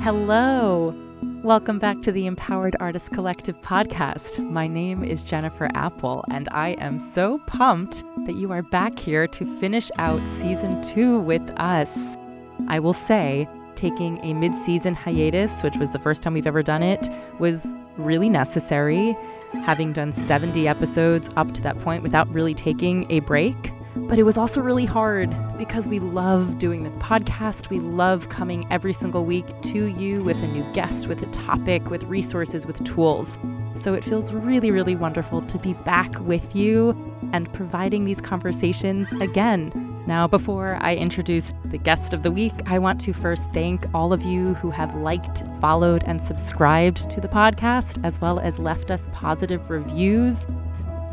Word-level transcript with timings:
Hello. 0.00 0.94
Welcome 1.44 1.78
back 1.78 2.02
to 2.02 2.10
the 2.10 2.26
Empowered 2.26 2.74
Artist 2.80 3.12
Collective 3.12 3.60
podcast. 3.60 4.40
My 4.50 4.66
name 4.66 5.04
is 5.04 5.22
Jennifer 5.22 5.68
Apple, 5.74 6.24
and 6.28 6.48
I 6.50 6.70
am 6.80 6.98
so 6.98 7.38
pumped 7.46 8.02
that 8.26 8.34
you 8.34 8.50
are 8.50 8.62
back 8.62 8.98
here 8.98 9.28
to 9.28 9.60
finish 9.60 9.90
out 9.98 10.20
season 10.26 10.82
two 10.82 11.20
with 11.20 11.48
us. 11.56 12.16
I 12.66 12.80
will 12.80 12.94
say, 12.94 13.48
taking 13.76 14.18
a 14.24 14.34
mid 14.34 14.56
season 14.56 14.94
hiatus, 14.94 15.62
which 15.62 15.76
was 15.76 15.92
the 15.92 16.00
first 16.00 16.22
time 16.22 16.34
we've 16.34 16.46
ever 16.48 16.62
done 16.62 16.82
it, 16.82 17.08
was 17.38 17.74
really 17.96 18.28
necessary. 18.28 19.16
Having 19.62 19.92
done 19.92 20.10
70 20.10 20.66
episodes 20.66 21.30
up 21.36 21.52
to 21.52 21.62
that 21.62 21.78
point 21.78 22.02
without 22.02 22.34
really 22.34 22.54
taking 22.54 23.06
a 23.10 23.20
break 23.20 23.72
but 23.94 24.18
it 24.18 24.22
was 24.22 24.38
also 24.38 24.60
really 24.60 24.84
hard 24.84 25.34
because 25.58 25.86
we 25.86 25.98
love 25.98 26.58
doing 26.58 26.82
this 26.82 26.96
podcast. 26.96 27.68
We 27.70 27.78
love 27.80 28.28
coming 28.28 28.66
every 28.70 28.92
single 28.92 29.24
week 29.24 29.46
to 29.62 29.86
you 29.86 30.22
with 30.22 30.42
a 30.42 30.46
new 30.48 30.64
guest, 30.72 31.08
with 31.08 31.22
a 31.22 31.26
topic, 31.26 31.90
with 31.90 32.04
resources, 32.04 32.66
with 32.66 32.82
tools. 32.84 33.38
So 33.74 33.94
it 33.94 34.04
feels 34.04 34.32
really, 34.32 34.70
really 34.70 34.96
wonderful 34.96 35.42
to 35.42 35.58
be 35.58 35.74
back 35.74 36.18
with 36.20 36.54
you 36.54 36.90
and 37.32 37.52
providing 37.52 38.04
these 38.04 38.20
conversations 38.20 39.12
again. 39.20 39.72
Now, 40.06 40.26
before 40.26 40.78
I 40.80 40.96
introduce 40.96 41.54
the 41.66 41.78
guest 41.78 42.12
of 42.12 42.22
the 42.22 42.30
week, 42.30 42.52
I 42.66 42.78
want 42.78 43.00
to 43.02 43.12
first 43.12 43.46
thank 43.52 43.86
all 43.94 44.12
of 44.12 44.22
you 44.22 44.54
who 44.54 44.70
have 44.70 44.94
liked, 44.96 45.44
followed, 45.60 46.02
and 46.06 46.20
subscribed 46.20 47.08
to 47.10 47.20
the 47.20 47.28
podcast, 47.28 48.04
as 48.04 48.20
well 48.20 48.40
as 48.40 48.58
left 48.58 48.90
us 48.90 49.06
positive 49.12 49.70
reviews. 49.70 50.46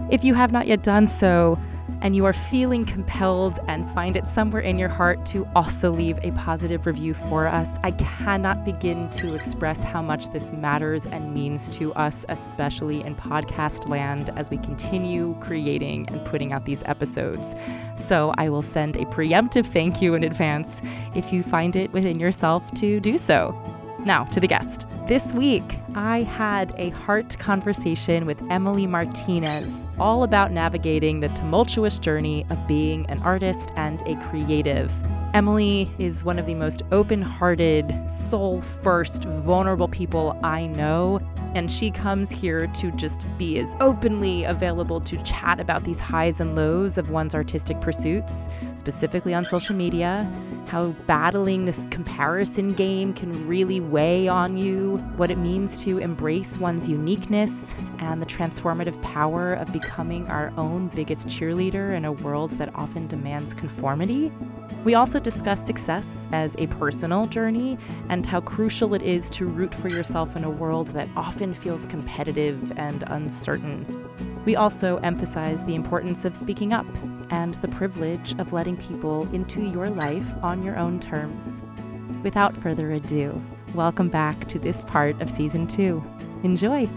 If 0.09 0.23
you 0.23 0.33
have 0.33 0.51
not 0.51 0.65
yet 0.65 0.81
done 0.81 1.05
so, 1.05 1.59
and 2.01 2.15
you 2.15 2.25
are 2.25 2.33
feeling 2.33 2.85
compelled 2.85 3.59
and 3.67 3.89
find 3.91 4.15
it 4.15 4.27
somewhere 4.27 4.61
in 4.61 4.77
your 4.77 4.89
heart 4.89 5.25
to 5.27 5.47
also 5.55 5.91
leave 5.91 6.17
a 6.23 6.31
positive 6.31 6.85
review 6.85 7.13
for 7.13 7.47
us, 7.47 7.77
I 7.83 7.91
cannot 7.91 8.65
begin 8.65 9.09
to 9.11 9.35
express 9.35 9.83
how 9.83 10.01
much 10.01 10.31
this 10.31 10.51
matters 10.51 11.05
and 11.05 11.33
means 11.33 11.69
to 11.71 11.93
us, 11.93 12.25
especially 12.29 13.03
in 13.03 13.15
podcast 13.15 13.87
land 13.89 14.29
as 14.37 14.49
we 14.49 14.57
continue 14.57 15.35
creating 15.39 16.07
and 16.09 16.23
putting 16.25 16.53
out 16.53 16.65
these 16.65 16.83
episodes. 16.85 17.55
So 17.95 18.33
I 18.37 18.49
will 18.49 18.63
send 18.63 18.95
a 18.95 19.05
preemptive 19.05 19.65
thank 19.65 20.01
you 20.01 20.13
in 20.13 20.23
advance 20.23 20.81
if 21.15 21.33
you 21.33 21.43
find 21.43 21.75
it 21.75 21.91
within 21.91 22.19
yourself 22.19 22.71
to 22.75 22.99
do 22.99 23.17
so. 23.17 23.78
Now, 24.05 24.23
to 24.25 24.39
the 24.39 24.47
guest. 24.47 24.87
This 25.07 25.33
week, 25.33 25.79
I 25.95 26.19
had 26.21 26.73
a 26.77 26.91
heart 26.91 27.37
conversation 27.37 28.25
with 28.25 28.41
Emily 28.49 28.87
Martinez, 28.87 29.85
all 29.99 30.23
about 30.23 30.51
navigating 30.51 31.19
the 31.19 31.29
tumultuous 31.29 31.99
journey 31.99 32.45
of 32.49 32.65
being 32.67 33.05
an 33.09 33.21
artist 33.23 33.71
and 33.75 34.01
a 34.03 34.15
creative. 34.29 34.93
Emily 35.35 35.91
is 35.99 36.23
one 36.23 36.39
of 36.39 36.47
the 36.47 36.55
most 36.55 36.81
open 36.91 37.21
hearted, 37.21 37.93
soul 38.09 38.61
first, 38.61 39.25
vulnerable 39.25 39.87
people 39.87 40.39
I 40.43 40.65
know. 40.65 41.19
And 41.53 41.71
she 41.71 41.91
comes 41.91 42.31
here 42.31 42.65
to 42.65 42.91
just 42.91 43.25
be 43.37 43.59
as 43.59 43.75
openly 43.79 44.43
available 44.43 44.99
to 45.01 45.17
chat 45.23 45.59
about 45.59 45.83
these 45.83 45.99
highs 45.99 46.39
and 46.39 46.55
lows 46.55 46.97
of 46.97 47.11
one's 47.11 47.35
artistic 47.35 47.79
pursuits, 47.79 48.49
specifically 48.75 49.33
on 49.33 49.45
social 49.45 49.75
media, 49.75 50.31
how 50.67 50.87
battling 51.07 51.65
this 51.65 51.87
comparison 51.87 52.73
game 52.73 53.13
can 53.13 53.47
really 53.47 53.79
weigh 53.79 54.27
on 54.27 54.57
you, 54.57 54.97
what 55.15 55.31
it 55.31 55.37
means 55.37 55.83
to 55.83 55.97
embrace 55.97 56.57
one's 56.57 56.87
uniqueness, 56.87 57.73
and 57.99 58.21
the 58.21 58.27
transformative 58.27 58.99
power 59.01 59.53
of 59.53 59.71
becoming 59.71 60.27
our 60.27 60.53
own 60.57 60.87
biggest 60.89 61.27
cheerleader 61.27 61.95
in 61.95 62.05
a 62.05 62.11
world 62.11 62.51
that 62.51 62.73
often 62.75 63.07
demands 63.07 63.53
conformity. 63.55 64.31
We 64.85 64.93
also 64.93 65.18
discuss 65.19 65.65
success 65.65 66.27
as 66.31 66.55
a 66.57 66.67
personal 66.67 67.25
journey 67.25 67.77
and 68.09 68.25
how 68.25 68.41
crucial 68.41 68.93
it 68.93 69.01
is 69.01 69.29
to 69.31 69.45
root 69.45 69.73
for 69.73 69.89
yourself 69.89 70.35
in 70.35 70.43
a 70.43 70.49
world 70.49 70.87
that 70.87 71.07
often 71.15 71.53
feels 71.53 71.85
competitive 71.85 72.77
and 72.77 73.03
uncertain. 73.07 73.85
We 74.45 74.55
also 74.55 74.97
emphasize 74.97 75.63
the 75.63 75.75
importance 75.75 76.25
of 76.25 76.35
speaking 76.35 76.73
up 76.73 76.87
and 77.29 77.55
the 77.55 77.67
privilege 77.67 78.37
of 78.39 78.53
letting 78.53 78.77
people 78.77 79.27
into 79.33 79.61
your 79.61 79.89
life 79.89 80.31
on 80.41 80.63
your 80.63 80.77
own 80.77 80.99
terms. 80.99 81.61
Without 82.23 82.55
further 82.57 82.91
ado, 82.91 83.41
welcome 83.73 84.09
back 84.09 84.47
to 84.47 84.59
this 84.59 84.83
part 84.83 85.21
of 85.21 85.29
season 85.29 85.67
two. 85.67 86.03
Enjoy! 86.43 86.89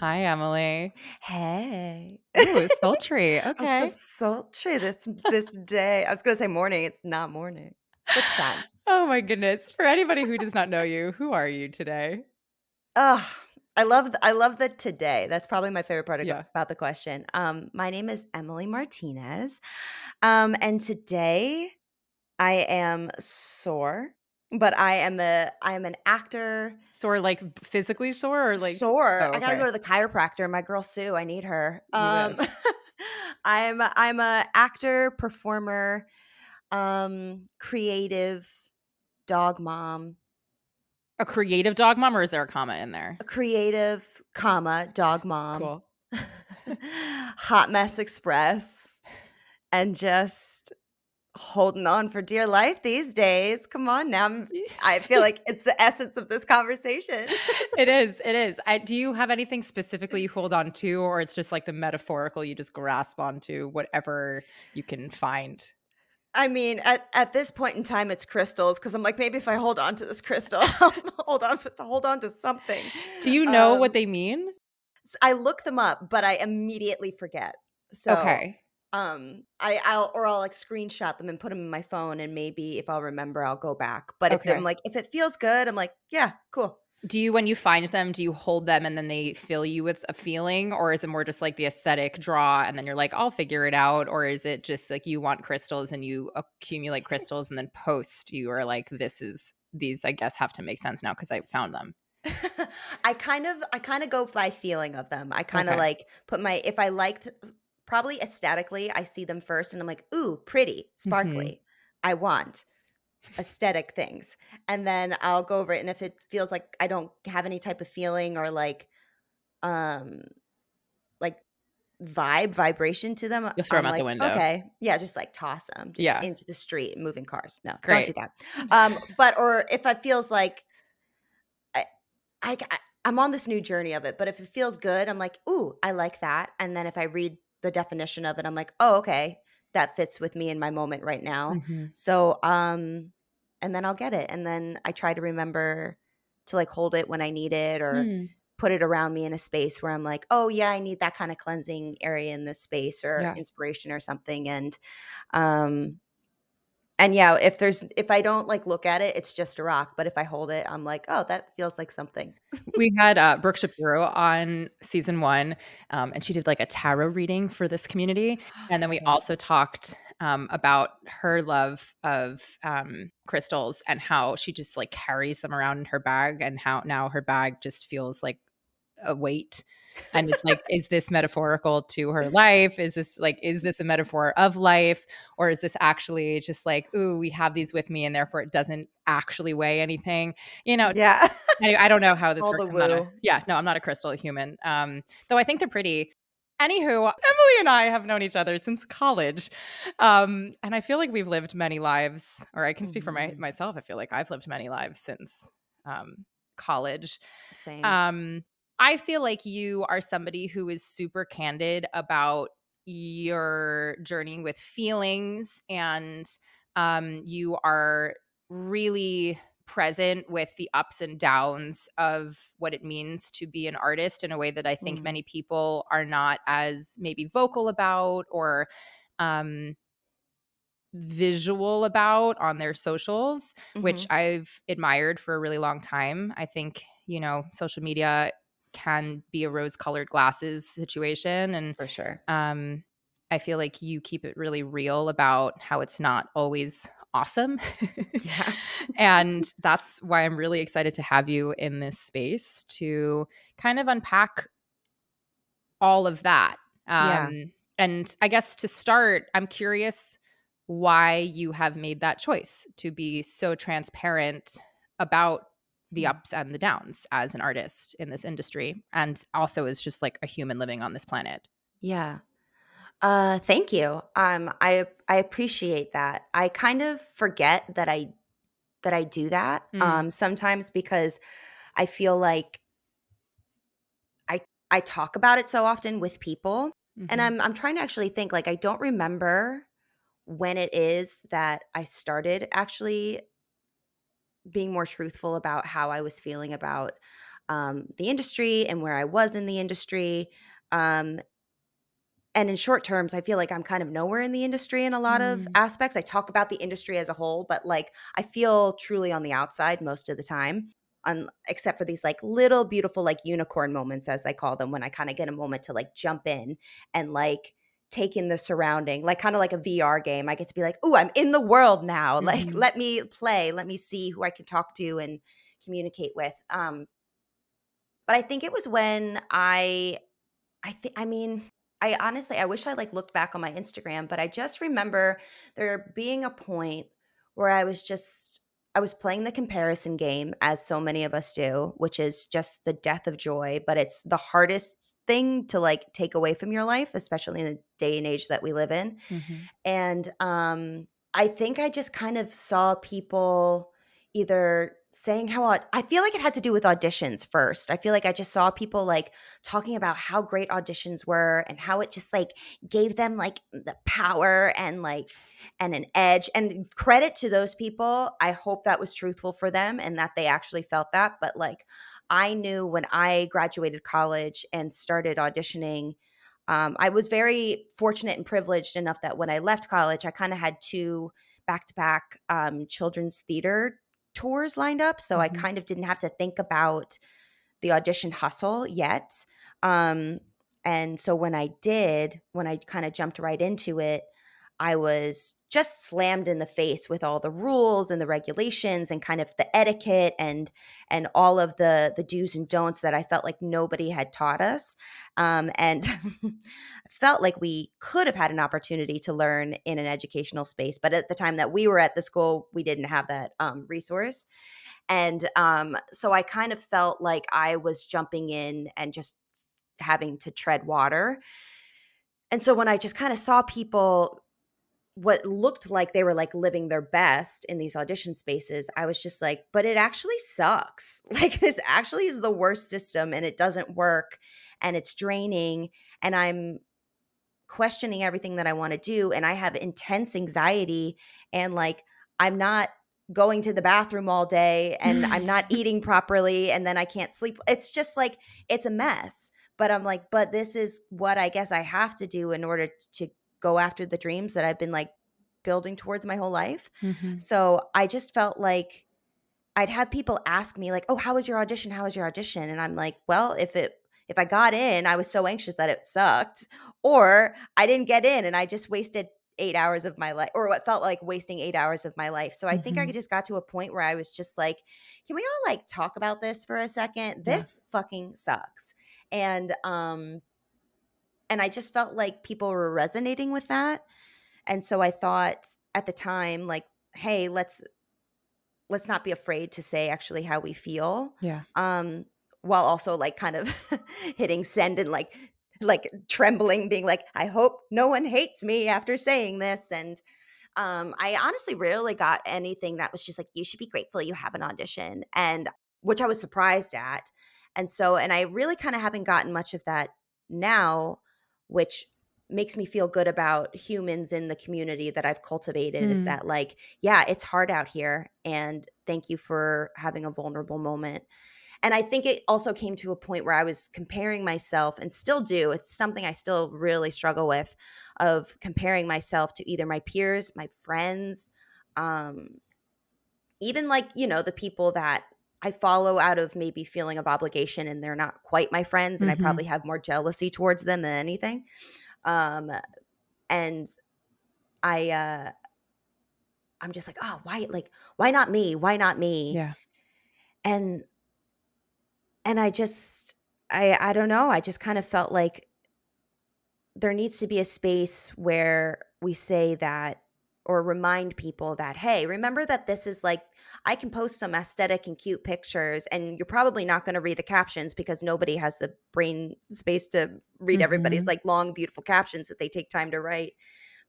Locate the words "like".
27.20-27.40, 28.58-28.76, 55.20-55.40, 61.52-61.66, 69.04-69.18, 80.38-80.52, 84.62-84.78, 85.74-85.92, 91.42-91.56, 92.94-93.12, 94.90-95.04, 98.64-98.88, 105.76-106.06, 109.86-110.04, 116.52-116.76, 118.50-118.88, 121.20-121.38, 125.16-125.32, 130.30-130.64, 135.18-135.38, 135.92-136.20, 138.54-138.74, 146.56-146.70, 150.04-150.26, 158.46-158.66, 160.84-161.04, 161.76-161.90, 166.46-166.60, 174.76-174.92, 178.22-178.38, 180.44-180.62, 183.18-183.38, 186.66-186.92, 200.98-201.10, 203.96-204.12, 209.22-209.44, 243.56-243.80, 270.02-270.18, 282.18-282.60, 288.32-288.48, 303.38-303.52, 307.64-307.92, 312.02-312.16, 313.02-313.18, 315.74-315.94, 317.12-317.52, 319.04-319.20, 319.40-319.52, 320.62-320.76, 322.26-322.54, 332.74-332.92, 345.60-345.92, 356.02-356.14, 357.92-358.06, 358.84-359.12, 362.12-362.30, 363.16-363.40, 364.82-365.10, 371.36-371.66, 403.24-403.40, 407.22-407.40, 417.00-417.26, 425.70-425.92, 426.14-426.34, 429.20-429.44, 431.10-431.40, 441.54-441.82, 447.96-448.16, 449.84-450.10, 454.72-454.90, 458.40-458.84, 460.72-460.86, 462.74-462.96, 470.82-471.02, 474.38-474.58, 475.52-475.66, 481.94-482.22, 486.46-486.62, 492.96-493.16, 494.92-495.12, 495.60-495.90, 496.86-497.02, 503.18-503.26, 516.26-516.56, 533.68-533.88, 546.88-546.96, 547.50-547.70, 555.12-555.46, 563.02-563.22, 571.06-571.24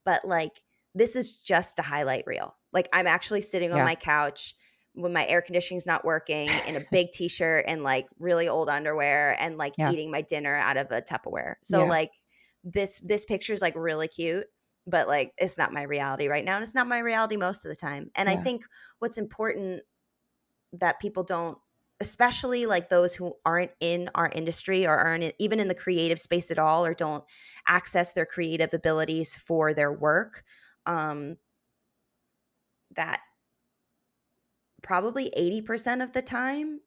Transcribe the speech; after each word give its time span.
But 0.06 0.26
like 0.26 0.62
this 0.94 1.16
is 1.16 1.38
just 1.38 1.80
a 1.80 1.84
highlight 1.84 2.24
reel. 2.26 2.56
Like 2.72 2.88
I'm 2.94 3.08
actually 3.08 3.42
sitting 3.42 3.74
on 3.74 3.84
my 3.84 3.96
couch 3.96 4.56
when 4.94 5.12
my 5.12 5.28
air 5.28 5.42
conditioning's 5.42 5.86
not 5.86 6.06
working 6.06 6.50
in 6.68 6.78
a 6.78 6.86
big 6.92 7.12
t-shirt 7.14 7.66
and 7.68 7.84
like 7.84 8.08
really 8.18 8.48
old 8.48 8.70
underwear 8.70 9.36
and 9.40 9.58
like 9.58 9.74
yeah. 9.78 9.92
eating 9.92 10.10
my 10.10 10.22
dinner 10.22 10.56
out 10.56 10.78
of 10.78 10.88
a 10.92 11.02
Tupperware. 11.02 11.56
So 11.62 11.84
yeah. 11.84 11.90
like 11.90 12.12
this 12.64 13.00
this 13.00 13.26
picture 13.26 13.54
is 13.54 13.62
like 13.62 13.76
really 13.76 14.08
cute, 14.08 14.48
but 14.88 15.08
like 15.08 15.34
it's 15.38 15.58
not 15.58 15.74
my 15.74 15.84
reality 15.84 16.28
right 16.28 16.46
now 16.46 16.56
and 16.56 16.64
it's 16.64 16.76
not 16.76 16.88
my 16.88 17.00
reality 17.00 17.38
most 17.38 17.66
of 17.66 17.70
the 17.70 17.76
time. 17.76 18.12
And 18.16 18.30
yeah. 18.30 18.36
I 18.36 18.38
think 18.38 18.64
what's 19.00 19.18
important 19.18 19.82
that 20.74 21.00
people 21.00 21.24
don't 21.24 21.58
especially 22.02 22.66
like 22.66 22.90
those 22.90 23.16
who 23.16 23.34
aren't 23.46 23.72
in 23.80 24.10
our 24.16 24.30
industry 24.36 24.86
or 24.86 24.96
aren't 24.98 25.34
even 25.40 25.62
in 25.62 25.70
the 25.70 25.76
creative 25.76 26.20
space 26.20 26.52
at 26.52 26.60
all 26.60 26.86
or 26.86 26.94
don't 26.94 27.24
access 27.70 28.12
their 28.12 28.26
creative 28.26 28.74
abilities 28.74 29.36
for 29.36 29.74
their 29.74 29.94
work 29.94 30.44
um 30.86 31.38
that 32.96 33.22
probably 34.84 35.32
80% 35.36 36.04
of 36.04 36.12
the 36.12 36.22
time 36.22 36.80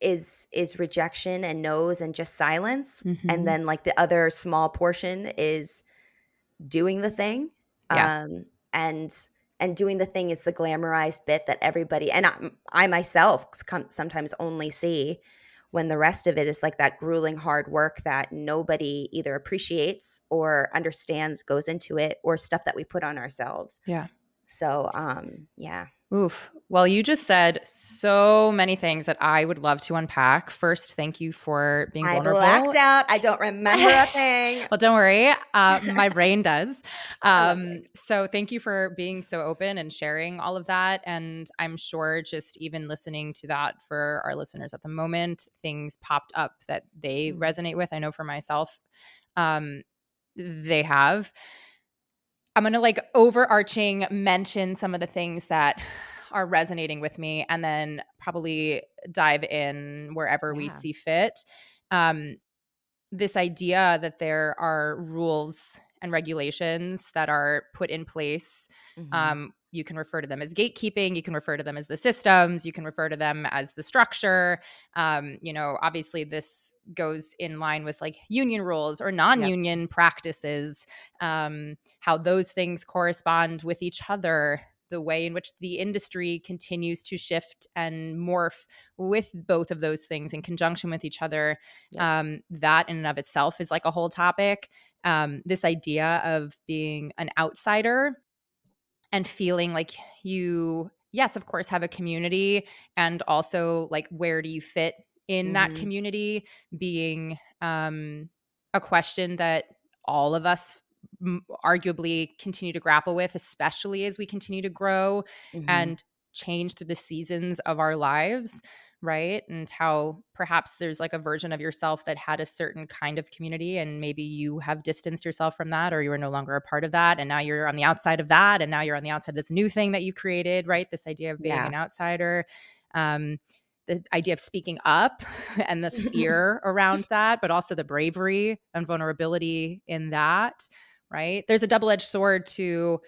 is 0.00 0.46
is 0.52 0.78
rejection 0.78 1.42
and 1.42 1.62
no's 1.62 2.02
and 2.02 2.14
just 2.14 2.34
silence 2.34 3.00
mm-hmm. 3.00 3.30
and 3.30 3.48
then 3.48 3.64
like 3.64 3.82
the 3.84 3.98
other 3.98 4.28
small 4.28 4.68
portion 4.68 5.32
is 5.38 5.82
doing 6.66 7.00
the 7.00 7.10
thing 7.10 7.50
yeah. 7.92 8.22
um 8.22 8.44
and 8.72 9.28
and 9.58 9.76
doing 9.76 9.98
the 9.98 10.06
thing 10.06 10.30
is 10.30 10.42
the 10.42 10.52
glamorized 10.52 11.24
bit 11.26 11.46
that 11.46 11.58
everybody 11.62 12.10
and 12.10 12.26
I, 12.26 12.50
I 12.72 12.86
myself 12.86 13.46
sometimes 13.88 14.34
only 14.38 14.70
see 14.70 15.18
when 15.70 15.88
the 15.88 15.98
rest 15.98 16.26
of 16.26 16.38
it 16.38 16.46
is 16.46 16.62
like 16.62 16.78
that 16.78 16.98
grueling 16.98 17.36
hard 17.36 17.70
work 17.70 18.02
that 18.04 18.32
nobody 18.32 19.08
either 19.12 19.34
appreciates 19.34 20.20
or 20.30 20.70
understands 20.74 21.42
goes 21.42 21.68
into 21.68 21.98
it 21.98 22.18
or 22.22 22.36
stuff 22.36 22.64
that 22.64 22.76
we 22.76 22.84
put 22.84 23.04
on 23.04 23.18
ourselves. 23.18 23.80
Yeah. 23.86 24.06
So 24.46 24.90
um 24.94 25.48
yeah 25.56 25.86
Oof. 26.14 26.52
Well, 26.68 26.86
you 26.86 27.04
just 27.04 27.24
said 27.24 27.60
so 27.64 28.50
many 28.52 28.74
things 28.74 29.06
that 29.06 29.16
I 29.20 29.44
would 29.44 29.58
love 29.58 29.80
to 29.82 29.94
unpack. 29.94 30.50
First, 30.50 30.94
thank 30.94 31.20
you 31.20 31.32
for 31.32 31.90
being 31.92 32.06
I 32.06 32.14
vulnerable. 32.14 32.40
I 32.40 32.60
blacked 32.60 32.76
out. 32.76 33.04
I 33.08 33.18
don't 33.18 33.38
remember 33.40 33.88
a 33.88 34.06
thing. 34.06 34.66
well, 34.70 34.78
don't 34.78 34.94
worry. 34.94 35.32
Uh, 35.54 35.80
my 35.94 36.08
brain 36.12 36.42
does. 36.42 36.82
Um, 37.22 37.82
so, 37.94 38.26
thank 38.26 38.50
you 38.50 38.58
for 38.58 38.94
being 38.96 39.22
so 39.22 39.42
open 39.42 39.78
and 39.78 39.92
sharing 39.92 40.40
all 40.40 40.56
of 40.56 40.66
that. 40.66 41.02
And 41.06 41.48
I'm 41.60 41.76
sure 41.76 42.22
just 42.22 42.56
even 42.60 42.88
listening 42.88 43.32
to 43.34 43.46
that 43.48 43.76
for 43.86 44.20
our 44.24 44.34
listeners 44.34 44.74
at 44.74 44.82
the 44.82 44.88
moment, 44.88 45.46
things 45.62 45.96
popped 46.00 46.32
up 46.34 46.52
that 46.66 46.82
they 47.00 47.30
mm. 47.30 47.38
resonate 47.38 47.76
with. 47.76 47.90
I 47.92 48.00
know 48.00 48.10
for 48.10 48.24
myself, 48.24 48.80
um, 49.36 49.82
they 50.36 50.82
have. 50.82 51.32
I'm 52.56 52.62
going 52.62 52.72
to 52.72 52.80
like 52.80 52.98
overarching 53.14 54.06
mention 54.10 54.74
some 54.76 54.94
of 54.94 55.00
the 55.00 55.06
things 55.06 55.46
that 55.46 55.80
are 56.32 56.46
resonating 56.46 57.00
with 57.00 57.18
me 57.18 57.44
and 57.50 57.62
then 57.62 58.02
probably 58.18 58.82
dive 59.12 59.44
in 59.44 60.12
wherever 60.14 60.52
yeah. 60.52 60.56
we 60.56 60.68
see 60.70 60.92
fit. 60.92 61.38
Um, 61.90 62.38
this 63.12 63.36
idea 63.36 63.98
that 64.00 64.18
there 64.18 64.56
are 64.58 64.96
rules 64.96 65.80
and 66.00 66.10
regulations 66.10 67.10
that 67.14 67.28
are 67.28 67.64
put 67.74 67.90
in 67.90 68.04
place 68.04 68.68
mm-hmm. 68.98 69.12
um, 69.12 69.52
you 69.76 69.84
can 69.84 69.96
refer 69.96 70.20
to 70.20 70.26
them 70.26 70.42
as 70.42 70.54
gatekeeping 70.54 71.14
you 71.14 71.22
can 71.22 71.34
refer 71.34 71.56
to 71.56 71.62
them 71.62 71.76
as 71.76 71.86
the 71.86 71.96
systems 71.96 72.64
you 72.64 72.72
can 72.72 72.84
refer 72.84 73.08
to 73.08 73.16
them 73.16 73.46
as 73.50 73.72
the 73.74 73.82
structure 73.82 74.58
um, 74.94 75.38
you 75.42 75.52
know 75.52 75.78
obviously 75.82 76.24
this 76.24 76.74
goes 76.94 77.34
in 77.38 77.58
line 77.58 77.84
with 77.84 78.00
like 78.00 78.16
union 78.28 78.62
rules 78.62 79.00
or 79.00 79.12
non-union 79.12 79.82
yep. 79.82 79.90
practices 79.90 80.86
um, 81.20 81.76
how 82.00 82.16
those 82.16 82.52
things 82.52 82.84
correspond 82.84 83.62
with 83.62 83.82
each 83.82 84.00
other 84.08 84.60
the 84.90 85.00
way 85.00 85.26
in 85.26 85.34
which 85.34 85.50
the 85.60 85.78
industry 85.78 86.38
continues 86.40 87.02
to 87.02 87.18
shift 87.18 87.66
and 87.74 88.16
morph 88.16 88.66
with 88.96 89.30
both 89.34 89.70
of 89.70 89.80
those 89.80 90.04
things 90.04 90.32
in 90.32 90.42
conjunction 90.42 90.90
with 90.90 91.04
each 91.04 91.22
other 91.22 91.58
yep. 91.92 92.02
um, 92.02 92.40
that 92.50 92.88
in 92.88 92.98
and 92.98 93.06
of 93.06 93.18
itself 93.18 93.60
is 93.60 93.70
like 93.70 93.84
a 93.84 93.90
whole 93.90 94.08
topic 94.08 94.68
um, 95.04 95.42
this 95.44 95.64
idea 95.64 96.20
of 96.24 96.56
being 96.66 97.12
an 97.18 97.30
outsider 97.38 98.16
and 99.12 99.26
feeling 99.26 99.72
like 99.72 99.92
you 100.22 100.90
yes 101.12 101.36
of 101.36 101.46
course 101.46 101.68
have 101.68 101.82
a 101.82 101.88
community 101.88 102.66
and 102.96 103.22
also 103.26 103.88
like 103.90 104.08
where 104.10 104.42
do 104.42 104.48
you 104.48 104.60
fit 104.60 104.94
in 105.28 105.46
mm-hmm. 105.46 105.52
that 105.54 105.74
community 105.74 106.46
being 106.76 107.38
um 107.62 108.28
a 108.74 108.80
question 108.80 109.36
that 109.36 109.64
all 110.04 110.34
of 110.34 110.44
us 110.46 110.80
m- 111.20 111.44
arguably 111.64 112.38
continue 112.38 112.72
to 112.72 112.80
grapple 112.80 113.14
with 113.14 113.34
especially 113.34 114.04
as 114.04 114.18
we 114.18 114.26
continue 114.26 114.62
to 114.62 114.68
grow 114.68 115.24
mm-hmm. 115.54 115.68
and 115.68 116.02
change 116.32 116.74
through 116.74 116.86
the 116.86 116.94
seasons 116.94 117.58
of 117.60 117.80
our 117.80 117.96
lives 117.96 118.60
right? 119.02 119.42
And 119.48 119.68
how 119.68 120.22
perhaps 120.34 120.76
there's 120.76 120.98
like 120.98 121.12
a 121.12 121.18
version 121.18 121.52
of 121.52 121.60
yourself 121.60 122.04
that 122.06 122.18
had 122.18 122.40
a 122.40 122.46
certain 122.46 122.86
kind 122.86 123.18
of 123.18 123.30
community 123.30 123.78
and 123.78 124.00
maybe 124.00 124.22
you 124.22 124.58
have 124.58 124.82
distanced 124.82 125.24
yourself 125.24 125.56
from 125.56 125.70
that 125.70 125.92
or 125.92 126.02
you 126.02 126.10
are 126.12 126.18
no 126.18 126.30
longer 126.30 126.56
a 126.56 126.60
part 126.60 126.82
of 126.82 126.92
that 126.92 127.20
and 127.20 127.28
now 127.28 127.38
you're 127.38 127.68
on 127.68 127.76
the 127.76 127.84
outside 127.84 128.20
of 128.20 128.28
that 128.28 128.62
and 128.62 128.70
now 128.70 128.80
you're 128.80 128.96
on 128.96 129.02
the 129.02 129.10
outside 129.10 129.32
of 129.32 129.36
this 129.36 129.50
new 129.50 129.68
thing 129.68 129.92
that 129.92 130.02
you 130.02 130.12
created, 130.12 130.66
right? 130.66 130.90
This 130.90 131.06
idea 131.06 131.32
of 131.32 131.40
being 131.40 131.54
yeah. 131.54 131.66
an 131.66 131.74
outsider. 131.74 132.46
Um, 132.94 133.38
the 133.86 134.02
idea 134.12 134.32
of 134.32 134.40
speaking 134.40 134.78
up 134.84 135.22
and 135.68 135.84
the 135.84 135.90
fear 135.90 136.60
around 136.64 137.06
that, 137.10 137.40
but 137.40 137.50
also 137.50 137.74
the 137.74 137.84
bravery 137.84 138.60
and 138.74 138.86
vulnerability 138.86 139.82
in 139.86 140.10
that, 140.10 140.68
right? 141.10 141.44
There's 141.46 141.62
a 141.62 141.68
double 141.68 141.90
edged 141.90 142.08
sword 142.08 142.46
to 142.46 143.00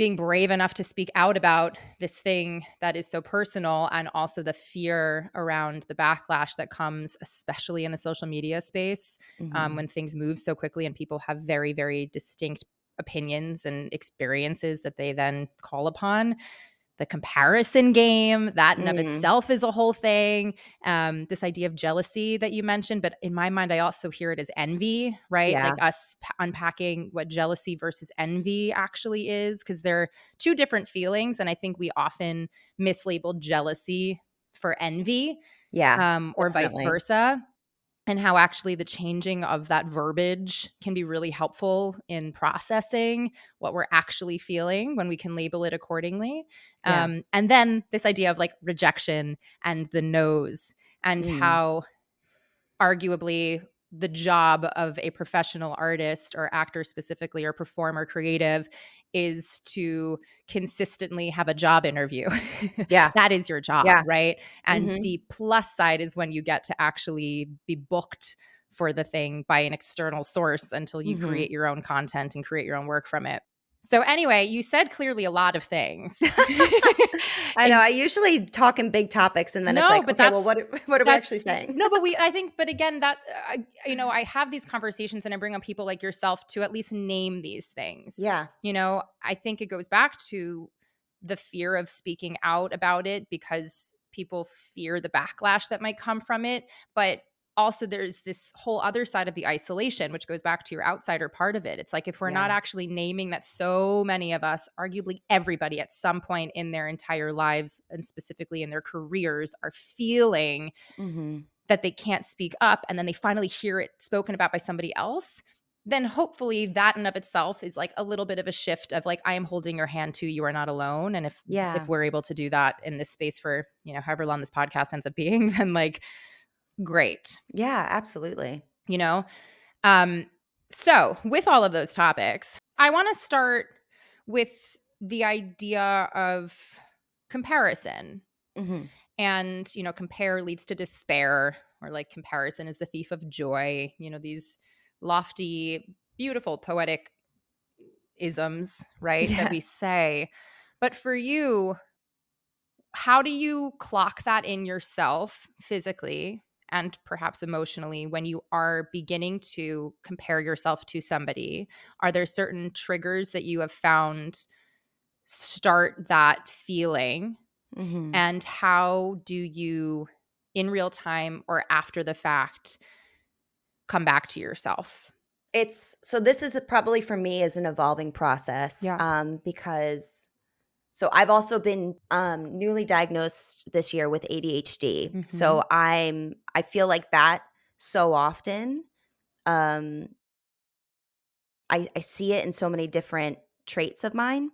being 0.00 0.16
brave 0.16 0.50
enough 0.50 0.72
to 0.72 0.82
speak 0.82 1.10
out 1.14 1.36
about 1.36 1.76
this 1.98 2.20
thing 2.20 2.64
that 2.80 2.96
is 2.96 3.06
so 3.06 3.20
personal 3.20 3.86
and 3.92 4.08
also 4.14 4.42
the 4.42 4.54
fear 4.54 5.30
around 5.34 5.84
the 5.88 5.94
backlash 5.94 6.56
that 6.56 6.70
comes 6.70 7.18
especially 7.20 7.84
in 7.84 7.90
the 7.90 7.98
social 7.98 8.26
media 8.26 8.62
space 8.62 9.18
um, 9.40 9.46
mm-hmm. 9.46 9.56
um, 9.56 9.76
when 9.76 9.86
things 9.86 10.16
move 10.16 10.38
so 10.38 10.54
quickly 10.54 10.86
and 10.86 10.94
people 10.94 11.18
have 11.18 11.42
very 11.42 11.74
very 11.74 12.06
distinct 12.14 12.64
opinions 12.98 13.66
and 13.66 13.92
experiences 13.92 14.80
that 14.80 14.96
they 14.96 15.12
then 15.12 15.46
call 15.60 15.86
upon 15.86 16.34
the 17.00 17.06
comparison 17.06 17.92
game 17.94 18.52
that 18.56 18.78
in 18.78 18.84
mm. 18.84 18.90
of 18.90 18.98
itself 18.98 19.48
is 19.48 19.62
a 19.62 19.70
whole 19.70 19.94
thing 19.94 20.52
um, 20.84 21.24
this 21.30 21.42
idea 21.42 21.66
of 21.66 21.74
jealousy 21.74 22.36
that 22.36 22.52
you 22.52 22.62
mentioned 22.62 23.00
but 23.00 23.14
in 23.22 23.32
my 23.32 23.48
mind 23.48 23.72
i 23.72 23.78
also 23.78 24.10
hear 24.10 24.30
it 24.30 24.38
as 24.38 24.50
envy 24.54 25.18
right 25.30 25.52
yeah. 25.52 25.70
like 25.70 25.82
us 25.82 26.14
p- 26.22 26.28
unpacking 26.38 27.08
what 27.12 27.26
jealousy 27.26 27.74
versus 27.74 28.12
envy 28.18 28.70
actually 28.70 29.30
is 29.30 29.60
because 29.60 29.80
they're 29.80 30.08
two 30.38 30.54
different 30.54 30.86
feelings 30.86 31.40
and 31.40 31.48
i 31.48 31.54
think 31.54 31.78
we 31.78 31.90
often 31.96 32.50
mislabel 32.78 33.36
jealousy 33.40 34.20
for 34.52 34.76
envy 34.80 35.38
yeah 35.72 36.16
um, 36.16 36.34
or 36.36 36.50
definitely. 36.50 36.84
vice 36.84 36.86
versa 36.86 37.42
and 38.10 38.18
how 38.18 38.36
actually 38.36 38.74
the 38.74 38.84
changing 38.84 39.44
of 39.44 39.68
that 39.68 39.86
verbiage 39.86 40.68
can 40.82 40.94
be 40.94 41.04
really 41.04 41.30
helpful 41.30 41.94
in 42.08 42.32
processing 42.32 43.30
what 43.58 43.72
we're 43.72 43.86
actually 43.92 44.36
feeling 44.36 44.96
when 44.96 45.06
we 45.06 45.16
can 45.16 45.36
label 45.36 45.64
it 45.64 45.72
accordingly. 45.72 46.44
Yeah. 46.84 47.04
Um, 47.04 47.24
and 47.32 47.48
then 47.48 47.84
this 47.92 48.04
idea 48.04 48.28
of 48.28 48.36
like 48.36 48.52
rejection 48.62 49.38
and 49.62 49.86
the 49.92 50.02
no's 50.02 50.74
and 51.04 51.24
mm. 51.24 51.38
how 51.38 51.84
arguably 52.82 53.62
the 53.92 54.08
job 54.08 54.66
of 54.76 54.98
a 55.02 55.10
professional 55.10 55.74
artist 55.78 56.34
or 56.36 56.48
actor 56.52 56.84
specifically 56.84 57.44
or 57.44 57.52
performer 57.52 58.06
creative 58.06 58.68
is 59.12 59.58
to 59.64 60.18
consistently 60.46 61.28
have 61.30 61.48
a 61.48 61.54
job 61.54 61.84
interview. 61.84 62.28
Yeah. 62.88 63.10
that 63.14 63.32
is 63.32 63.48
your 63.48 63.60
job, 63.60 63.86
yeah. 63.86 64.02
right? 64.06 64.36
And 64.64 64.88
mm-hmm. 64.88 65.02
the 65.02 65.22
plus 65.30 65.74
side 65.74 66.00
is 66.00 66.16
when 66.16 66.32
you 66.32 66.42
get 66.42 66.64
to 66.64 66.80
actually 66.80 67.48
be 67.66 67.74
booked 67.74 68.36
for 68.72 68.92
the 68.92 69.04
thing 69.04 69.44
by 69.48 69.60
an 69.60 69.72
external 69.72 70.24
source 70.24 70.72
until 70.72 71.02
you 71.02 71.16
mm-hmm. 71.16 71.28
create 71.28 71.50
your 71.50 71.66
own 71.66 71.82
content 71.82 72.34
and 72.34 72.44
create 72.44 72.66
your 72.66 72.76
own 72.76 72.86
work 72.86 73.06
from 73.06 73.26
it. 73.26 73.42
So 73.82 74.02
anyway, 74.02 74.44
you 74.44 74.62
said 74.62 74.90
clearly 74.90 75.24
a 75.24 75.30
lot 75.30 75.56
of 75.56 75.64
things. 75.64 76.18
I 77.56 77.68
know. 77.68 77.78
I 77.78 77.88
usually 77.88 78.44
talk 78.44 78.78
in 78.78 78.90
big 78.90 79.10
topics, 79.10 79.56
and 79.56 79.66
then 79.66 79.74
no, 79.74 79.82
it's 79.82 79.90
like, 79.90 80.06
but 80.06 80.20
okay, 80.20 80.30
well, 80.30 80.44
what 80.44 80.58
what 80.86 81.00
are 81.00 81.04
we 81.04 81.10
actually 81.10 81.38
saying? 81.38 81.76
no, 81.76 81.88
but 81.88 82.02
we. 82.02 82.14
I 82.16 82.30
think, 82.30 82.54
but 82.58 82.68
again, 82.68 83.00
that 83.00 83.18
uh, 83.52 83.58
you 83.86 83.96
know, 83.96 84.10
I 84.10 84.22
have 84.24 84.50
these 84.50 84.64
conversations, 84.64 85.24
and 85.24 85.32
I 85.32 85.38
bring 85.38 85.54
on 85.54 85.60
people 85.60 85.86
like 85.86 86.02
yourself 86.02 86.46
to 86.48 86.62
at 86.62 86.72
least 86.72 86.92
name 86.92 87.42
these 87.42 87.70
things. 87.70 88.16
Yeah. 88.18 88.48
You 88.62 88.74
know, 88.74 89.02
I 89.22 89.34
think 89.34 89.62
it 89.62 89.66
goes 89.66 89.88
back 89.88 90.18
to 90.28 90.70
the 91.22 91.36
fear 91.36 91.76
of 91.76 91.90
speaking 91.90 92.36
out 92.42 92.72
about 92.74 93.06
it 93.06 93.28
because 93.30 93.94
people 94.12 94.48
fear 94.74 95.00
the 95.00 95.08
backlash 95.08 95.68
that 95.68 95.80
might 95.80 95.98
come 95.98 96.20
from 96.20 96.44
it, 96.44 96.64
but 96.94 97.22
also 97.56 97.86
there's 97.86 98.20
this 98.22 98.52
whole 98.54 98.80
other 98.80 99.04
side 99.04 99.28
of 99.28 99.34
the 99.34 99.46
isolation 99.46 100.12
which 100.12 100.26
goes 100.26 100.42
back 100.42 100.64
to 100.64 100.74
your 100.74 100.86
outsider 100.86 101.28
part 101.28 101.56
of 101.56 101.66
it 101.66 101.78
it's 101.78 101.92
like 101.92 102.08
if 102.08 102.20
we're 102.20 102.30
yeah. 102.30 102.34
not 102.34 102.50
actually 102.50 102.86
naming 102.86 103.30
that 103.30 103.44
so 103.44 104.04
many 104.04 104.32
of 104.32 104.44
us 104.44 104.68
arguably 104.78 105.20
everybody 105.30 105.80
at 105.80 105.92
some 105.92 106.20
point 106.20 106.50
in 106.54 106.70
their 106.70 106.88
entire 106.88 107.32
lives 107.32 107.80
and 107.90 108.06
specifically 108.06 108.62
in 108.62 108.70
their 108.70 108.80
careers 108.80 109.54
are 109.62 109.72
feeling 109.72 110.72
mm-hmm. 110.96 111.38
that 111.68 111.82
they 111.82 111.90
can't 111.90 112.24
speak 112.24 112.54
up 112.60 112.84
and 112.88 112.98
then 112.98 113.06
they 113.06 113.12
finally 113.12 113.48
hear 113.48 113.80
it 113.80 113.90
spoken 113.98 114.34
about 114.34 114.52
by 114.52 114.58
somebody 114.58 114.94
else 114.96 115.42
then 115.86 116.04
hopefully 116.04 116.66
that 116.66 116.96
in 116.96 117.06
of 117.06 117.16
itself 117.16 117.64
is 117.64 117.76
like 117.76 117.92
a 117.96 118.04
little 118.04 118.26
bit 118.26 118.38
of 118.38 118.46
a 118.46 118.52
shift 118.52 118.92
of 118.92 119.06
like 119.06 119.20
i 119.24 119.34
am 119.34 119.44
holding 119.44 119.76
your 119.76 119.86
hand 119.86 120.14
too 120.14 120.26
you 120.26 120.44
are 120.44 120.52
not 120.52 120.68
alone 120.68 121.14
and 121.14 121.26
if 121.26 121.42
yeah 121.46 121.80
if 121.80 121.88
we're 121.88 122.04
able 122.04 122.22
to 122.22 122.34
do 122.34 122.50
that 122.50 122.76
in 122.84 122.98
this 122.98 123.10
space 123.10 123.38
for 123.38 123.66
you 123.84 123.94
know 123.94 124.00
however 124.00 124.26
long 124.26 124.40
this 124.40 124.50
podcast 124.50 124.92
ends 124.92 125.06
up 125.06 125.14
being 125.14 125.50
then 125.58 125.72
like 125.72 126.02
great. 126.82 127.38
Yeah, 127.52 127.86
absolutely. 127.88 128.62
You 128.86 128.98
know? 128.98 129.24
Um, 129.84 130.26
so 130.70 131.16
with 131.24 131.48
all 131.48 131.64
of 131.64 131.72
those 131.72 131.94
topics, 131.94 132.58
I 132.78 132.90
want 132.90 133.08
to 133.12 133.20
start 133.20 133.66
with 134.26 134.76
the 135.00 135.24
idea 135.24 136.08
of 136.14 136.56
comparison. 137.28 138.22
Mm-hmm. 138.56 138.82
And, 139.18 139.74
you 139.74 139.82
know, 139.82 139.92
compare 139.92 140.42
leads 140.42 140.64
to 140.66 140.74
despair, 140.74 141.56
or 141.82 141.90
like 141.90 142.10
comparison 142.10 142.66
is 142.66 142.78
the 142.78 142.86
thief 142.86 143.10
of 143.10 143.28
joy. 143.28 143.92
You 143.98 144.10
know, 144.10 144.18
these 144.18 144.56
lofty, 145.00 145.96
beautiful, 146.16 146.58
poetic 146.58 147.10
isms, 148.18 148.84
right? 149.00 149.28
Yeah. 149.28 149.44
That 149.44 149.50
we 149.50 149.60
say. 149.60 150.30
But 150.80 150.94
for 150.94 151.14
you, 151.14 151.76
how 152.92 153.22
do 153.22 153.30
you 153.30 153.72
clock 153.78 154.24
that 154.24 154.44
in 154.44 154.66
yourself 154.66 155.48
physically 155.60 156.42
and 156.72 156.96
perhaps 157.04 157.42
emotionally 157.42 158.06
when 158.06 158.24
you 158.24 158.42
are 158.52 158.88
beginning 158.92 159.40
to 159.40 159.94
compare 160.02 160.40
yourself 160.40 160.86
to 160.86 161.00
somebody? 161.00 161.68
Are 162.00 162.12
there 162.12 162.26
certain 162.26 162.70
triggers 162.72 163.30
that 163.30 163.44
you 163.44 163.60
have 163.60 163.72
found 163.72 164.46
start 165.24 166.08
that 166.08 166.48
feeling? 166.48 167.36
Mm-hmm. 167.76 168.14
And 168.14 168.42
how 168.42 169.20
do 169.24 169.34
you, 169.34 170.08
in 170.54 170.70
real 170.70 170.90
time 170.90 171.44
or 171.46 171.64
after 171.70 172.02
the 172.02 172.14
fact, 172.14 172.78
come 173.86 174.04
back 174.04 174.26
to 174.28 174.40
yourself? 174.40 175.12
It's 175.52 175.96
so 176.02 176.20
this 176.20 176.42
is 176.42 176.58
probably 176.68 177.00
for 177.00 177.16
me 177.16 177.42
is 177.42 177.56
an 177.56 177.66
evolving 177.66 178.12
process. 178.12 178.82
Yeah. 178.84 178.96
Um, 178.96 179.40
because 179.44 180.28
so 180.92 181.08
I've 181.12 181.30
also 181.30 181.58
been 181.58 181.94
um, 182.10 182.58
newly 182.58 182.84
diagnosed 182.84 183.70
this 183.72 183.94
year 183.94 184.08
with 184.08 184.26
ADHD. 184.30 185.10
Mm-hmm. 185.10 185.20
So 185.28 185.62
I'm 185.70 186.34
I 186.54 186.62
feel 186.62 186.88
like 186.88 187.10
that 187.12 187.42
so 187.76 188.12
often. 188.12 188.84
Um, 189.46 190.08
I 191.68 191.88
I 191.94 192.00
see 192.00 192.32
it 192.32 192.44
in 192.44 192.52
so 192.52 192.68
many 192.68 192.86
different 192.86 193.38
traits 193.66 194.04
of 194.04 194.14
mine, 194.14 194.50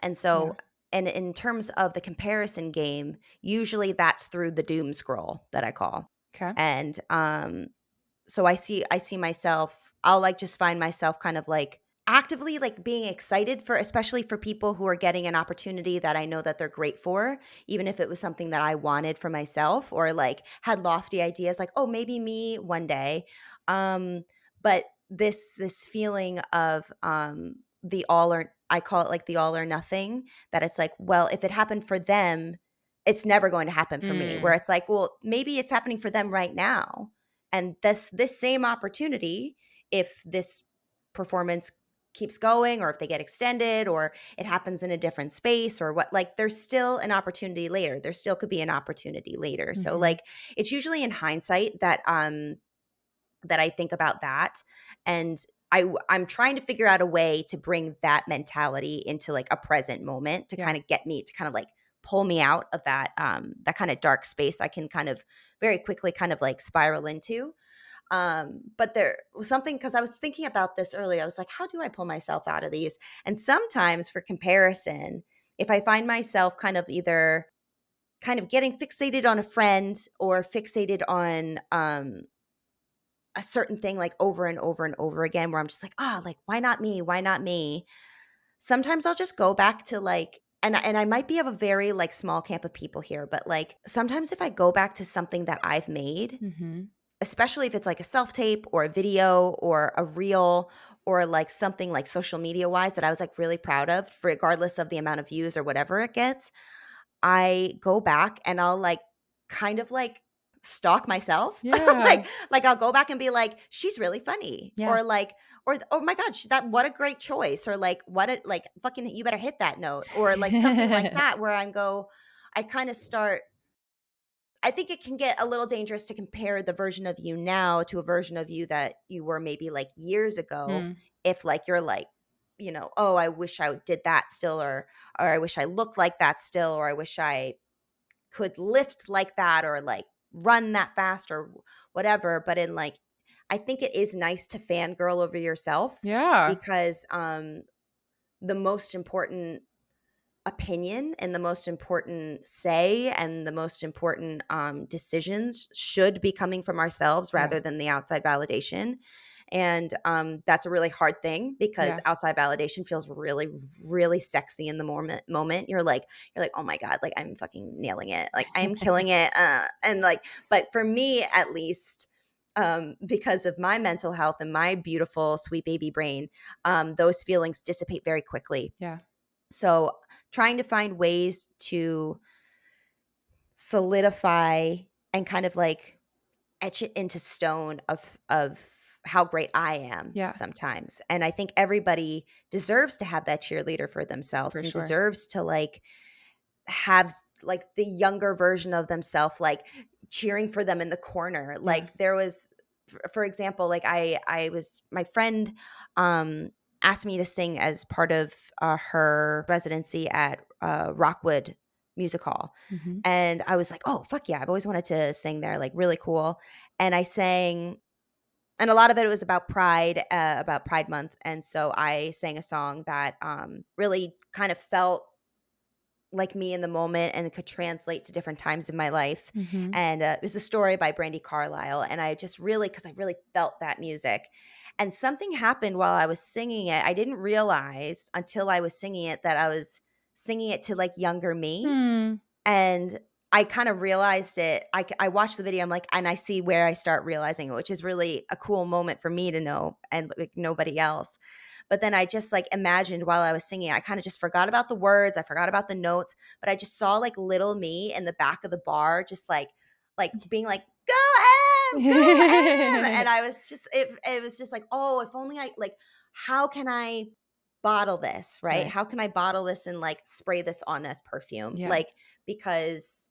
and 0.00 0.16
so. 0.16 0.46
Yeah. 0.46 0.64
And 0.90 1.06
in 1.06 1.34
terms 1.34 1.68
of 1.76 1.92
the 1.92 2.00
comparison 2.00 2.72
game, 2.72 3.18
usually 3.42 3.92
that's 3.92 4.28
through 4.28 4.52
the 4.52 4.62
doom 4.62 4.94
scroll 4.94 5.44
that 5.52 5.62
I 5.62 5.70
call. 5.70 6.10
Okay. 6.34 6.50
And 6.56 6.98
um, 7.10 7.66
so 8.26 8.46
I 8.46 8.54
see 8.54 8.84
I 8.90 8.96
see 8.96 9.18
myself. 9.18 9.92
I'll 10.02 10.20
like 10.20 10.38
just 10.38 10.58
find 10.58 10.80
myself 10.80 11.20
kind 11.20 11.36
of 11.36 11.46
like 11.46 11.80
actively 12.08 12.58
like 12.58 12.82
being 12.82 13.04
excited 13.04 13.60
for 13.60 13.76
especially 13.76 14.22
for 14.22 14.38
people 14.38 14.72
who 14.72 14.86
are 14.86 14.96
getting 14.96 15.26
an 15.26 15.36
opportunity 15.36 15.98
that 15.98 16.16
I 16.16 16.24
know 16.24 16.40
that 16.40 16.56
they're 16.56 16.68
great 16.68 16.98
for 16.98 17.38
even 17.66 17.86
if 17.86 18.00
it 18.00 18.08
was 18.08 18.18
something 18.18 18.50
that 18.50 18.62
I 18.62 18.74
wanted 18.74 19.18
for 19.18 19.28
myself 19.28 19.92
or 19.92 20.14
like 20.14 20.42
had 20.62 20.82
lofty 20.82 21.20
ideas 21.20 21.58
like 21.58 21.70
oh 21.76 21.86
maybe 21.86 22.18
me 22.18 22.56
one 22.56 22.86
day 22.86 23.26
um 23.68 24.24
but 24.62 24.84
this 25.10 25.54
this 25.58 25.86
feeling 25.86 26.38
of 26.54 26.90
um 27.02 27.56
the 27.82 28.06
all 28.08 28.32
or 28.32 28.54
I 28.70 28.80
call 28.80 29.02
it 29.02 29.10
like 29.10 29.26
the 29.26 29.36
all 29.36 29.54
or 29.54 29.66
nothing 29.66 30.24
that 30.52 30.62
it's 30.62 30.78
like 30.78 30.92
well 30.98 31.28
if 31.30 31.44
it 31.44 31.50
happened 31.50 31.86
for 31.86 31.98
them 31.98 32.56
it's 33.04 33.26
never 33.26 33.50
going 33.50 33.66
to 33.66 33.72
happen 33.72 34.00
for 34.00 34.08
mm. 34.08 34.18
me 34.18 34.38
where 34.40 34.54
it's 34.54 34.68
like 34.68 34.88
well 34.88 35.18
maybe 35.22 35.58
it's 35.58 35.70
happening 35.70 35.98
for 35.98 36.10
them 36.10 36.30
right 36.30 36.54
now 36.54 37.10
and 37.52 37.76
this 37.82 38.06
this 38.06 38.40
same 38.40 38.64
opportunity 38.64 39.56
if 39.90 40.22
this 40.24 40.62
performance 41.12 41.70
keeps 42.18 42.38
going 42.38 42.80
or 42.80 42.90
if 42.90 42.98
they 42.98 43.06
get 43.06 43.20
extended 43.20 43.86
or 43.88 44.12
it 44.36 44.46
happens 44.46 44.82
in 44.82 44.90
a 44.90 44.96
different 44.96 45.32
space 45.32 45.80
or 45.80 45.92
what 45.92 46.12
like 46.12 46.36
there's 46.36 46.60
still 46.60 46.98
an 46.98 47.12
opportunity 47.12 47.68
later 47.68 48.00
there 48.00 48.12
still 48.12 48.34
could 48.34 48.48
be 48.48 48.60
an 48.60 48.70
opportunity 48.70 49.36
later 49.38 49.72
mm-hmm. 49.72 49.80
so 49.80 49.96
like 49.96 50.20
it's 50.56 50.72
usually 50.72 51.02
in 51.02 51.10
hindsight 51.10 51.78
that 51.80 52.00
um 52.06 52.56
that 53.44 53.60
i 53.60 53.68
think 53.70 53.92
about 53.92 54.20
that 54.20 54.62
and 55.06 55.38
I 55.70 55.84
I'm 56.08 56.26
trying 56.26 56.56
to 56.56 56.62
figure 56.62 56.86
out 56.86 57.02
a 57.02 57.06
way 57.06 57.44
to 57.48 57.56
bring 57.56 57.94
that 58.02 58.24
mentality 58.26 59.02
into 59.04 59.32
like 59.32 59.48
a 59.50 59.56
present 59.56 60.02
moment 60.02 60.48
to 60.48 60.56
yeah. 60.56 60.64
kind 60.64 60.78
of 60.78 60.86
get 60.86 61.06
me 61.06 61.22
to 61.22 61.32
kind 61.32 61.46
of 61.46 61.54
like 61.54 61.68
pull 62.02 62.24
me 62.24 62.40
out 62.40 62.64
of 62.72 62.80
that 62.84 63.12
um 63.18 63.52
that 63.64 63.76
kind 63.76 63.90
of 63.90 64.00
dark 64.00 64.24
space 64.24 64.60
I 64.60 64.68
can 64.68 64.88
kind 64.88 65.08
of 65.08 65.22
very 65.60 65.78
quickly 65.78 66.12
kind 66.12 66.32
of 66.32 66.40
like 66.40 66.60
spiral 66.60 67.06
into. 67.06 67.54
Um, 68.10 68.62
but 68.76 68.94
there 68.94 69.18
was 69.34 69.48
something 69.48 69.76
because 69.76 69.94
I 69.94 70.00
was 70.00 70.18
thinking 70.18 70.46
about 70.46 70.76
this 70.76 70.94
earlier. 70.94 71.22
I 71.22 71.26
was 71.26 71.38
like, 71.38 71.50
how 71.50 71.66
do 71.66 71.80
I 71.82 71.88
pull 71.88 72.04
myself 72.04 72.48
out 72.48 72.64
of 72.64 72.72
these? 72.72 72.98
And 73.26 73.38
sometimes 73.38 74.08
for 74.08 74.20
comparison, 74.20 75.22
if 75.58 75.70
I 75.70 75.80
find 75.80 76.06
myself 76.06 76.56
kind 76.56 76.76
of 76.76 76.88
either 76.88 77.46
kind 78.20 78.38
of 78.38 78.48
getting 78.48 78.76
fixated 78.78 79.26
on 79.26 79.38
a 79.38 79.42
friend 79.42 79.96
or 80.18 80.42
fixated 80.42 81.02
on 81.06 81.60
um 81.70 82.22
a 83.36 83.42
certain 83.42 83.76
thing 83.76 83.96
like 83.96 84.14
over 84.18 84.46
and 84.46 84.58
over 84.58 84.84
and 84.84 84.96
over 84.98 85.22
again 85.22 85.52
where 85.52 85.60
I'm 85.60 85.68
just 85.68 85.82
like, 85.82 85.94
ah, 85.98 86.18
oh, 86.18 86.22
like 86.24 86.38
why 86.46 86.58
not 86.60 86.80
me? 86.80 87.02
Why 87.02 87.20
not 87.20 87.42
me? 87.42 87.86
Sometimes 88.58 89.06
I'll 89.06 89.14
just 89.14 89.36
go 89.36 89.54
back 89.54 89.84
to 89.86 90.00
like 90.00 90.40
and 90.62 90.74
and 90.74 90.96
I 90.96 91.04
might 91.04 91.28
be 91.28 91.38
of 91.38 91.46
a 91.46 91.52
very 91.52 91.92
like 91.92 92.12
small 92.12 92.42
camp 92.42 92.64
of 92.64 92.72
people 92.72 93.00
here, 93.00 93.26
but 93.26 93.46
like 93.46 93.76
sometimes 93.86 94.32
if 94.32 94.42
I 94.42 94.48
go 94.48 94.72
back 94.72 94.94
to 94.94 95.04
something 95.04 95.44
that 95.44 95.60
I've 95.62 95.88
made, 95.88 96.38
mm-hmm 96.42 96.84
especially 97.20 97.66
if 97.66 97.74
it's 97.74 97.86
like 97.86 98.00
a 98.00 98.04
self 98.04 98.32
tape 98.32 98.66
or 98.72 98.84
a 98.84 98.88
video 98.88 99.50
or 99.58 99.92
a 99.96 100.04
reel 100.04 100.70
or 101.06 101.24
like 101.24 101.48
something 101.50 101.90
like 101.90 102.06
social 102.06 102.38
media 102.38 102.68
wise 102.68 102.94
that 102.96 103.04
I 103.04 103.10
was 103.10 103.20
like 103.20 103.38
really 103.38 103.56
proud 103.56 103.88
of, 103.88 104.06
regardless 104.22 104.78
of 104.78 104.90
the 104.90 104.98
amount 104.98 105.20
of 105.20 105.28
views 105.28 105.56
or 105.56 105.62
whatever 105.62 106.00
it 106.00 106.12
gets, 106.12 106.52
I 107.22 107.74
go 107.80 108.00
back 108.00 108.40
and 108.44 108.60
I'll 108.60 108.76
like 108.76 109.00
kind 109.48 109.78
of 109.78 109.90
like 109.90 110.20
stalk 110.62 111.08
myself. 111.08 111.60
Yeah. 111.64 111.76
like 111.76 112.26
like 112.50 112.64
I'll 112.64 112.76
go 112.76 112.92
back 112.92 113.10
and 113.10 113.18
be 113.18 113.30
like, 113.30 113.58
she's 113.70 113.98
really 113.98 114.20
funny. 114.20 114.72
Yeah. 114.76 114.90
Or 114.90 115.02
like, 115.02 115.34
or 115.66 115.78
oh 115.90 116.00
my 116.00 116.14
God, 116.14 116.34
she, 116.34 116.48
that 116.48 116.68
what 116.68 116.86
a 116.86 116.90
great 116.90 117.18
choice. 117.18 117.66
Or 117.66 117.76
like, 117.76 118.02
what 118.06 118.30
a 118.30 118.40
like 118.44 118.64
fucking 118.82 119.06
you 119.08 119.24
better 119.24 119.36
hit 119.36 119.58
that 119.60 119.80
note. 119.80 120.06
Or 120.16 120.36
like 120.36 120.52
something 120.52 120.90
like 120.90 121.14
that 121.14 121.38
where 121.38 121.52
I 121.52 121.70
go, 121.70 122.08
I 122.54 122.62
kind 122.62 122.90
of 122.90 122.96
start 122.96 123.42
I 124.62 124.70
think 124.70 124.90
it 124.90 125.02
can 125.02 125.16
get 125.16 125.40
a 125.40 125.46
little 125.46 125.66
dangerous 125.66 126.04
to 126.06 126.14
compare 126.14 126.62
the 126.62 126.72
version 126.72 127.06
of 127.06 127.16
you 127.18 127.36
now 127.36 127.82
to 127.84 127.98
a 128.00 128.02
version 128.02 128.36
of 128.36 128.50
you 128.50 128.66
that 128.66 128.96
you 129.08 129.24
were 129.24 129.40
maybe 129.40 129.70
like 129.70 129.88
years 129.96 130.36
ago. 130.38 130.68
Mm. 130.68 130.96
If 131.24 131.44
like 131.44 131.62
you're 131.68 131.80
like, 131.80 132.08
you 132.58 132.72
know, 132.72 132.90
oh, 132.96 133.14
I 133.16 133.28
wish 133.28 133.60
I 133.60 133.74
did 133.86 134.00
that 134.04 134.30
still, 134.32 134.60
or 134.60 134.88
or 135.18 135.26
I 135.28 135.38
wish 135.38 135.58
I 135.58 135.64
looked 135.64 135.96
like 135.98 136.18
that 136.18 136.40
still, 136.40 136.72
or 136.72 136.88
I 136.88 136.92
wish 136.94 137.18
I 137.18 137.54
could 138.32 138.58
lift 138.58 139.08
like 139.08 139.36
that, 139.36 139.64
or 139.64 139.80
like 139.80 140.06
run 140.32 140.72
that 140.72 140.90
fast, 140.92 141.30
or 141.30 141.50
whatever. 141.92 142.42
But 142.46 142.58
in 142.58 142.74
like, 142.74 142.96
I 143.50 143.58
think 143.58 143.82
it 143.82 143.94
is 143.94 144.14
nice 144.16 144.46
to 144.48 144.58
fangirl 144.58 145.24
over 145.24 145.38
yourself 145.38 146.00
Yeah. 146.02 146.54
because 146.54 147.06
um 147.10 147.62
the 148.40 148.54
most 148.54 148.94
important 148.94 149.62
opinion 150.48 151.14
and 151.18 151.34
the 151.34 151.38
most 151.38 151.68
important 151.68 152.46
say 152.46 153.10
and 153.12 153.46
the 153.46 153.52
most 153.52 153.82
important 153.82 154.42
um, 154.50 154.86
decisions 154.86 155.68
should 155.72 156.20
be 156.20 156.32
coming 156.32 156.62
from 156.62 156.78
ourselves 156.78 157.32
Yeah. 157.36 157.48
rather 157.48 157.60
than 157.60 157.78
the 157.78 157.88
outside 157.88 158.24
validation 158.24 158.96
and 159.50 159.94
um, 160.04 160.42
that's 160.46 160.66
a 160.66 160.70
really 160.70 160.88
hard 160.88 161.20
thing 161.22 161.56
because 161.58 161.98
Yeah. 161.98 162.00
outside 162.04 162.36
validation 162.36 162.86
feels 162.86 163.08
really 163.08 163.48
really 163.84 164.18
sexy 164.18 164.68
in 164.68 164.78
the 164.78 164.84
moment 164.84 165.22
moment 165.28 165.68
you're 165.68 165.82
like 165.82 166.04
you're 166.34 166.42
like 166.44 166.52
oh 166.56 166.62
my 166.62 166.76
god 166.76 166.98
like 167.02 167.12
i'm 167.16 167.34
fucking 167.36 167.72
nailing 167.80 168.10
it 168.10 168.28
like 168.34 168.48
i'm 168.54 168.74
killing 168.82 169.08
it 169.08 169.30
uh, 169.36 169.66
and 169.82 170.00
like 170.00 170.24
but 170.48 170.66
for 170.72 170.84
me 170.84 171.22
at 171.34 171.52
least 171.52 172.08
um, 172.56 172.96
because 173.06 173.46
of 173.46 173.56
my 173.56 173.78
mental 173.78 174.10
health 174.12 174.36
and 174.40 174.52
my 174.52 174.74
beautiful 174.74 175.38
sweet 175.38 175.64
baby 175.64 175.90
brain 175.90 176.28
um, 176.64 176.94
those 176.96 177.22
feelings 177.22 177.62
dissipate 177.62 178.04
very 178.04 178.22
quickly 178.22 178.74
Yeah. 178.78 179.00
So 179.50 179.92
trying 180.32 180.56
to 180.58 180.62
find 180.64 180.98
ways 180.98 181.48
to 181.58 182.20
solidify 183.54 184.76
and 185.12 185.26
kind 185.26 185.46
of 185.46 185.56
like 185.56 186.00
etch 186.62 186.82
it 186.82 186.92
into 186.94 187.18
stone 187.18 187.80
of 187.88 188.18
of 188.28 188.98
how 189.06 189.24
great 189.24 189.50
I 189.54 189.76
am 189.78 190.14
Yeah. 190.14 190.30
sometimes. 190.30 191.00
And 191.10 191.24
I 191.24 191.30
think 191.30 191.52
everybody 191.56 192.26
deserves 192.50 192.98
to 192.98 193.06
have 193.06 193.26
that 193.26 193.42
cheerleader 193.42 193.90
for 193.90 194.04
themselves 194.04 194.56
For 194.56 194.62
and 194.62 194.72
sure. 194.72 194.72
deserves 194.72 195.26
to 195.28 195.42
like 195.42 195.82
have 196.68 197.16
like 197.42 197.74
the 197.76 197.86
younger 197.86 198.34
version 198.34 198.74
of 198.74 198.88
themselves 198.88 199.40
like 199.40 199.66
cheering 200.10 200.48
for 200.48 200.64
them 200.64 200.80
in 200.80 200.90
the 200.90 200.96
corner. 200.98 201.56
Like 201.60 201.96
there 201.98 202.14
was 202.14 202.46
for 203.12 203.24
example, 203.24 203.68
like 203.68 203.84
I 203.84 204.18
I 204.26 204.50
was 204.50 204.82
my 204.90 205.04
friend 205.04 205.54
um 205.96 206.50
asked 206.82 207.06
me 207.06 207.16
to 207.16 207.24
sing 207.24 207.58
as 207.58 207.84
part 207.84 208.12
of 208.12 208.34
uh, 208.62 208.76
her 208.76 209.44
residency 209.48 210.08
at 210.10 210.40
uh, 210.60 210.92
Rockwood 210.94 211.56
Music 211.96 212.22
Hall. 212.22 212.54
Mhm. 212.70 213.00
And 213.04 213.42
I 213.46 213.56
was 213.56 213.70
like, 213.70 213.82
oh, 213.84 214.04
fuck 214.08 214.28
yeah. 214.28 214.40
I've 214.40 214.48
always 214.48 214.66
wanted 214.66 214.84
to 214.86 215.14
sing 215.14 215.40
there, 215.40 215.58
like 215.58 215.72
really 215.74 215.98
cool. 216.00 216.40
And 216.78 216.94
I 216.94 217.02
sang, 217.02 217.78
and 218.60 218.70
a 218.70 218.74
lot 218.74 218.90
of 218.90 218.98
it 218.98 219.08
was 219.08 219.22
about 219.22 219.48
Pride, 219.48 220.04
uh, 220.10 220.36
about 220.38 220.64
Pride 220.64 220.88
Month. 220.88 221.16
And 221.22 221.42
so 221.42 221.72
I 221.76 222.10
sang 222.10 222.38
a 222.38 222.42
song 222.42 222.84
that 222.86 223.16
um, 223.22 223.64
really 223.76 224.14
kind 224.32 224.52
of 224.52 224.58
felt 224.58 225.04
like 226.10 226.34
me 226.34 226.54
in 226.54 226.62
the 226.62 226.68
moment 226.68 227.14
and 227.14 227.30
could 227.32 227.46
translate 227.46 228.04
to 228.04 228.12
different 228.12 228.38
times 228.38 228.70
in 228.70 228.76
my 228.76 228.88
life. 228.88 229.30
Mhm. 229.36 229.74
And 229.74 230.02
uh, 230.02 230.16
it 230.16 230.22
was 230.22 230.36
a 230.36 230.40
story 230.40 230.76
by 230.76 230.90
Brandi 230.90 231.22
Carlile. 231.22 231.82
And 231.82 232.00
I 232.00 232.14
just 232.14 232.38
really, 232.38 232.68
because 232.68 232.86
I 232.86 232.94
really 232.96 233.16
felt 233.34 233.60
that 233.60 233.78
music. 233.78 234.24
And 234.78 234.94
something 234.94 235.32
happened 235.32 235.76
while 235.76 235.94
I 235.94 236.06
was 236.06 236.20
singing 236.20 236.68
it. 236.68 236.84
I 236.84 236.92
didn't 236.94 237.16
realize 237.16 238.10
until 238.14 238.48
I 238.48 238.60
was 238.60 238.78
singing 238.78 239.06
it 239.08 239.22
that 239.24 239.36
I 239.36 239.48
was 239.48 239.80
singing 240.14 240.50
it 240.50 240.62
to 240.64 240.76
like 240.76 240.92
younger 240.96 241.34
me 241.34 241.64
Hmm. 241.64 242.14
and 242.46 243.00
I 243.32 243.44
kind 243.44 243.68
of 243.68 243.82
realized 243.82 244.38
it. 244.38 244.64
I, 244.72 244.86
I 244.98 245.08
watched 245.08 245.36
the 245.36 245.42
video. 245.42 245.62
I'm 245.62 245.68
like, 245.68 245.86
and 245.92 246.08
I 246.08 246.14
see 246.14 246.40
where 246.40 246.66
I 246.66 246.72
start 246.72 247.04
realizing 247.04 247.48
it, 247.48 247.54
which 247.54 247.70
is 247.70 247.84
really 247.84 248.24
a 248.30 248.36
cool 248.36 248.64
moment 248.64 249.02
for 249.02 249.10
me 249.10 249.30
to 249.30 249.40
know 249.40 249.78
and 249.92 250.12
like 250.16 250.32
nobody 250.34 250.78
else. 250.78 251.18
But 251.68 251.82
then 251.82 251.92
I 251.94 252.06
just 252.06 252.32
like 252.32 252.46
imagined 252.52 253.04
while 253.04 253.20
I 253.20 253.32
was 253.32 253.44
singing, 253.44 253.70
I 253.70 253.80
kind 253.80 253.98
of 253.98 254.04
just 254.04 254.20
forgot 254.20 254.48
about 254.48 254.68
the 254.68 254.74
words. 254.74 255.18
I 255.18 255.22
forgot 255.22 255.48
about 255.50 255.68
the 255.68 255.74
notes, 255.74 256.14
but 256.40 256.48
I 256.48 256.56
just 256.56 256.78
saw 256.78 256.96
like 256.96 257.18
little 257.18 257.54
me 257.54 257.92
in 257.94 258.06
the 258.06 258.14
back 258.14 258.44
of 258.44 258.50
the 258.50 258.60
bar, 258.64 259.04
just 259.04 259.28
like, 259.28 259.50
like 259.98 260.12
being 260.30 260.46
like, 260.46 260.62
go 261.74 261.78
M, 261.80 262.16
go 262.16 262.78
M. 262.78 262.84
and 262.84 263.08
I 263.08 263.26
was 263.26 263.48
just, 263.48 263.68
it, 263.72 263.90
it 264.06 264.22
was 264.22 264.38
just 264.38 264.52
like, 264.52 264.64
oh, 264.72 265.00
if 265.00 265.10
only 265.14 265.38
I 265.38 265.50
like, 265.58 265.74
how 266.12 266.48
can 266.48 266.68
I 266.68 267.06
bottle 267.62 267.96
this, 267.98 268.38
right? 268.42 268.62
Right. 268.64 268.66
How 268.66 268.84
can 268.84 269.00
I 269.00 269.08
bottle 269.08 269.44
this 269.44 269.66
and 269.66 269.80
like 269.80 270.00
spray 270.04 270.42
this 270.42 270.62
on 270.66 270.86
as 270.86 271.00
perfume? 271.02 271.56
Yeah. 271.56 271.68
Like, 271.68 271.88
because 272.26 273.08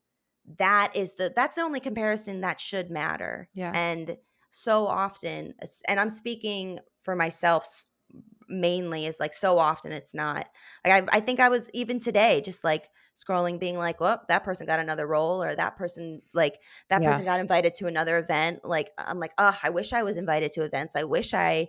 that 0.57 0.95
is 0.95 1.15
the 1.15 1.33
that's 1.35 1.57
the 1.57 1.61
only 1.61 1.79
comparison 1.81 2.39
that 2.41 2.57
should 2.59 2.89
matter 2.89 3.49
Yeah. 3.53 3.71
and 3.75 4.15
so 4.49 4.87
often 4.87 5.53
and 5.89 5.99
i'm 5.99 6.09
speaking 6.09 6.79
for 6.95 7.17
myself 7.17 7.87
mainly 8.47 9.05
is 9.05 9.19
like 9.19 9.33
so 9.33 9.59
often 9.59 9.91
it's 9.91 10.15
not 10.15 10.47
like 10.85 11.03
I, 11.11 11.17
I 11.17 11.19
think 11.19 11.41
i 11.41 11.49
was 11.49 11.69
even 11.73 11.99
today 11.99 12.39
just 12.39 12.63
like 12.63 12.87
scrolling 13.17 13.59
being 13.59 13.77
like 13.79 13.99
well 13.99 14.21
that 14.27 14.43
person 14.43 14.67
got 14.67 14.79
another 14.79 15.07
role 15.07 15.41
or 15.43 15.55
that 15.55 15.75
person 15.75 16.21
like 16.33 16.59
that 16.89 17.01
Yeah. 17.01 17.09
person 17.09 17.25
got 17.25 17.39
invited 17.39 17.73
to 17.75 17.87
another 17.87 18.17
event 18.19 18.59
like 18.63 18.91
uh, 18.97 19.05
i'm 19.07 19.17
like 19.19 19.31
oh 19.39 19.57
i 19.63 19.71
wish 19.71 19.91
i 19.91 20.03
was 20.03 20.17
invited 20.17 20.51
to 20.53 20.61
events 20.63 20.95
i 20.95 21.03
wish 21.03 21.33
i 21.33 21.67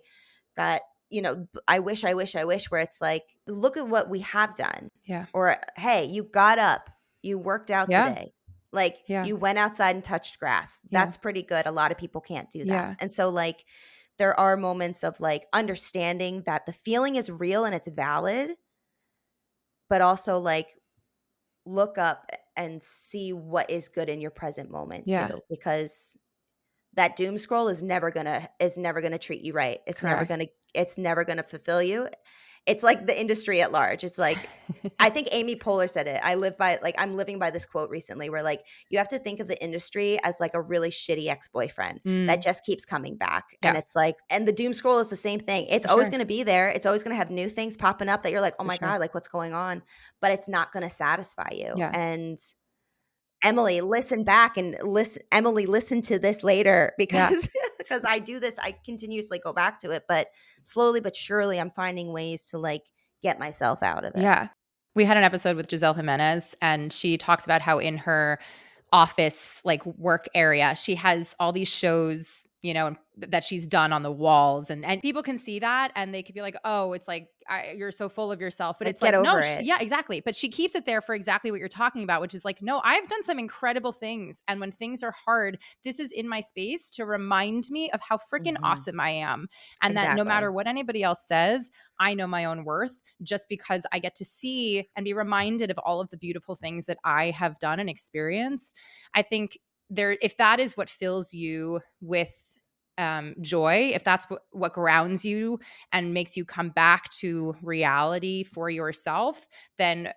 got 0.57 0.83
you 1.09 1.23
know 1.23 1.47
i 1.67 1.79
wish 1.79 2.05
i 2.05 2.13
wish 2.13 2.37
i 2.37 2.45
wish 2.45 2.71
where 2.71 2.83
it's 2.83 3.01
like 3.01 3.25
look 3.47 3.79
at 3.79 3.89
what 3.89 4.11
we 4.11 4.21
have 4.21 4.55
done 4.55 4.91
Yeah. 5.07 5.25
or 5.33 5.57
hey 5.77 6.05
you 6.05 6.23
got 6.23 6.59
up 6.59 6.91
you 7.23 7.39
worked 7.39 7.71
out 7.71 7.89
Yeah. 7.91 8.09
today 8.11 8.35
like 8.71 8.99
Yeah. 9.07 9.25
you 9.25 9.35
went 9.37 9.59
outside 9.59 9.97
and 9.97 10.05
touched 10.05 10.39
grass 10.39 10.83
that's 10.91 11.17
pretty 11.17 11.43
good 11.43 11.67
a 11.67 11.73
lot 11.73 11.93
of 11.93 11.97
people 11.99 12.21
can't 12.21 12.51
do 12.51 12.59
that 12.67 12.67
Yeah. 12.67 12.95
and 13.01 13.11
so 13.11 13.31
like 13.31 13.65
there 14.19 14.39
are 14.39 14.57
moments 14.59 15.03
of 15.03 15.19
like 15.21 15.47
understanding 15.55 16.43
that 16.45 16.67
the 16.67 16.73
feeling 16.75 17.17
is 17.17 17.31
real 17.31 17.65
and 17.65 17.75
it's 17.75 17.89
valid 17.89 18.51
but 19.89 20.03
also 20.03 20.39
like 20.39 20.75
look 21.69 21.99
up 21.99 22.31
and 22.57 22.83
see 22.83 23.33
what 23.33 23.71
is 23.71 23.89
good 23.89 24.09
in 24.09 24.21
your 24.21 24.31
present 24.31 24.71
moment 24.71 25.07
Yeah. 25.07 25.29
too 25.29 25.41
because 25.51 26.17
that 26.95 27.17
doom 27.17 27.39
scroll 27.39 27.69
is 27.69 27.83
never 27.83 28.11
gonna 28.11 28.49
is 28.61 28.79
never 28.79 29.01
gonna 29.01 29.19
treat 29.19 29.43
you 29.43 29.53
right 29.53 29.81
it's 29.87 30.03
never 30.03 30.25
gonna 30.25 30.47
it's 30.75 30.99
never 30.99 31.25
gonna 31.25 31.43
fulfill 31.43 31.83
you 31.83 32.09
it's 32.69 32.83
like 32.85 33.07
the 33.07 33.19
industry 33.21 33.61
at 33.63 33.73
large 33.73 34.05
it's 34.05 34.19
like 34.19 34.39
I 35.01 35.09
think 35.09 35.29
Amy 35.33 35.57
Poehler 35.57 35.89
said 35.89 36.07
it. 36.07 36.21
I 36.23 36.35
live 36.35 36.59
by 36.59 36.79
like 36.83 36.95
I'm 36.99 37.17
living 37.17 37.39
by 37.39 37.51
this 37.51 37.65
quote 37.65 37.89
recently 37.89 38.29
where 38.29 38.43
like 38.43 38.67
you 38.91 38.99
have 38.99 39.09
to 39.09 39.19
think 39.19 39.41
of 39.41 39.49
the 39.49 39.61
industry 39.65 40.19
as 40.23 40.39
like 40.41 40.53
a 40.55 40.61
really 40.61 40.91
shitty 40.91 41.29
ex-boyfriend 41.29 42.01
Mm. 42.05 42.27
that 42.27 42.43
just 42.43 42.65
keeps 42.67 42.85
coming 42.85 43.17
back. 43.17 43.45
And 43.63 43.77
it's 43.79 43.97
like 43.97 44.17
and 44.29 44.47
the 44.47 44.53
doom 44.53 44.73
scroll 44.75 44.99
is 44.99 45.09
the 45.09 45.17
same 45.17 45.41
thing. 45.41 45.67
It's 45.71 45.87
For 45.87 45.93
always 45.93 46.07
sure. 46.09 46.11
going 46.13 46.21
to 46.21 46.27
be 46.27 46.43
there. 46.43 46.69
It's 46.69 46.85
always 46.85 47.03
going 47.03 47.13
to 47.15 47.17
have 47.19 47.31
new 47.31 47.49
things 47.49 47.77
popping 47.79 48.09
up 48.11 48.23
that 48.23 48.31
you're 48.33 48.43
like, 48.43 48.55
"Oh 48.59 48.65
For 48.65 48.69
my 48.69 48.77
sure. 48.77 48.89
god, 48.89 49.01
like 49.01 49.15
what's 49.15 49.29
going 49.29 49.55
on?" 49.55 49.83
But 50.21 50.33
it's 50.33 50.49
not 50.49 50.71
going 50.73 50.83
to 50.83 50.91
satisfy 50.91 51.49
you. 51.53 51.73
Yeah. 51.77 51.91
And 51.95 52.39
Emily, 53.45 53.81
listen 53.81 54.25
back 54.25 54.57
and 54.57 54.77
listen 54.83 55.23
Emily 55.31 55.67
listen 55.67 56.03
to 56.03 56.19
this 56.19 56.43
later 56.43 56.93
because 56.99 57.49
because 57.79 58.05
I 58.07 58.19
do 58.19 58.41
this 58.41 58.59
I 58.59 58.75
continuously 58.85 59.39
go 59.39 59.53
back 59.53 59.79
to 59.81 59.91
it, 59.93 60.05
but 60.09 60.29
slowly 60.63 61.01
but 61.01 61.15
surely 61.15 61.59
I'm 61.61 61.71
finding 61.71 62.13
ways 62.13 62.47
to 62.47 62.59
like 62.59 62.83
get 63.23 63.39
myself 63.39 63.83
out 63.83 64.05
of 64.05 64.15
it. 64.15 64.23
Yeah. 64.23 64.49
We 64.95 65.05
had 65.05 65.17
an 65.17 65.23
episode 65.23 65.57
with 65.57 65.71
Giselle 65.71 65.95
Jimenez, 65.95 66.57
and 66.61 66.93
she 66.93 67.19
talks 67.19 67.45
about 67.45 67.63
how 67.63 67.79
in 67.79 67.99
her 67.99 68.41
office, 68.93 69.61
like 69.65 69.85
work 69.87 70.27
area, 70.35 70.75
she 70.75 70.97
has 70.97 71.37
all 71.39 71.53
these 71.53 71.69
shows, 71.69 72.47
you 72.63 72.75
know, 72.75 72.97
that 73.17 73.45
she's 73.45 73.67
done 73.67 73.93
on 73.93 74.03
the 74.03 74.13
walls, 74.13 74.71
and 74.71 74.85
and 74.85 75.01
people 75.03 75.23
can 75.23 75.39
see 75.39 75.59
that, 75.61 75.93
and 75.95 76.15
they 76.15 76.23
could 76.23 76.35
be 76.35 76.43
like, 76.43 76.57
"Oh, 76.65 76.93
it's 76.93 77.09
like 77.09 77.29
I, 77.49 77.73
you're 77.77 77.93
so 77.93 78.09
full 78.09 78.31
of 78.33 78.41
yourself," 78.41 78.79
but 78.79 78.87
Like, 78.87 78.99
it's 78.99 79.01
get 79.01 79.15
like, 79.15 79.19
no, 79.19 79.39
it. 79.39 79.59
yeah, 79.59 79.79
exactly. 79.81 80.21
But 80.21 80.37
she 80.37 80.49
keeps 80.49 80.75
it 80.75 80.85
there 80.85 81.01
for 81.01 81.15
exactly 81.15 81.51
what 81.51 81.61
you're 81.61 81.69
talking 81.69 82.03
about, 82.03 82.21
which 82.21 82.35
is 82.35 82.45
like, 82.45 82.63
no, 82.63 82.81
I've 82.85 83.09
done 83.09 83.23
some 83.23 83.39
incredible 83.39 83.93
things, 83.93 84.43
and 84.49 84.61
when 84.61 84.73
things 84.73 85.03
are 85.03 85.13
hard, 85.13 85.59
this 85.85 85.99
is 86.01 86.13
in 86.13 86.29
my 86.29 86.41
space 86.41 86.91
to 86.91 87.05
remind 87.05 87.71
me 87.71 87.91
of 87.91 88.01
how 88.01 88.19
freaking 88.19 88.57
Mhm. 88.57 88.59
awesome 88.63 89.01
I 89.01 89.11
am, 89.11 89.49
and 89.83 89.97
that 89.97 90.13
no 90.13 90.25
matter 90.25 90.53
what 90.53 90.67
anybody 90.67 91.03
else 91.03 91.27
says, 91.27 91.71
I 91.99 92.15
know 92.15 92.27
my 92.27 92.45
own 92.45 92.65
worth 92.65 93.01
just 93.23 93.49
because 93.49 93.87
I 93.93 93.99
get 93.99 94.15
to 94.17 94.25
see 94.25 94.89
and 94.97 95.05
be 95.05 95.13
reminded 95.13 95.71
of 95.71 95.79
all 95.79 96.01
of 96.01 96.11
the 96.11 96.17
beautiful 96.17 96.57
things 96.57 96.87
that 96.87 96.99
I 97.05 97.31
have 97.31 97.59
done 97.59 97.81
and 97.81 97.91
experienced. 97.91 98.75
I 99.15 99.23
think 99.23 99.59
there 99.91 100.17
if 100.21 100.37
that 100.37 100.61
is 100.61 100.77
what 100.77 100.91
fills 100.91 101.33
you 101.33 101.81
with 102.01 102.55
um, 102.99 103.37
joy, 103.41 103.93
if 103.95 104.03
that's 104.03 104.29
what, 104.29 104.43
what 104.51 104.73
grounds 104.73 105.25
you 105.25 105.61
and 105.93 106.13
makes 106.13 106.37
you 106.37 106.45
come 106.45 106.71
back 106.71 107.09
to 107.11 107.55
reality 107.63 108.43
for 108.43 108.69
yourself, 108.69 109.47
then 109.79 110.13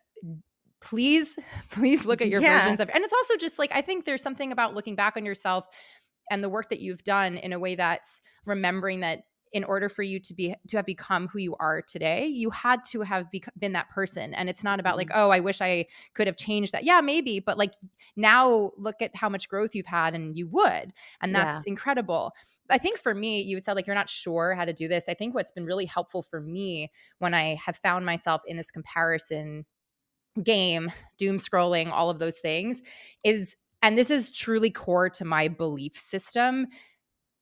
please, 0.82 1.38
please 1.72 2.06
look 2.06 2.22
at 2.22 2.28
your 2.28 2.42
yeah. 2.42 2.62
versions 2.62 2.82
of 2.82 2.90
and 2.94 3.04
it's 3.04 3.14
also 3.14 3.38
just 3.38 3.60
like 3.60 3.72
I 3.74 3.82
think 3.82 4.06
there's 4.06 4.24
something 4.24 4.52
about 4.52 4.74
looking 4.74 4.96
back 4.96 5.16
on 5.16 5.26
yourself 5.26 5.66
and 6.30 6.44
the 6.44 6.50
work 6.50 6.70
that 6.70 6.80
you've 6.80 7.04
done 7.04 7.38
in 7.38 7.54
a 7.54 7.60
way 7.60 7.76
that's 7.76 8.22
remembering 8.46 9.02
that 9.02 9.24
in 9.54 9.64
order 9.64 9.90
for 9.90 10.04
you 10.04 10.20
to 10.20 10.34
be 10.34 10.56
to 10.68 10.78
have 10.78 10.86
become 10.86 11.28
who 11.28 11.40
you 11.40 11.56
are 11.60 11.82
today 11.82 12.26
you 12.26 12.50
had 12.50 12.84
to 12.86 13.02
have 13.02 13.28
been 13.58 13.74
that 13.74 13.90
person 13.90 14.34
and 14.34 14.50
it's 14.50 14.64
not 14.64 14.80
about 14.80 14.98
like 14.98 15.10
mm-hmm. 15.10 15.20
oh 15.20 15.30
i 15.30 15.40
wish 15.40 15.62
i 15.62 15.86
could 16.14 16.28
have 16.28 16.38
changed 16.38 16.72
that 16.72 16.84
yeah 16.84 17.02
maybe 17.02 17.40
but 17.40 17.58
like 17.58 17.74
now 18.16 18.72
look 18.78 19.02
at 19.02 19.16
how 19.16 19.30
much 19.30 19.50
growth 19.50 19.76
you've 19.76 19.86
had 19.86 20.16
and 20.16 20.38
you 20.38 20.48
would 20.48 20.94
and 21.22 21.36
that's 21.36 21.66
yeah. 21.66 21.72
incredible 21.72 22.34
I 22.70 22.78
think 22.78 22.98
for 22.98 23.14
me, 23.14 23.42
you 23.42 23.58
would 23.58 23.66
say 23.66 23.74
like 23.74 23.86
you're 23.86 23.96
not 23.96 24.10
sure 24.10 24.56
how 24.56 24.66
to 24.66 24.72
do 24.72 24.88
this. 24.88 25.10
I 25.10 25.14
think 25.14 25.36
what's 25.36 25.52
been 25.52 25.66
really 25.66 25.86
helpful 25.86 26.22
for 26.22 26.40
me 26.40 26.90
when 27.20 27.34
I 27.34 27.56
have 27.56 27.76
found 27.76 28.06
myself 28.06 28.42
in 28.48 28.58
this 28.58 28.72
comparison 28.72 29.66
game, 30.42 30.92
doom 31.18 31.38
scrolling, 31.38 31.92
all 31.92 32.10
of 32.10 32.20
those 32.20 32.40
things 32.40 32.82
is, 33.24 33.58
and 33.82 33.98
this 33.98 34.10
is 34.10 34.32
truly 34.32 34.70
core 34.70 35.10
to 35.10 35.26
my 35.26 35.48
belief 35.48 35.98
system 35.98 36.68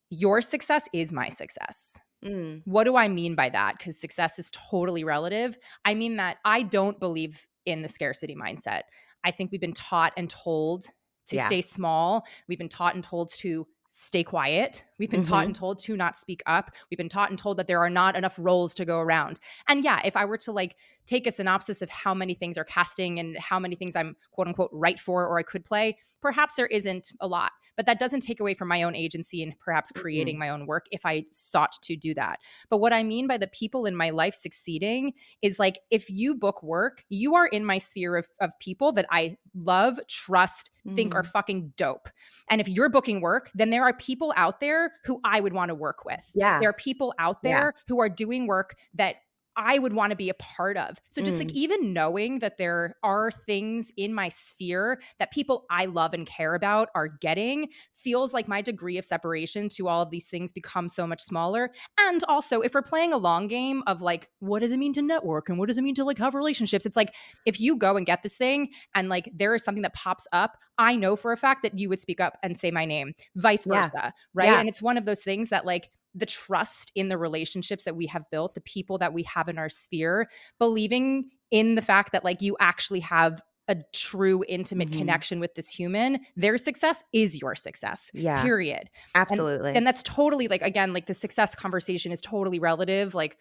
your 0.09 0.41
success 0.41 0.87
is 0.93 1.13
my 1.13 1.29
success. 1.29 1.99
Mm. 2.23 2.61
What 2.65 2.83
do 2.83 2.97
I 2.97 3.07
mean 3.07 3.35
by 3.35 3.49
that? 3.49 3.77
Because 3.77 3.99
success 3.99 4.39
is 4.39 4.51
totally 4.51 5.03
relative. 5.03 5.57
I 5.85 5.95
mean 5.95 6.17
that 6.17 6.37
I 6.43 6.63
don't 6.63 6.99
believe 6.99 7.47
in 7.65 7.81
the 7.81 7.87
scarcity 7.87 8.35
mindset. 8.35 8.81
I 9.23 9.31
think 9.31 9.51
we've 9.51 9.61
been 9.61 9.73
taught 9.73 10.13
and 10.17 10.29
told 10.29 10.85
to 11.27 11.35
yeah. 11.35 11.47
stay 11.47 11.61
small. 11.61 12.25
We've 12.47 12.57
been 12.57 12.69
taught 12.69 12.95
and 12.95 13.03
told 13.03 13.31
to 13.33 13.67
stay 13.89 14.23
quiet. 14.23 14.83
We've 14.99 15.09
been 15.09 15.21
mm-hmm. 15.21 15.31
taught 15.31 15.45
and 15.45 15.55
told 15.55 15.79
to 15.79 15.97
not 15.97 16.17
speak 16.17 16.43
up. 16.45 16.71
We've 16.91 16.97
been 16.97 17.09
taught 17.09 17.29
and 17.29 17.39
told 17.39 17.57
that 17.57 17.67
there 17.67 17.79
are 17.79 17.89
not 17.89 18.15
enough 18.15 18.35
roles 18.37 18.73
to 18.75 18.85
go 18.85 18.99
around. 18.99 19.39
And 19.67 19.83
yeah, 19.83 20.01
if 20.05 20.15
I 20.15 20.25
were 20.25 20.37
to 20.39 20.51
like 20.51 20.75
take 21.05 21.25
a 21.25 21.31
synopsis 21.31 21.81
of 21.81 21.89
how 21.89 22.13
many 22.13 22.33
things 22.33 22.57
are 22.57 22.63
casting 22.63 23.19
and 23.19 23.37
how 23.37 23.59
many 23.59 23.75
things 23.75 23.95
I'm 23.95 24.15
quote 24.31 24.47
unquote 24.47 24.69
right 24.73 24.99
for 24.99 25.25
or 25.25 25.39
I 25.39 25.43
could 25.43 25.65
play, 25.65 25.97
perhaps 26.21 26.55
there 26.55 26.67
isn't 26.67 27.13
a 27.19 27.27
lot. 27.27 27.51
But 27.75 27.85
that 27.85 27.97
doesn't 27.97 28.19
take 28.19 28.41
away 28.41 28.55
from 28.55 28.67
my 28.67 28.83
own 28.83 28.93
agency 28.93 29.41
and 29.41 29.57
perhaps 29.57 29.93
creating 29.93 30.33
mm-hmm. 30.33 30.39
my 30.39 30.49
own 30.49 30.65
work 30.65 30.87
if 30.91 31.05
I 31.05 31.23
sought 31.31 31.81
to 31.83 31.95
do 31.95 32.13
that. 32.15 32.39
But 32.69 32.79
what 32.79 32.91
I 32.91 33.03
mean 33.03 33.25
by 33.25 33.37
the 33.37 33.47
people 33.47 33.85
in 33.85 33.95
my 33.95 34.09
life 34.09 34.33
succeeding 34.33 35.13
is 35.41 35.59
like 35.59 35.79
if 35.89 36.09
you 36.09 36.35
book 36.35 36.61
work, 36.61 37.05
you 37.07 37.35
are 37.35 37.47
in 37.47 37.63
my 37.63 37.77
sphere 37.77 38.17
of, 38.17 38.27
of 38.41 38.51
people 38.59 38.91
that 38.93 39.05
I 39.09 39.37
love, 39.55 39.97
trust, 40.09 40.71
mm-hmm. 40.85 40.95
think 40.95 41.15
are 41.15 41.21
mm-hmm. 41.21 41.31
fucking 41.31 41.73
dope. 41.77 42.09
And 42.49 42.59
if 42.59 42.67
you're 42.67 42.89
booking 42.89 43.21
work, 43.21 43.49
then 43.53 43.69
there 43.69 43.83
are 43.83 43.93
people 43.93 44.33
out 44.35 44.59
there 44.59 44.88
who 45.05 45.19
I 45.23 45.39
would 45.39 45.53
want 45.53 45.69
to 45.69 45.75
work 45.75 46.05
with. 46.05 46.31
Yeah. 46.35 46.59
There 46.59 46.69
are 46.69 46.73
people 46.73 47.13
out 47.19 47.41
there 47.43 47.73
yeah. 47.75 47.81
who 47.87 47.99
are 47.99 48.09
doing 48.09 48.47
work 48.47 48.75
that 48.95 49.15
I 49.55 49.79
would 49.79 49.93
want 49.93 50.11
to 50.11 50.15
be 50.15 50.29
a 50.29 50.33
part 50.35 50.77
of. 50.77 50.97
So 51.09 51.21
just 51.21 51.37
mm. 51.37 51.41
like 51.41 51.51
even 51.53 51.93
knowing 51.93 52.39
that 52.39 52.57
there 52.57 52.95
are 53.03 53.31
things 53.31 53.91
in 53.97 54.13
my 54.13 54.29
sphere 54.29 55.01
that 55.19 55.31
people 55.31 55.65
I 55.69 55.85
love 55.85 56.13
and 56.13 56.25
care 56.25 56.55
about 56.55 56.89
are 56.95 57.07
getting 57.07 57.67
feels 57.93 58.33
like 58.33 58.47
my 58.47 58.61
degree 58.61 58.97
of 58.97 59.05
separation 59.05 59.69
to 59.69 59.87
all 59.87 60.01
of 60.01 60.11
these 60.11 60.27
things 60.27 60.51
becomes 60.51 60.95
so 60.95 61.05
much 61.05 61.21
smaller. 61.21 61.71
And 61.99 62.23
also, 62.27 62.61
if 62.61 62.73
we're 62.73 62.81
playing 62.81 63.13
a 63.13 63.17
long 63.17 63.47
game 63.47 63.83
of 63.87 64.01
like, 64.01 64.29
what 64.39 64.59
does 64.59 64.71
it 64.71 64.77
mean 64.77 64.93
to 64.93 65.01
network 65.01 65.49
and 65.49 65.57
what 65.57 65.67
does 65.67 65.77
it 65.77 65.83
mean 65.83 65.95
to 65.95 66.03
like 66.03 66.17
have 66.19 66.35
relationships? 66.35 66.85
It's 66.85 66.95
like 66.95 67.13
if 67.45 67.59
you 67.59 67.75
go 67.75 67.97
and 67.97 68.05
get 68.05 68.23
this 68.23 68.37
thing 68.37 68.69
and 68.95 69.09
like 69.09 69.29
there 69.33 69.53
is 69.55 69.63
something 69.63 69.83
that 69.83 69.93
pops 69.93 70.27
up, 70.31 70.57
I 70.77 70.95
know 70.95 71.17
for 71.17 71.33
a 71.33 71.37
fact 71.37 71.63
that 71.63 71.77
you 71.77 71.89
would 71.89 71.99
speak 71.99 72.21
up 72.21 72.37
and 72.41 72.57
say 72.57 72.71
my 72.71 72.85
name, 72.85 73.13
vice 73.35 73.65
versa. 73.65 73.91
Yeah. 73.93 74.11
Right. 74.33 74.45
Yeah. 74.45 74.59
And 74.59 74.69
it's 74.69 74.81
one 74.81 74.97
of 74.97 75.05
those 75.05 75.21
things 75.21 75.49
that 75.49 75.65
like 75.65 75.89
the 76.15 76.25
trust 76.25 76.91
in 76.95 77.09
the 77.09 77.17
relationships 77.17 77.83
that 77.83 77.95
we 77.95 78.05
have 78.07 78.29
built, 78.31 78.55
the 78.55 78.61
people 78.61 78.97
that 78.97 79.13
we 79.13 79.23
have 79.23 79.47
in 79.47 79.57
our 79.57 79.69
sphere, 79.69 80.29
believing 80.57 81.29
in 81.51 81.75
the 81.75 81.81
fact 81.81 82.11
that 82.11 82.23
like 82.23 82.41
you 82.41 82.55
actually 82.59 82.99
have 82.99 83.41
a 83.67 83.77
true 83.93 84.43
intimate 84.47 84.89
mm-hmm. 84.89 84.99
connection 84.99 85.39
with 85.39 85.53
this 85.53 85.69
human, 85.69 86.19
their 86.35 86.57
success 86.57 87.03
is 87.13 87.39
your 87.39 87.53
success. 87.53 88.09
Yeah. 88.13 88.41
Period. 88.41 88.89
Absolutely. 89.13 89.69
And, 89.69 89.77
and 89.77 89.87
that's 89.87 90.01
totally 90.01 90.47
like 90.47 90.63
again, 90.63 90.91
like 90.91 91.05
the 91.05 91.13
success 91.13 91.53
conversation 91.53 92.11
is 92.11 92.19
totally 92.19 92.59
relative. 92.59 93.13
Like 93.13 93.37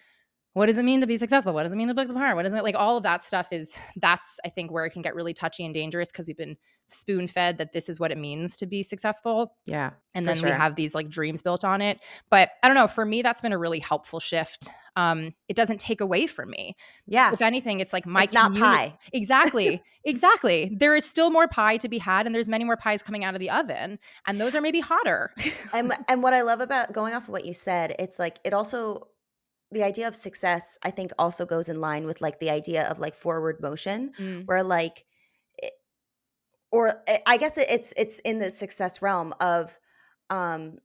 what 0.58 0.66
does 0.66 0.76
it 0.76 0.84
mean 0.84 1.00
to 1.00 1.06
be 1.06 1.16
successful? 1.16 1.52
What 1.52 1.62
does 1.62 1.72
it 1.72 1.76
mean 1.76 1.88
to 1.88 1.94
book 1.94 2.08
the 2.08 2.14
part? 2.14 2.34
What 2.34 2.42
does 2.42 2.52
it 2.52 2.62
like? 2.62 2.74
All 2.74 2.96
of 2.96 3.04
that 3.04 3.22
stuff 3.22 3.52
is 3.52 3.76
that's 3.96 4.40
I 4.44 4.48
think 4.48 4.72
where 4.72 4.84
it 4.84 4.90
can 4.90 5.02
get 5.02 5.14
really 5.14 5.32
touchy 5.32 5.64
and 5.64 5.72
dangerous 5.72 6.10
because 6.10 6.26
we've 6.26 6.36
been 6.36 6.56
spoon 6.88 7.28
fed 7.28 7.58
that 7.58 7.72
this 7.72 7.88
is 7.88 8.00
what 8.00 8.10
it 8.10 8.18
means 8.18 8.56
to 8.56 8.66
be 8.66 8.82
successful. 8.82 9.54
Yeah, 9.66 9.90
and 10.14 10.26
then 10.26 10.36
sure. 10.36 10.50
we 10.50 10.56
have 10.56 10.74
these 10.74 10.94
like 10.94 11.08
dreams 11.08 11.42
built 11.42 11.64
on 11.64 11.80
it. 11.80 12.00
But 12.28 12.50
I 12.62 12.68
don't 12.68 12.74
know. 12.74 12.88
For 12.88 13.04
me, 13.04 13.22
that's 13.22 13.40
been 13.40 13.52
a 13.52 13.58
really 13.58 13.78
helpful 13.78 14.18
shift. 14.18 14.68
Um, 14.96 15.32
it 15.48 15.54
doesn't 15.54 15.78
take 15.78 16.00
away 16.00 16.26
from 16.26 16.50
me. 16.50 16.74
Yeah. 17.06 17.32
If 17.32 17.40
anything, 17.40 17.78
it's 17.78 17.92
like 17.92 18.04
my 18.04 18.24
it's 18.24 18.32
not 18.32 18.52
pie. 18.56 18.98
Exactly. 19.12 19.80
exactly. 20.04 20.74
There 20.76 20.96
is 20.96 21.04
still 21.04 21.30
more 21.30 21.46
pie 21.46 21.76
to 21.76 21.88
be 21.88 21.98
had, 21.98 22.26
and 22.26 22.34
there's 22.34 22.48
many 22.48 22.64
more 22.64 22.76
pies 22.76 23.00
coming 23.00 23.22
out 23.22 23.34
of 23.34 23.38
the 23.38 23.48
oven, 23.50 24.00
and 24.26 24.40
those 24.40 24.56
are 24.56 24.60
maybe 24.60 24.80
hotter. 24.80 25.32
and 25.72 25.94
and 26.08 26.20
what 26.20 26.34
I 26.34 26.40
love 26.40 26.60
about 26.60 26.92
going 26.92 27.14
off 27.14 27.24
of 27.24 27.28
what 27.28 27.44
you 27.44 27.54
said, 27.54 27.94
it's 28.00 28.18
like 28.18 28.40
it 28.44 28.52
also 28.52 29.06
the 29.70 29.82
idea 29.82 30.08
of 30.08 30.14
success 30.14 30.78
i 30.82 30.90
think 30.90 31.12
also 31.18 31.44
goes 31.44 31.68
in 31.68 31.80
line 31.80 32.06
with 32.06 32.20
like 32.20 32.38
the 32.40 32.50
idea 32.50 32.88
of 32.88 32.98
like 32.98 33.14
forward 33.14 33.60
motion 33.60 34.12
mm. 34.18 34.46
where 34.46 34.62
like 34.62 35.04
or 36.70 37.02
eh, 37.06 37.18
i 37.26 37.36
guess 37.36 37.58
it's 37.58 37.92
it's 37.96 38.18
in 38.20 38.38
the 38.38 38.50
success 38.50 39.02
realm 39.02 39.34
of 39.40 39.78
um 40.30 40.78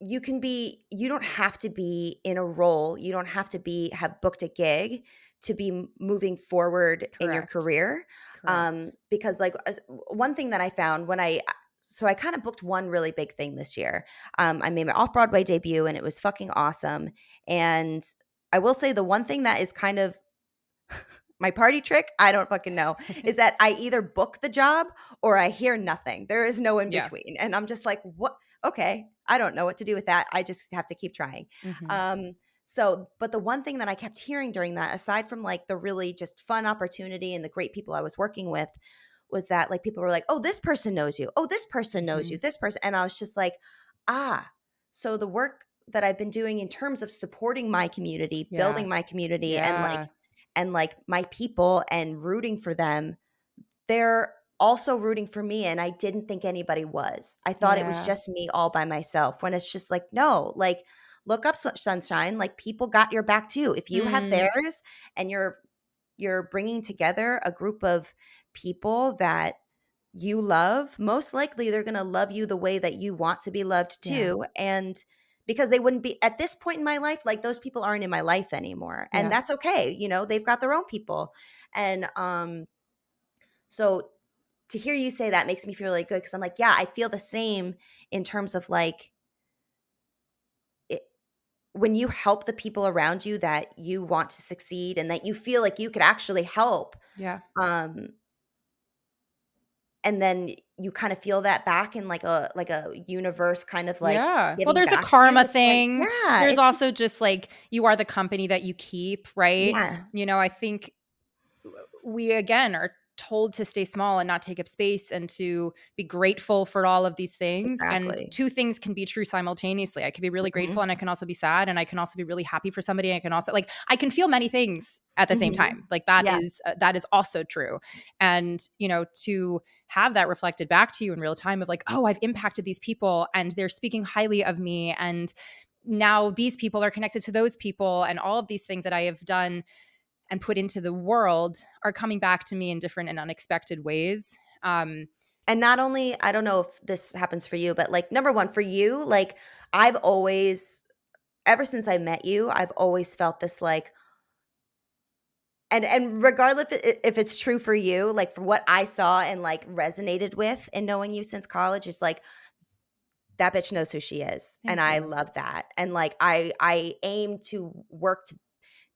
you 0.00 0.20
can 0.20 0.40
be 0.40 0.82
you 0.90 1.08
don't 1.08 1.24
have 1.24 1.58
to 1.58 1.68
be 1.68 2.18
in 2.24 2.36
a 2.36 2.44
role 2.44 2.98
you 2.98 3.12
don't 3.12 3.28
have 3.28 3.48
to 3.48 3.58
be 3.58 3.90
have 3.90 4.20
booked 4.20 4.42
a 4.42 4.48
gig 4.48 5.04
to 5.40 5.54
be 5.54 5.86
moving 5.98 6.36
forward 6.36 7.00
Correct. 7.00 7.16
in 7.20 7.32
your 7.32 7.42
career 7.42 8.06
Correct. 8.44 8.58
um 8.58 8.90
because 9.10 9.40
like 9.40 9.54
one 10.08 10.34
thing 10.34 10.50
that 10.50 10.60
i 10.60 10.70
found 10.70 11.06
when 11.06 11.20
i 11.20 11.40
so 11.84 12.06
I 12.06 12.14
kind 12.14 12.34
of 12.36 12.44
booked 12.44 12.62
one 12.62 12.88
really 12.88 13.10
big 13.10 13.34
thing 13.34 13.56
this 13.56 13.76
year. 13.76 14.06
Um, 14.38 14.62
I 14.62 14.70
made 14.70 14.86
my 14.86 14.92
off 14.92 15.12
Broadway 15.12 15.42
debut 15.42 15.86
and 15.86 15.96
it 15.96 16.02
was 16.02 16.20
fucking 16.20 16.50
awesome. 16.52 17.10
And 17.48 18.04
I 18.52 18.60
will 18.60 18.74
say 18.74 18.92
the 18.92 19.02
one 19.02 19.24
thing 19.24 19.42
that 19.42 19.60
is 19.60 19.72
kind 19.72 19.98
of 19.98 20.16
my 21.40 21.50
party 21.50 21.80
trick, 21.80 22.08
I 22.20 22.30
don't 22.30 22.48
fucking 22.48 22.74
know, 22.74 22.96
is 23.24 23.36
that 23.42 23.56
I 23.58 23.72
either 23.80 24.00
book 24.00 24.38
the 24.40 24.48
job 24.48 24.86
or 25.22 25.36
I 25.36 25.48
hear 25.48 25.76
nothing. 25.76 26.26
There 26.28 26.46
is 26.46 26.60
no 26.60 26.78
in 26.78 26.90
between. 26.90 27.34
Yeah. 27.34 27.44
And 27.44 27.56
I'm 27.56 27.66
just 27.66 27.84
like, 27.84 28.00
what? 28.04 28.36
Okay, 28.64 29.06
I 29.26 29.38
don't 29.38 29.56
know 29.56 29.64
what 29.64 29.78
to 29.78 29.84
do 29.84 29.96
with 29.96 30.06
that. 30.06 30.28
I 30.32 30.44
just 30.44 30.72
have 30.72 30.86
to 30.86 30.94
keep 30.94 31.14
trying. 31.14 31.46
Mm-hmm. 31.64 31.90
Um, 31.90 32.32
so, 32.64 33.08
but 33.18 33.32
the 33.32 33.40
one 33.40 33.64
thing 33.64 33.78
that 33.78 33.88
I 33.88 33.96
kept 33.96 34.20
hearing 34.20 34.52
during 34.52 34.76
that, 34.76 34.94
aside 34.94 35.28
from 35.28 35.42
like 35.42 35.66
the 35.66 35.76
really 35.76 36.12
just 36.12 36.40
fun 36.40 36.64
opportunity 36.64 37.34
and 37.34 37.44
the 37.44 37.48
great 37.48 37.72
people 37.72 37.92
I 37.92 38.02
was 38.02 38.16
working 38.16 38.50
with, 38.50 38.70
was 39.32 39.48
that 39.48 39.70
like 39.70 39.82
people 39.82 40.02
were 40.02 40.10
like, 40.10 40.24
oh, 40.28 40.38
this 40.38 40.60
person 40.60 40.94
knows 40.94 41.18
you. 41.18 41.30
Oh, 41.36 41.46
this 41.46 41.64
person 41.66 42.04
knows 42.04 42.26
mm-hmm. 42.26 42.32
you. 42.32 42.38
This 42.38 42.56
person. 42.56 42.80
And 42.84 42.94
I 42.94 43.02
was 43.02 43.18
just 43.18 43.36
like, 43.36 43.54
ah, 44.06 44.46
so 44.90 45.16
the 45.16 45.26
work 45.26 45.64
that 45.88 46.04
I've 46.04 46.18
been 46.18 46.30
doing 46.30 46.58
in 46.58 46.68
terms 46.68 47.02
of 47.02 47.10
supporting 47.10 47.70
my 47.70 47.88
community, 47.88 48.46
yeah. 48.50 48.58
building 48.58 48.88
my 48.88 49.02
community 49.02 49.48
yeah. 49.48 49.74
and 49.74 49.82
like 49.82 50.08
and 50.54 50.72
like 50.72 50.96
my 51.06 51.24
people 51.30 51.82
and 51.90 52.22
rooting 52.22 52.58
for 52.58 52.74
them, 52.74 53.16
they're 53.88 54.34
also 54.60 54.96
rooting 54.96 55.26
for 55.26 55.42
me 55.42 55.64
and 55.64 55.80
I 55.80 55.90
didn't 55.90 56.28
think 56.28 56.44
anybody 56.44 56.84
was. 56.84 57.38
I 57.44 57.52
thought 57.52 57.78
yeah. 57.78 57.84
it 57.84 57.86
was 57.86 58.06
just 58.06 58.28
me 58.28 58.48
all 58.52 58.70
by 58.70 58.84
myself 58.84 59.42
when 59.42 59.54
it's 59.54 59.70
just 59.70 59.90
like 59.90 60.04
no, 60.12 60.52
like 60.56 60.84
look 61.26 61.46
up 61.46 61.56
sunshine, 61.56 62.38
like 62.38 62.56
people 62.56 62.86
got 62.86 63.12
your 63.12 63.22
back 63.22 63.48
too. 63.48 63.74
If 63.76 63.90
you 63.90 64.02
mm. 64.02 64.10
have 64.10 64.28
theirs 64.30 64.82
and 65.16 65.30
you're 65.30 65.58
you're 66.16 66.44
bringing 66.44 66.82
together 66.82 67.40
a 67.44 67.52
group 67.52 67.82
of 67.82 68.14
people 68.54 69.16
that 69.18 69.54
you 70.12 70.40
love, 70.40 70.98
most 70.98 71.32
likely 71.32 71.70
they're 71.70 71.82
going 71.82 71.94
to 71.94 72.02
love 72.02 72.30
you 72.30 72.46
the 72.46 72.56
way 72.56 72.78
that 72.78 72.94
you 72.94 73.14
want 73.14 73.40
to 73.42 73.50
be 73.50 73.64
loved 73.64 74.02
too. 74.02 74.44
Yeah. 74.56 74.62
And 74.62 74.96
because 75.46 75.70
they 75.70 75.80
wouldn't 75.80 76.02
be 76.02 76.22
at 76.22 76.38
this 76.38 76.54
point 76.54 76.78
in 76.78 76.84
my 76.84 76.98
life, 76.98 77.24
like 77.24 77.42
those 77.42 77.58
people 77.58 77.82
aren't 77.82 78.04
in 78.04 78.10
my 78.10 78.20
life 78.20 78.52
anymore. 78.52 79.08
And 79.12 79.26
yeah. 79.26 79.28
that's 79.30 79.50
okay. 79.50 79.96
You 79.98 80.08
know, 80.08 80.24
they've 80.24 80.44
got 80.44 80.60
their 80.60 80.72
own 80.72 80.84
people. 80.84 81.34
And 81.74 82.08
um, 82.16 82.66
so 83.68 84.10
to 84.68 84.78
hear 84.78 84.94
you 84.94 85.10
say 85.10 85.30
that 85.30 85.46
makes 85.46 85.66
me 85.66 85.72
feel 85.72 85.86
really 85.86 86.04
good 86.04 86.20
because 86.20 86.34
I'm 86.34 86.40
like, 86.40 86.58
yeah, 86.58 86.74
I 86.76 86.84
feel 86.84 87.08
the 87.08 87.18
same 87.18 87.74
in 88.10 88.22
terms 88.22 88.54
of 88.54 88.68
like, 88.68 89.11
when 91.74 91.94
you 91.94 92.08
help 92.08 92.44
the 92.44 92.52
people 92.52 92.86
around 92.86 93.24
you 93.24 93.38
that 93.38 93.72
you 93.76 94.02
want 94.02 94.30
to 94.30 94.42
succeed 94.42 94.98
and 94.98 95.10
that 95.10 95.24
you 95.24 95.34
feel 95.34 95.62
like 95.62 95.78
you 95.78 95.90
could 95.90 96.02
actually 96.02 96.42
help 96.42 96.96
yeah. 97.16 97.40
um 97.60 98.10
and 100.04 100.20
then 100.20 100.50
you 100.78 100.90
kind 100.90 101.12
of 101.12 101.18
feel 101.18 101.42
that 101.42 101.64
back 101.64 101.94
in 101.94 102.08
like 102.08 102.24
a 102.24 102.50
like 102.54 102.70
a 102.70 102.92
universe 103.06 103.64
kind 103.64 103.88
of 103.88 104.00
like 104.00 104.16
yeah. 104.16 104.56
Well 104.64 104.74
there's 104.74 104.90
a 104.90 104.96
karma 104.96 105.44
thing. 105.44 106.00
Like, 106.00 106.08
yeah 106.24 106.40
there's 106.40 106.58
also 106.58 106.90
just 106.90 107.20
like 107.20 107.48
you 107.70 107.84
are 107.84 107.94
the 107.96 108.04
company 108.04 108.48
that 108.48 108.62
you 108.62 108.74
keep 108.74 109.28
right? 109.36 109.70
Yeah. 109.70 109.98
You 110.12 110.26
know 110.26 110.38
i 110.38 110.48
think 110.48 110.92
we 112.04 112.32
again 112.32 112.74
are 112.74 112.92
told 113.16 113.52
to 113.54 113.64
stay 113.64 113.84
small 113.84 114.18
and 114.18 114.26
not 114.26 114.42
take 114.42 114.58
up 114.58 114.68
space 114.68 115.10
and 115.10 115.28
to 115.28 115.72
be 115.96 116.02
grateful 116.04 116.64
for 116.64 116.86
all 116.86 117.04
of 117.04 117.16
these 117.16 117.36
things 117.36 117.80
Exactly. 117.80 117.94
and 118.24 118.30
two 118.30 118.48
things 118.48 118.78
can 118.78 118.94
be 118.94 119.04
true 119.04 119.24
simultaneously 119.24 120.02
i 120.04 120.10
can 120.10 120.22
be 120.22 120.30
really 120.30 120.50
Mhm. 120.50 120.50
grateful 120.50 120.82
and 120.82 120.90
i 120.90 120.94
can 120.94 121.08
also 121.08 121.26
be 121.26 121.34
sad 121.34 121.68
and 121.68 121.78
i 121.78 121.84
can 121.84 121.98
also 121.98 122.16
be 122.16 122.24
really 122.24 122.42
happy 122.42 122.70
for 122.70 122.80
somebody 122.82 123.12
i 123.14 123.20
can 123.20 123.32
also 123.32 123.52
like 123.52 123.68
i 123.88 123.96
can 123.96 124.10
feel 124.10 124.28
many 124.28 124.48
things 124.48 125.00
at 125.18 125.28
the 125.28 125.36
same 125.36 125.52
Mhm. 125.52 125.56
time 125.56 125.86
like 125.90 126.06
that 126.06 126.26
is 126.26 126.60
Yeah. 126.64 126.72
uh, 126.72 126.74
that 126.78 126.96
is 126.96 127.06
also 127.12 127.44
true 127.44 127.78
and 128.20 128.68
you 128.78 128.88
know 128.88 129.04
to 129.14 129.60
have 129.88 130.14
that 130.14 130.28
reflected 130.28 130.68
back 130.68 130.90
to 130.92 131.04
you 131.04 131.12
in 131.12 131.20
real 131.20 131.34
time 131.34 131.62
of 131.62 131.68
like 131.68 131.84
oh 131.88 132.06
i've 132.06 132.18
impacted 132.22 132.64
these 132.64 132.78
people 132.78 133.26
and 133.34 133.52
they're 133.52 133.68
speaking 133.68 134.04
highly 134.04 134.42
of 134.44 134.58
me 134.58 134.94
and 134.98 135.34
now 135.84 136.30
these 136.30 136.56
people 136.56 136.82
are 136.82 136.90
connected 136.90 137.22
to 137.22 137.32
those 137.32 137.56
people 137.56 138.04
and 138.04 138.18
all 138.18 138.38
of 138.38 138.46
these 138.46 138.64
things 138.64 138.84
that 138.84 138.92
i 138.92 139.02
have 139.02 139.20
done 139.24 139.64
and 140.32 140.40
put 140.40 140.58
into 140.58 140.80
the 140.80 140.92
world 140.92 141.58
are 141.84 141.92
coming 141.92 142.18
back 142.18 142.44
to 142.46 142.56
me 142.56 142.72
in 142.72 142.80
different 142.80 143.08
and 143.10 143.20
unexpected 143.20 143.84
ways 143.84 144.36
um 144.64 145.06
And 145.48 145.60
not 145.60 145.78
only, 145.80 146.14
I 146.22 146.32
don't 146.32 146.44
know 146.44 146.60
if 146.60 146.80
this 146.82 147.14
happens 147.14 147.46
for 147.48 147.56
you, 147.56 147.74
but 147.74 147.90
like 147.90 148.12
number 148.12 148.32
one, 148.32 148.48
for 148.48 148.62
you, 148.62 149.04
like 149.04 149.36
I've 149.72 149.96
always, 149.96 150.84
ever 151.46 151.64
since 151.64 151.88
I 151.88 151.98
met 151.98 152.24
you, 152.24 152.50
I've 152.50 152.70
always 152.76 153.16
felt 153.16 153.40
this 153.40 153.60
like, 153.60 153.92
and 155.70 155.84
and 155.84 156.22
regardless 156.22 156.70
if, 156.70 156.84
it, 156.84 157.00
if 157.04 157.18
it's 157.18 157.38
true 157.38 157.58
for 157.58 157.74
you, 157.74 158.12
like 158.12 158.34
for 158.34 158.42
what 158.42 158.62
I 158.68 158.84
saw 158.84 159.20
and 159.22 159.42
like 159.42 159.66
resonated 159.68 160.36
with 160.36 160.68
in 160.72 160.86
knowing 160.86 161.14
you 161.14 161.22
since 161.24 161.46
college, 161.46 161.86
is 161.88 162.02
like 162.02 162.22
that 163.38 163.52
bitch 163.54 163.72
knows 163.72 163.90
who 163.92 164.00
she 164.00 164.22
is, 164.22 164.58
Thank 164.64 164.72
and 164.72 164.80
I 164.80 164.98
love 165.00 165.32
that. 165.34 165.66
And 165.76 165.92
like 165.94 166.14
I 166.20 166.52
I 166.60 166.94
aim 167.02 167.38
to 167.50 167.72
work 167.90 168.26
to 168.26 168.36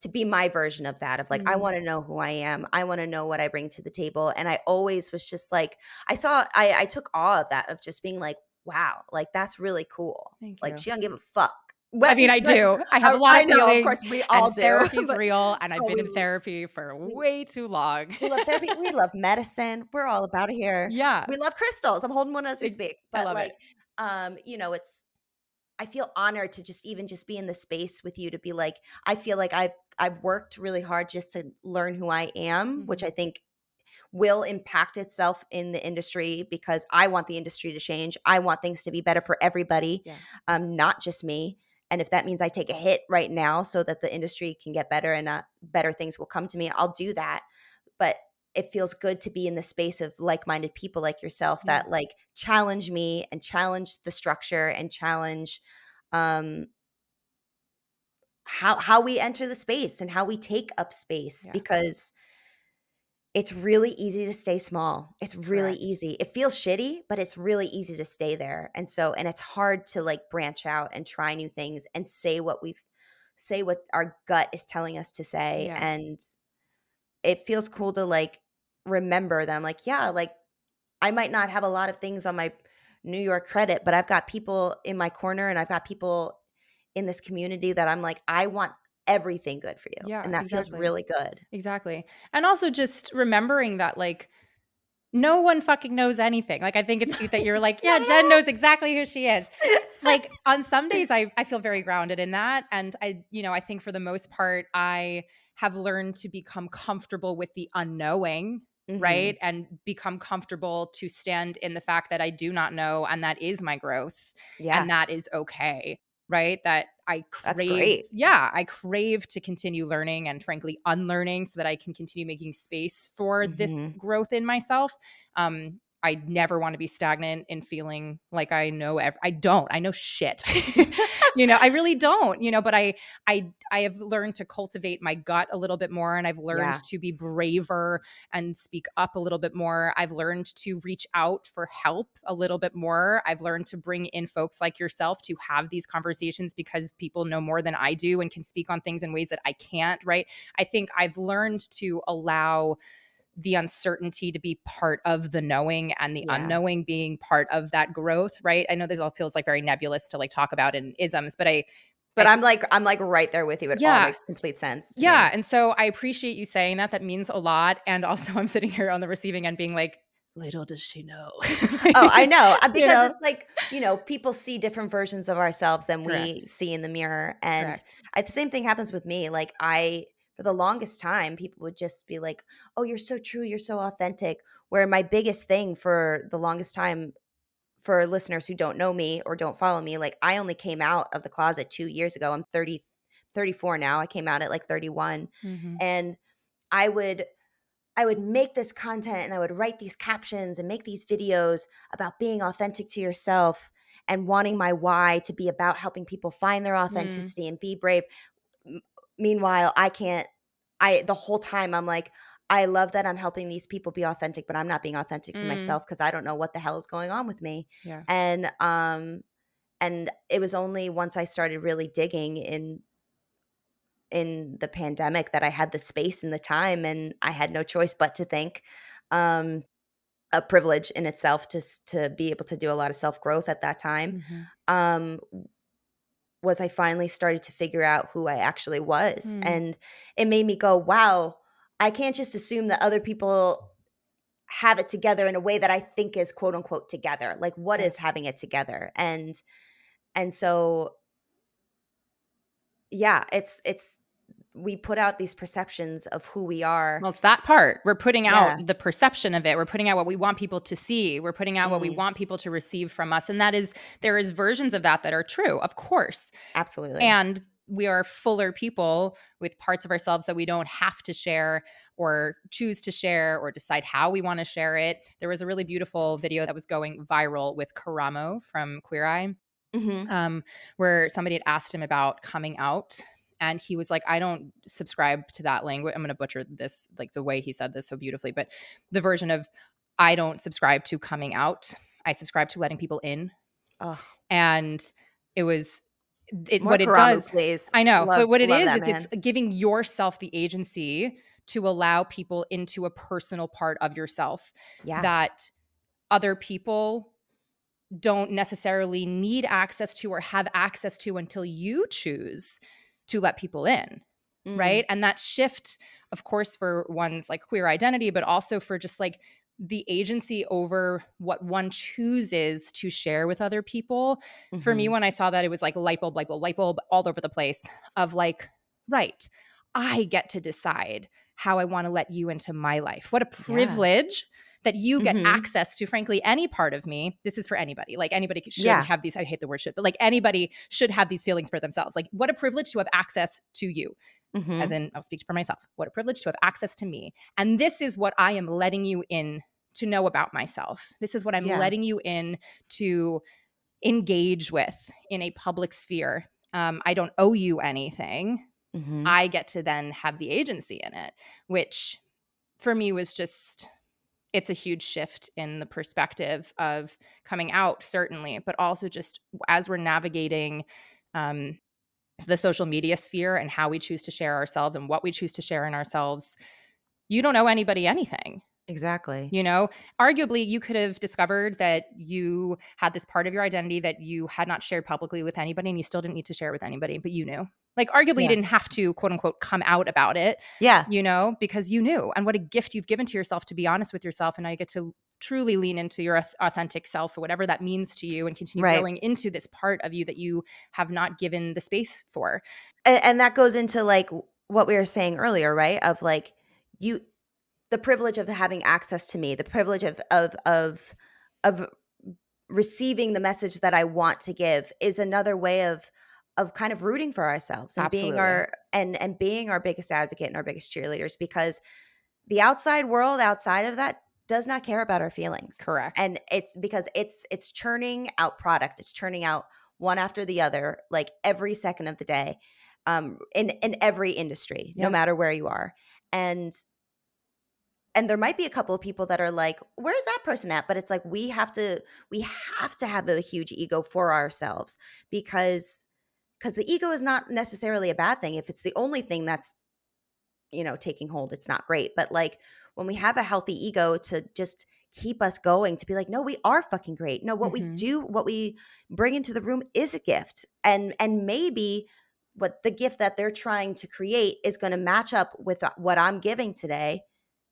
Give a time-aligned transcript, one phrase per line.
[0.06, 1.60] to be my version of that of like I Mhm.
[1.60, 2.66] want to know who I am.
[2.72, 4.32] I want to know what I bring to the table.
[4.36, 5.76] And I always was just like
[6.08, 9.58] I saw I I took awe of that of just being like, wow, like that's
[9.58, 10.36] really cool.
[10.40, 10.78] Thank Like you.
[10.78, 11.54] she don't give a fuck.
[12.02, 12.82] I mean, I do.
[12.92, 15.72] I have a lot I of know, of course, we all do, Therapy's real, and
[15.72, 18.14] I've Oh, been in therapy for we- way too long.
[18.20, 18.68] We love therapy.
[18.78, 19.88] we love medicine.
[19.92, 20.88] We're all about it here.
[20.90, 22.04] yeah, We love crystals.
[22.04, 22.96] I'm holding one as we speak.
[23.14, 23.52] I But love it.
[23.98, 25.04] um, you know, it's
[25.78, 28.52] I feel honored to just even just be in the space with you to be
[28.52, 32.86] like, I feel like I've I've worked really hard just to learn who I am,
[32.86, 33.04] which Mhm.
[33.04, 33.42] I think
[34.12, 38.16] will impact itself in the industry because I want the industry to change.
[38.24, 40.20] I want things to be better for everybody, Yeah.
[40.48, 41.58] um, not just me.
[41.90, 44.72] And if that means I take a hit right now so that the industry can
[44.72, 47.42] get better and uh, better things will come to me, I'll do that.
[47.98, 48.16] But
[48.54, 51.80] it feels good to be in the space of like-minded people like yourself Yeah.
[51.80, 55.60] that like challenge me and challenge the structure and challenge
[56.12, 56.66] um
[58.46, 61.52] how how we enter the space and how we take up space Yeah.
[61.52, 62.12] because
[63.34, 65.14] it's really easy to stay small.
[65.20, 65.80] It's really Correct.
[65.82, 66.16] easy.
[66.18, 68.70] It feels shitty, but it's really easy to stay there.
[68.74, 72.40] And so and it's hard to like branch out and try new things and say
[72.40, 72.80] what we've
[73.34, 75.78] say what our gut is telling us to say Yeah.
[75.84, 76.18] and
[77.22, 78.40] it feels cool to like
[78.86, 80.32] remember that I'm like yeah, like
[81.02, 82.52] I might not have a lot of things on my
[83.04, 86.38] New York credit, but I've got people in my corner and I've got people
[86.96, 88.72] in this community that I'm like I want
[89.06, 90.08] everything good for you.
[90.08, 91.40] Yeah, and that feels really good.
[91.52, 92.04] exactly.
[92.32, 94.28] And also just remembering that like
[95.12, 96.60] no one fucking knows anything.
[96.60, 99.48] Like I think it's cute that you're like, yeah, Jen knows exactly who she is.
[100.02, 103.52] Like on some days I I feel very grounded in that and I you know,
[103.52, 108.62] I think for the most part I have learned to become comfortable with the unknowing
[108.88, 109.00] Mhm.
[109.00, 113.24] right and become comfortable to stand in the fact that i do not know and
[113.24, 114.80] that is my growth Yeah.
[114.80, 120.42] and that is okay right that i crave yeah i crave to continue learning and
[120.42, 123.96] frankly unlearning so that i can continue making space for this Mm-hmm.
[123.96, 124.92] growth in myself
[125.36, 129.66] um I never want to be stagnant in feeling like I know ev- I don't.
[129.70, 130.42] I know shit.
[131.36, 132.94] you know, I really don't, you know, but I
[133.26, 136.76] I I have learned to cultivate my gut a little bit more and I've learned
[136.76, 136.80] Yeah.
[136.90, 139.92] to be braver and speak up a little bit more.
[139.96, 143.22] I've learned to reach out for help a little bit more.
[143.26, 147.40] I've learned to bring in folks like yourself to have these conversations because people know
[147.40, 150.26] more than I do and can speak on things in ways that I can't, right?
[150.58, 152.76] I think I've learned to allow
[153.36, 156.36] the uncertainty to be part of the knowing and the Yeah.
[156.36, 158.64] unknowing being part of that growth, right?
[158.70, 161.46] I know this all feels like very nebulous to like talk about in isms, but
[161.46, 161.64] I
[162.14, 163.70] But I- I'm like I'm like right there with you.
[163.70, 164.94] It all makes complete sense.
[164.94, 165.04] to me.
[165.04, 166.90] yeah, and so I appreciate you saying that.
[166.92, 167.80] That means a lot.
[167.86, 169.98] And also I'm sitting here on the receiving end being like,
[170.34, 171.30] little does she know.
[171.94, 172.56] Oh, I know.
[172.62, 173.06] uh, You Because know?
[173.06, 176.88] it's like, you know, people see different versions of ourselves than we see in the
[176.88, 177.36] mirror.
[177.42, 177.80] And
[178.14, 179.28] I, the same thing happens with me.
[179.30, 180.04] Like I
[180.36, 182.44] for the longest time, people would just be like,
[182.76, 187.14] "Oh, you're so true, you're so authentic." Where my biggest thing for the longest time
[187.78, 191.08] for listeners who don't know me or don't follow me, like I only came out
[191.12, 192.32] of the closet 2 years ago.
[192.32, 192.84] I'm 30
[193.34, 194.00] 34 now.
[194.00, 195.80] I came out at like 31 Mhm.
[195.80, 196.16] and
[196.72, 197.26] I would
[197.96, 201.62] I would make this content and I would write these captions and make these videos
[201.92, 203.70] about being authentic to yourself
[204.08, 208.02] and wanting my why to be about helping people find their authenticity and be brave.
[209.18, 210.26] Meanwhile, I can't
[210.80, 212.12] I the whole time I'm like
[212.50, 215.46] I love that I'm helping these people be authentic, but I'm not being authentic to
[215.46, 215.46] Mm.
[215.46, 217.68] myself because I don't know what the hell is going on with me.
[217.82, 218.06] Yeah.
[218.08, 219.22] And um
[219.80, 222.82] and it was only once I started really digging in
[224.10, 227.62] in the pandemic that I had the space and the time and I had no
[227.64, 228.62] choice but to think
[229.10, 229.62] um
[230.32, 233.62] a privilege in itself to to be able to do a lot of self-growth at
[233.62, 234.50] that time Mhm.
[234.68, 235.20] um
[236.46, 239.42] was I finally started to figure out who I actually was Mm.
[239.42, 239.76] and
[240.16, 241.36] it made me go wow
[241.80, 243.72] I can't just assume that other people
[244.48, 247.36] have it together in a way that I think is quote unquote together.
[247.40, 247.86] Like what Right.
[247.86, 248.92] is having it together?
[248.96, 249.34] And
[250.16, 250.96] and so
[252.90, 253.90] yeah, it's it's
[254.56, 256.98] we put out these perceptions of who we are.
[257.02, 257.82] Well, it's that part.
[257.84, 258.64] We're putting out Yeah.
[258.64, 259.56] the perception of it.
[259.56, 261.20] We're putting out what we want people to see.
[261.20, 261.96] We're putting out what we Mhm.
[261.96, 263.28] want people to receive from us.
[263.28, 266.32] And that is, there is versions of that that are true, of course.
[266.54, 267.02] Absolutely.
[267.02, 271.62] And we are fuller people with parts of ourselves that we don't have to share
[271.96, 275.06] or choose to share or decide how we want to share it.
[275.20, 279.34] There was a really beautiful video that was going viral with Karamo from Queer Eye
[279.74, 280.08] Mhm.
[280.10, 280.44] um,
[280.76, 283.00] where somebody had asked him about coming out.
[283.40, 285.94] And he was like, I don't subscribe to that language.
[285.94, 288.48] I'm going to butcher this, like the way he said this so beautifully, but
[288.92, 289.48] the version of
[289.98, 291.72] I don't subscribe to coming out.
[292.04, 293.30] I subscribe to letting people in.
[293.80, 293.98] Ugh.
[294.30, 294.82] And
[295.34, 295.82] it was,
[296.48, 297.70] it, what it Karamo, does, please.
[297.74, 301.68] I know, Love- but what it is is is it's giving yourself the agency to
[301.68, 304.52] allow people into a personal part of yourself
[304.84, 305.02] yeah.
[305.02, 305.50] that
[306.10, 307.12] other people
[308.00, 312.60] don't necessarily need access to or have access to until you choose
[313.08, 314.00] to let people in
[314.46, 314.58] Mhm.
[314.58, 315.78] right and that shift
[316.12, 319.20] of course for one's like queer identity but also for just like
[319.58, 324.18] the agency over what one chooses to share with other people
[324.60, 324.92] for me Mhm.
[324.92, 327.20] when i saw that it was like light bulb light bulb light bulb all over
[327.20, 327.64] the place
[327.96, 328.48] of like
[328.88, 329.28] right
[329.74, 333.26] i get to decide how i want to let you into my life what a
[333.26, 334.26] privilege
[334.66, 335.24] that you get Mhm.
[335.24, 338.82] access to frankly any part of me this is for anybody like anybody should Yeah.
[338.84, 341.60] have these i hate the word should but like anybody should have these feelings for
[341.60, 343.96] themselves like what a privilege to have access to you
[344.36, 344.60] Mhm.
[344.60, 345.60] as in I'll speak for myself.
[345.76, 347.14] What a privilege to have access to me.
[347.38, 349.40] And this is what I am letting you in
[349.74, 350.92] to know about myself.
[351.00, 351.58] This is what I'm Yeah.
[351.58, 352.36] letting you in
[352.70, 353.22] to
[353.84, 356.28] engage with in a public sphere.
[356.52, 358.46] Um, I don't owe you anything.
[358.74, 359.06] Mhm.
[359.06, 361.14] I get to then have the agency in it,
[361.46, 362.02] which
[362.58, 363.68] for me was just
[364.32, 369.68] it's a huge shift in the perspective of coming out certainly but also just as
[369.68, 370.64] we're navigating
[371.14, 371.58] um,
[372.26, 375.32] the social media sphere and how we choose to share ourselves and what we choose
[375.32, 376.36] to share in ourselves
[377.08, 379.28] you don't owe anybody anything exactly.
[379.32, 379.68] you know
[380.00, 384.26] arguably you could have discovered that you had this part of your identity that you
[384.26, 386.98] had not shared publicly with anybody and you still didn't need to share with anybody
[386.98, 387.46] but you knew
[387.76, 390.84] like arguably you didn't have to quote unquote come out about it Yeah.
[390.88, 392.10] you know, because you knew.
[392.16, 394.36] And what a gift you've given to yourself to be honest with yourself.
[394.38, 397.94] And now you get to truly lean into your authentic self or whatever that means
[397.96, 398.78] to you and continue Right.
[398.78, 402.42] growing into this part of you that you have not given the space for.
[402.86, 404.08] and, and that goes into like
[404.48, 406.32] what we were saying earlier right of like
[406.78, 407.00] you
[407.70, 410.94] the privilege of having access to me the privilege of of of
[411.44, 411.68] of
[412.48, 415.90] receiving the message that i want to give is another way of
[416.36, 420.28] of kind of rooting for ourselves and being our and and being our biggest advocate
[420.28, 421.60] and our biggest cheerleaders because
[422.28, 425.98] the outside world outside of that does not care about our feelings Correct.
[425.98, 429.46] and it's because it's it's churning out product it's churning out
[429.78, 432.36] one after the other like every second of the day
[432.86, 434.84] um in in every industry Yeah.
[434.84, 435.74] no matter where you are
[436.12, 436.52] and
[437.96, 440.68] and there might be a couple of people that are like where's that person at?
[440.68, 442.20] But it's like we have to we
[442.60, 444.78] have to have a huge ego for ourselves
[445.10, 445.84] because
[446.38, 448.34] because the ego is not necessarily a bad thing.
[448.34, 449.56] If it's the only thing that's
[450.52, 451.92] you know taking hold it's not great.
[451.96, 452.38] But like
[452.74, 456.22] when we have a healthy ego to just keep us going to be like no
[456.22, 457.24] we are fucking great.
[457.24, 457.76] No what we Mhm.
[457.76, 458.58] do what we
[458.90, 460.44] bring into the room is a gift.
[460.64, 461.88] And and maybe
[462.34, 465.70] what the gift that they're trying to create is going to match up with uh,
[465.78, 467.00] what i'm giving today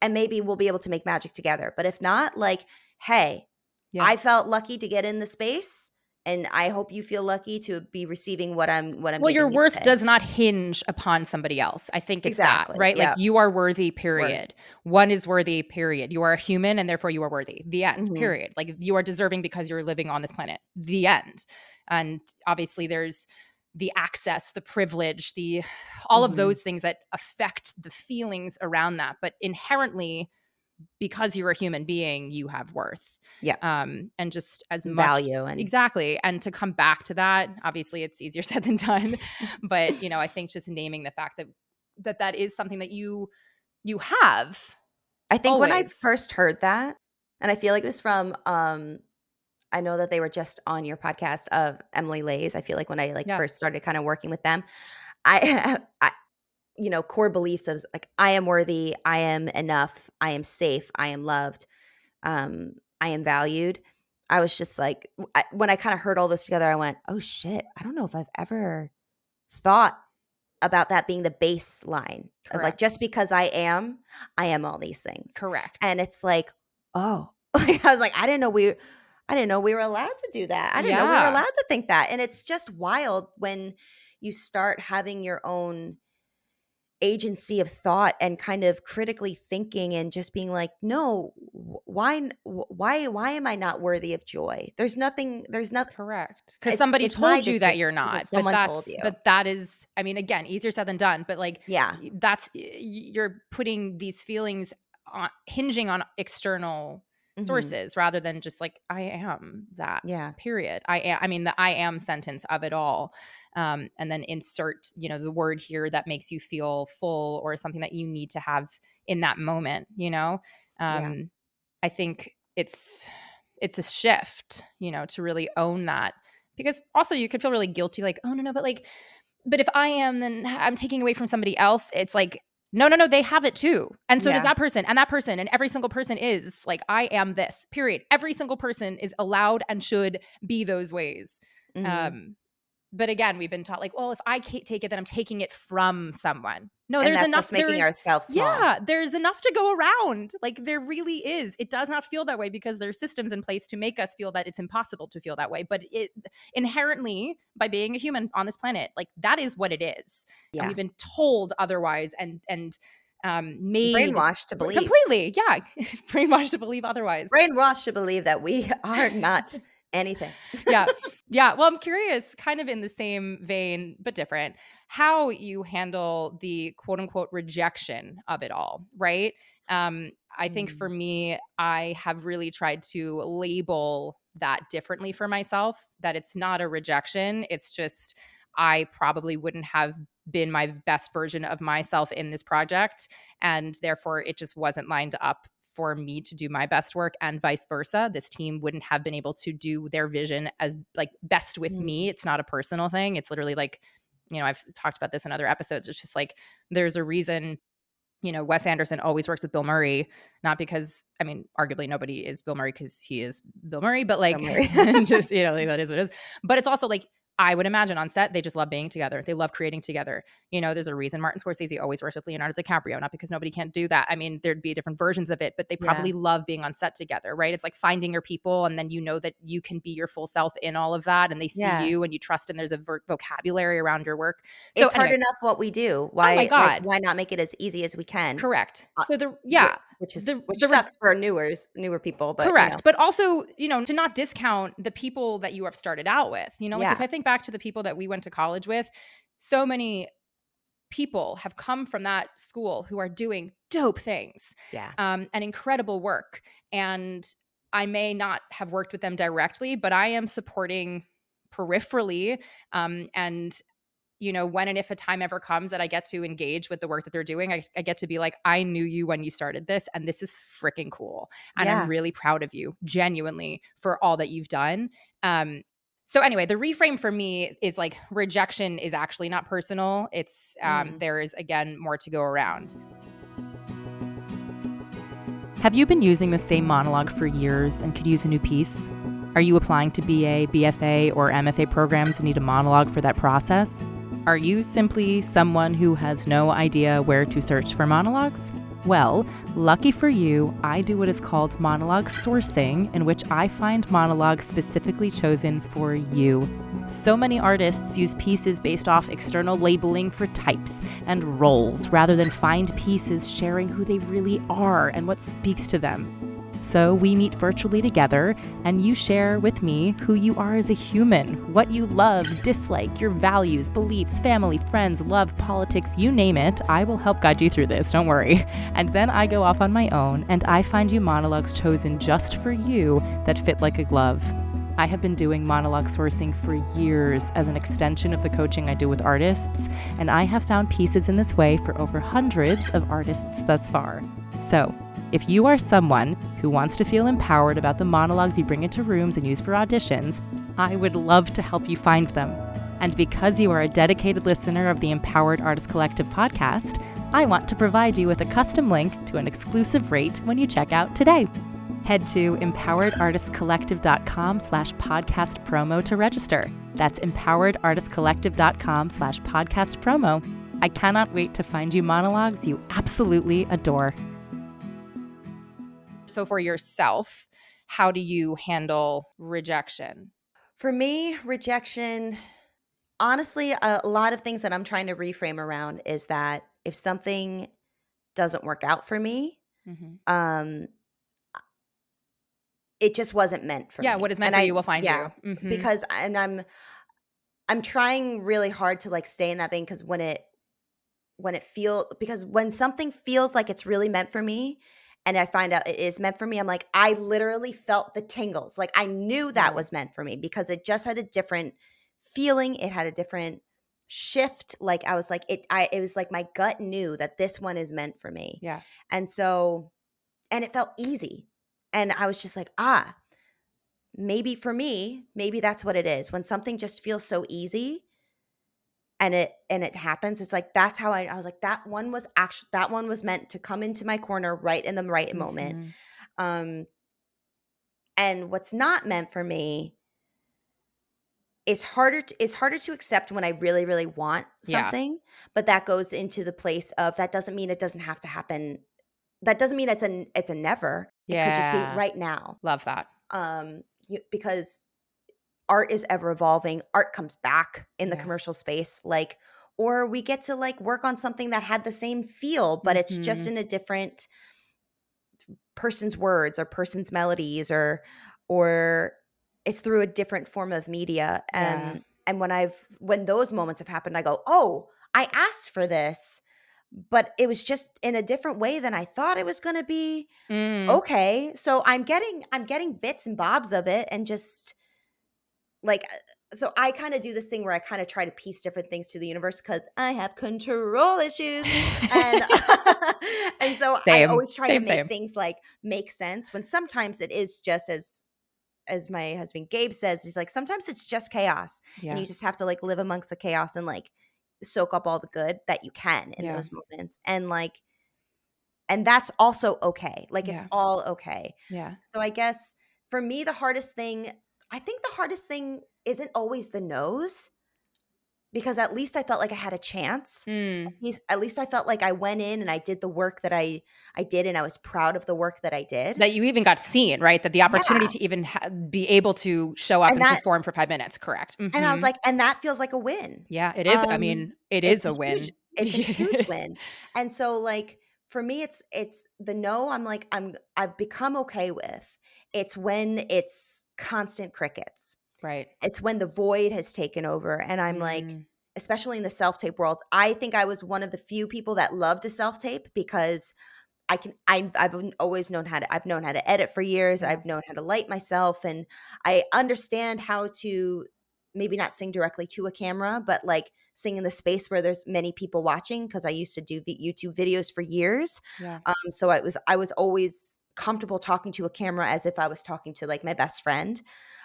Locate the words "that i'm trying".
384.42-384.86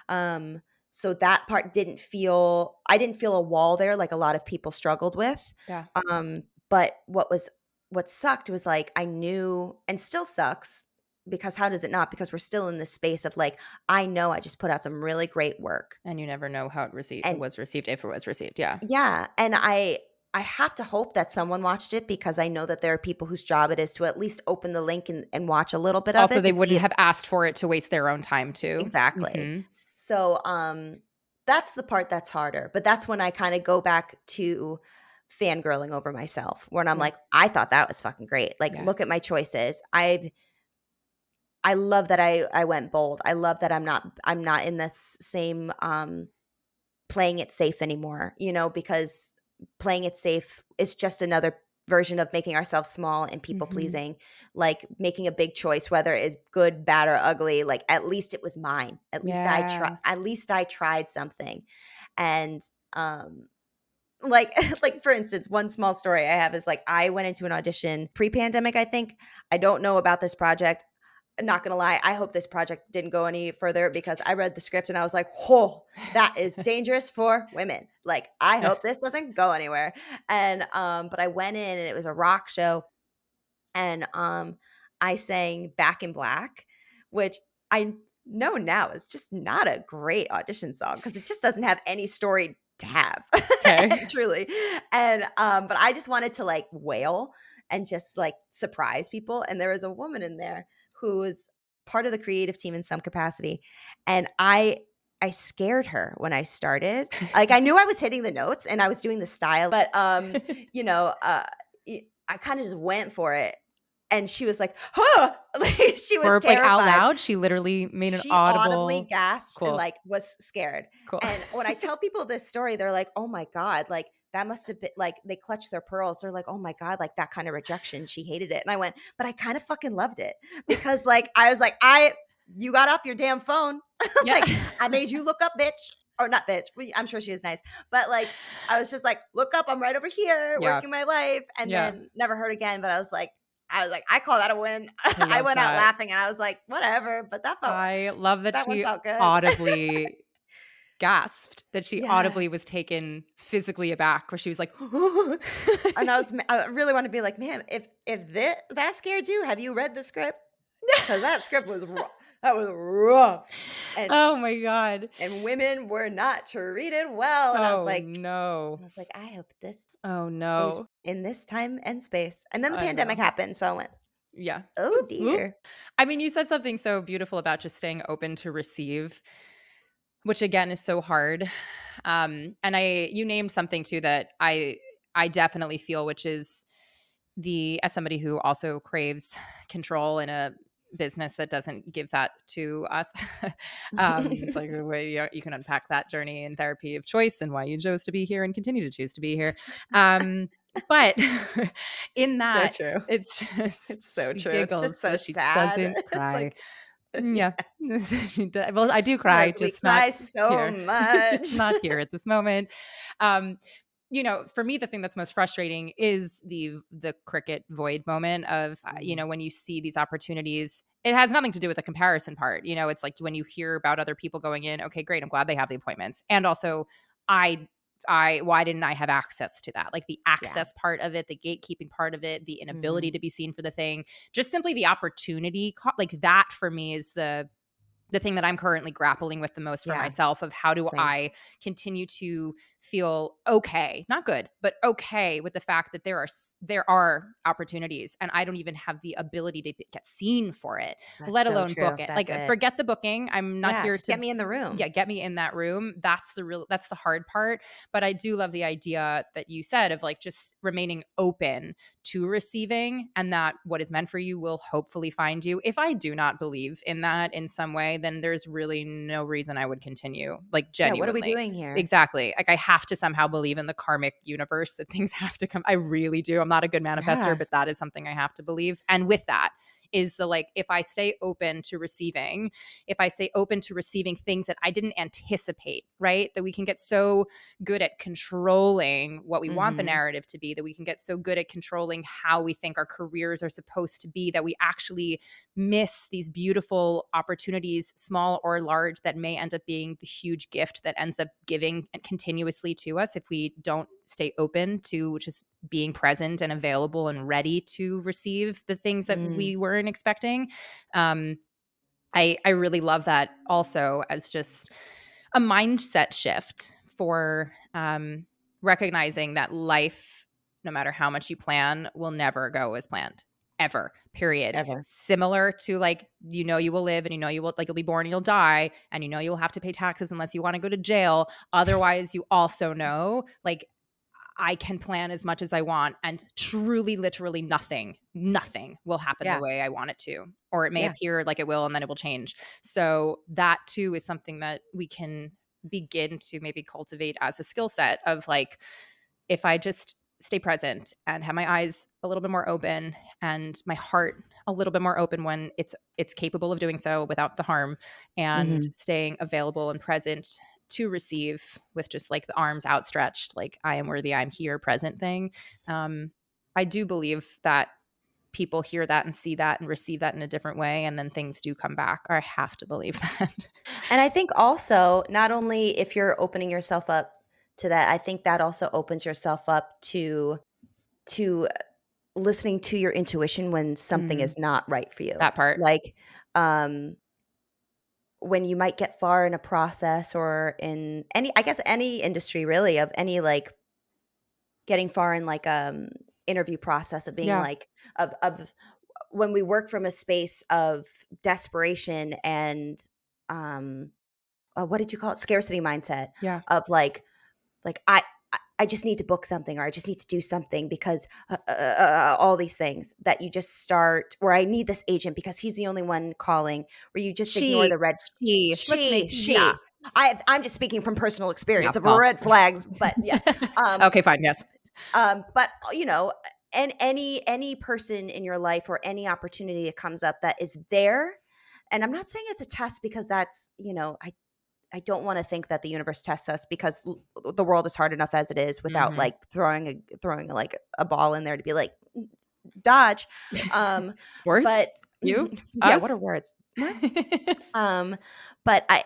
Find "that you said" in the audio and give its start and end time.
259.36-259.92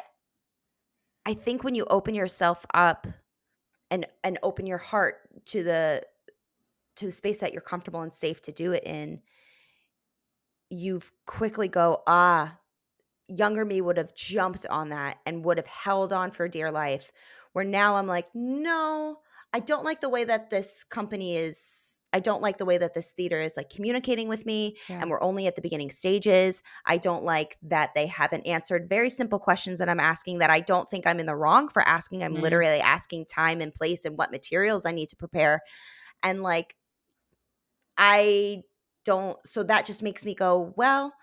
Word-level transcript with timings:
i 1.26 1.34
think 1.34 1.64
when 1.64 1.76
you 1.76 1.86
open 1.86 2.14
yourself 2.16 2.66
up 2.74 3.08
and 3.92 4.06
and 4.24 4.38
open 4.44 4.66
your 4.66 4.78
heart 4.78 5.22
to 5.46 5.64
the 5.64 6.02
to 6.96 7.06
the 7.06 7.12
space 7.12 7.40
that 7.40 7.52
you're 7.54 7.62
comfortable 7.62 8.02
and 8.02 8.14
safe 8.14 8.42
to 8.44 8.52
do 8.52 8.72
it 8.74 8.84
in 8.84 9.22
you 10.70 11.02
quickly 11.26 11.68
go 11.68 12.02
ah 12.08 12.58
younger 13.38 13.66
me 13.66 13.82
would 13.82 13.98
have 13.98 14.14
jumped 14.16 14.66
on 14.68 14.90
that 14.90 15.18
and 15.26 15.44
would 15.46 15.58
have 15.58 15.68
held 15.68 16.14
on 16.14 16.32
for 16.32 16.48
dear 16.48 16.72
life 16.72 17.12
where 17.54 17.66
now 17.66 17.96
i'm 17.96 18.08
like 18.08 18.28
no 18.34 19.18
i 19.54 19.60
don't 19.60 19.84
like 19.86 20.02
the 20.02 20.10
way 20.10 20.24
that 20.24 20.50
this 20.50 20.84
company 20.84 21.36
is 21.38 22.04
i 22.14 22.20
don't 22.20 22.42
like 22.42 22.58
the 22.58 22.66
way 22.66 22.78
that 22.78 22.94
this 22.94 23.12
theater 23.12 23.42
is 23.42 23.56
like 23.58 23.70
communicating 23.70 24.28
with 24.28 24.46
me 24.46 24.78
Yeah. 24.90 25.00
and 25.02 25.10
we're 25.10 25.22
only 25.24 25.48
at 25.48 25.56
the 25.56 25.62
beginning 25.62 25.90
stages 25.90 26.62
i 26.86 26.98
don't 26.98 27.24
like 27.24 27.58
that 27.64 27.92
they 27.96 28.08
haven't 28.08 28.46
answered 28.46 28.88
very 28.88 29.10
simple 29.10 29.40
questions 29.40 29.80
that 29.80 29.90
i'm 29.90 30.00
asking 30.00 30.40
that 30.40 30.50
i 30.50 30.60
don't 30.60 30.90
think 30.90 31.08
i'm 31.08 31.20
in 31.20 31.26
the 31.26 31.36
wrong 31.36 31.70
for 31.70 31.82
asking 31.82 32.24
i'm 32.24 32.36
Mhm. 32.36 32.42
literally 32.42 32.80
asking 32.82 33.26
time 33.26 33.62
and 33.62 33.74
place 33.74 34.06
and 34.06 34.18
what 34.18 34.32
materials 34.32 34.86
i 34.86 34.92
need 34.92 35.10
to 35.10 35.16
prepare 35.16 35.62
and 36.24 36.44
like 36.44 36.76
i 37.98 38.62
don't 39.06 39.38
so 39.46 39.64
that 39.64 39.86
just 39.86 40.02
makes 40.02 40.26
me 40.26 40.34
go 40.34 40.74
well 40.76 41.14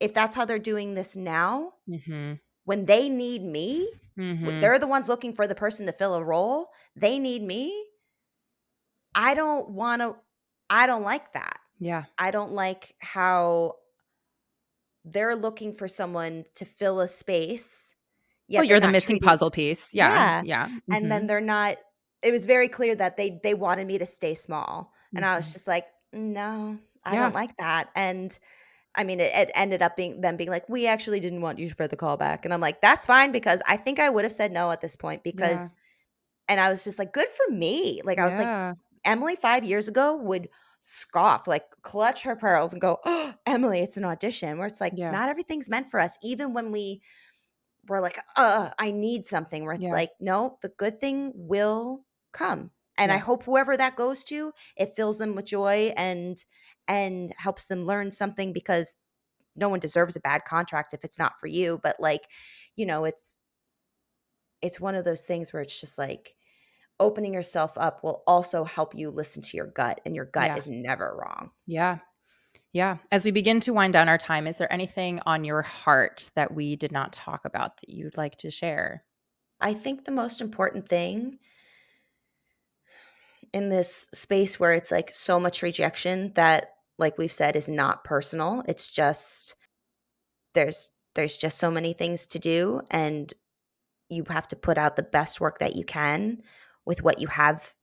if 0.00 0.14
that's 0.14 0.34
how 0.34 0.44
they're 0.44 0.58
doing 0.58 0.94
this 0.94 1.16
now 1.16 1.72
mm-hmm. 1.88 2.34
when 2.64 2.84
they 2.86 3.08
need 3.08 3.42
me 3.42 3.90
Mm-hmm. 4.18 4.58
they're 4.58 4.80
the 4.80 4.86
ones 4.88 5.08
looking 5.08 5.32
for 5.32 5.46
the 5.46 5.54
person 5.54 5.86
to 5.86 5.92
fill 5.92 6.16
a 6.16 6.24
role 6.24 6.70
they 6.96 7.20
need 7.20 7.40
me 7.40 7.72
i 9.14 9.32
don't 9.32 9.70
want 9.70 10.02
to 10.02 10.16
i 10.68 10.88
don't 10.88 11.02
like 11.04 11.32
that 11.34 11.60
Yeah. 11.78 12.02
i 12.18 12.32
don't 12.32 12.50
like 12.52 12.96
how 12.98 13.74
they're 15.04 15.36
looking 15.36 15.72
for 15.72 15.86
someone 15.86 16.44
to 16.54 16.64
fill 16.64 16.98
a 17.00 17.06
space 17.06 17.94
yet 18.48 18.58
well, 18.58 18.64
you're 18.64 18.80
the 18.80 18.88
missing 18.88 19.14
treating- 19.18 19.28
puzzle 19.28 19.50
piece. 19.52 19.94
Yeah. 19.94 20.42
Yeah. 20.44 20.68
and 20.90 21.04
Mhm. 21.06 21.08
then 21.08 21.26
they're 21.28 21.40
not 21.40 21.76
it 22.20 22.32
was 22.32 22.44
very 22.44 22.66
clear 22.68 22.96
that 22.96 23.16
they 23.16 23.38
they 23.44 23.54
wanted 23.54 23.86
me 23.86 23.98
to 23.98 24.06
stay 24.06 24.34
small 24.34 24.92
and 25.14 25.24
i 25.24 25.36
was 25.36 25.46
Mhm. 25.48 25.52
just 25.52 25.68
like 25.68 25.86
no 26.12 26.76
i 27.04 27.14
Yeah. 27.14 27.20
don't 27.22 27.34
like 27.34 27.56
that 27.58 27.90
and 27.94 28.36
i 28.98 29.04
mean 29.04 29.20
it, 29.20 29.32
it 29.34 29.50
ended 29.54 29.82
up 29.82 29.96
being 29.96 30.20
them 30.20 30.36
being 30.36 30.50
like 30.50 30.68
we 30.68 30.86
actually 30.86 31.20
didn't 31.20 31.40
want 31.40 31.58
you 31.58 31.70
for 31.70 31.88
the 31.88 31.96
callback. 31.96 32.44
And 32.44 32.52
i'm 32.52 32.60
like 32.60 32.82
that's 32.82 33.06
fine 33.06 33.32
because 33.32 33.62
i 33.66 33.76
think 33.78 33.98
i 33.98 34.10
would 34.10 34.24
have 34.24 34.32
said 34.32 34.52
no 34.52 34.70
at 34.70 34.82
this 34.82 34.96
point 34.96 35.24
because 35.24 35.74
and 36.48 36.60
i 36.60 36.68
was 36.70 36.84
just 36.84 36.98
like 36.98 37.12
good 37.12 37.28
for 37.28 37.52
me. 37.54 38.00
Like 38.04 38.18
i 38.18 38.24
was 38.26 38.38
like 38.38 38.52
emily 39.04 39.36
five 39.36 39.64
years 39.64 39.88
ago 39.88 40.16
would 40.16 40.48
scoff 40.80 41.46
like 41.48 41.64
clutch 41.82 42.22
her 42.22 42.36
pearls 42.36 42.72
and 42.72 42.80
go 42.82 42.98
oh 43.04 43.34
emily 43.46 43.80
it's 43.80 43.96
an 43.96 44.04
audition 44.04 44.58
where 44.58 44.66
it's 44.66 44.80
like 44.80 44.94
Yeah. 44.96 45.10
not 45.12 45.28
everything's 45.28 45.68
meant 45.70 45.90
for 45.90 46.00
us. 46.00 46.18
Even 46.22 46.52
when 46.54 46.72
we 46.72 47.00
were 47.88 48.00
like 48.00 48.18
uh 48.36 48.70
i 48.78 48.90
need 48.90 49.26
something 49.26 49.64
where 49.64 49.74
it's 49.74 49.84
Yeah. 49.84 49.92
like 49.92 50.10
no 50.20 50.58
the 50.62 50.68
good 50.68 51.00
thing 51.00 51.32
will 51.34 52.04
come 52.32 52.70
and 52.98 53.12
i 53.12 53.16
hope 53.18 53.44
whoever 53.44 53.76
that 53.76 53.96
goes 53.96 54.24
to 54.24 54.52
it 54.76 54.94
fills 54.94 55.18
them 55.18 55.34
with 55.34 55.44
joy 55.46 55.92
and 55.96 56.44
and 56.86 57.32
helps 57.36 57.66
them 57.66 57.84
learn 57.86 58.10
something 58.12 58.52
because 58.52 58.96
no 59.56 59.68
one 59.68 59.80
deserves 59.80 60.16
a 60.16 60.20
bad 60.20 60.44
contract 60.44 60.94
if 60.94 61.04
it's 61.04 61.18
not 61.18 61.38
for 61.38 61.46
you 61.46 61.80
but 61.82 61.96
like 62.00 62.22
you 62.76 62.86
know 62.86 63.04
it's 63.04 63.38
it's 64.60 64.80
one 64.80 64.94
of 64.94 65.04
those 65.04 65.22
things 65.22 65.52
where 65.52 65.62
it's 65.62 65.80
just 65.80 65.98
like 65.98 66.34
opening 67.00 67.32
yourself 67.32 67.72
up 67.76 68.02
will 68.02 68.22
also 68.26 68.64
help 68.64 68.94
you 68.94 69.10
listen 69.10 69.42
to 69.42 69.56
your 69.56 69.66
gut 69.68 70.00
and 70.04 70.16
your 70.16 70.24
gut 70.24 70.48
Yeah. 70.48 70.56
is 70.56 70.68
never 70.68 71.16
wrong 71.16 71.50
Yeah. 71.66 71.98
Yeah. 72.72 72.98
As 73.10 73.24
we 73.24 73.30
begin 73.30 73.60
to 73.60 73.72
wind 73.72 73.94
down 73.94 74.08
our 74.08 74.18
time, 74.18 74.46
is 74.46 74.58
there 74.58 74.72
anything 74.72 75.20
on 75.26 75.44
your 75.44 75.62
heart 75.62 76.30
that 76.34 76.54
we 76.54 76.76
did 76.76 76.92
not 76.92 77.12
talk 77.12 77.44
about 77.44 77.78
that 77.80 77.88
you'd 77.88 78.16
like 78.16 78.36
to 78.38 78.50
share? 78.50 79.04
I 79.60 79.74
think 79.74 80.04
the 80.04 80.12
most 80.12 80.40
important 80.40 80.88
thing 80.88 81.38
in 83.52 83.68
this 83.68 84.08
space 84.12 84.58
where 84.60 84.72
it's 84.72 84.90
like 84.90 85.10
so 85.10 85.38
much 85.40 85.62
rejection 85.62 86.32
that 86.34 86.74
like 86.98 87.18
we've 87.18 87.32
said 87.32 87.56
is 87.56 87.68
not 87.68 88.04
personal. 88.04 88.62
It's 88.66 88.88
just 88.90 89.54
there's 90.54 90.90
there's 91.14 91.36
just 91.36 91.58
so 91.58 91.70
many 91.70 91.92
things 91.92 92.26
to 92.26 92.38
do 92.38 92.80
and 92.90 93.32
you 94.08 94.24
have 94.28 94.48
to 94.48 94.56
put 94.56 94.78
out 94.78 94.96
the 94.96 95.02
best 95.02 95.40
work 95.40 95.58
that 95.58 95.76
you 95.76 95.84
can 95.84 96.42
with 96.86 97.02
what 97.02 97.20
you 97.20 97.26
have 97.26 97.74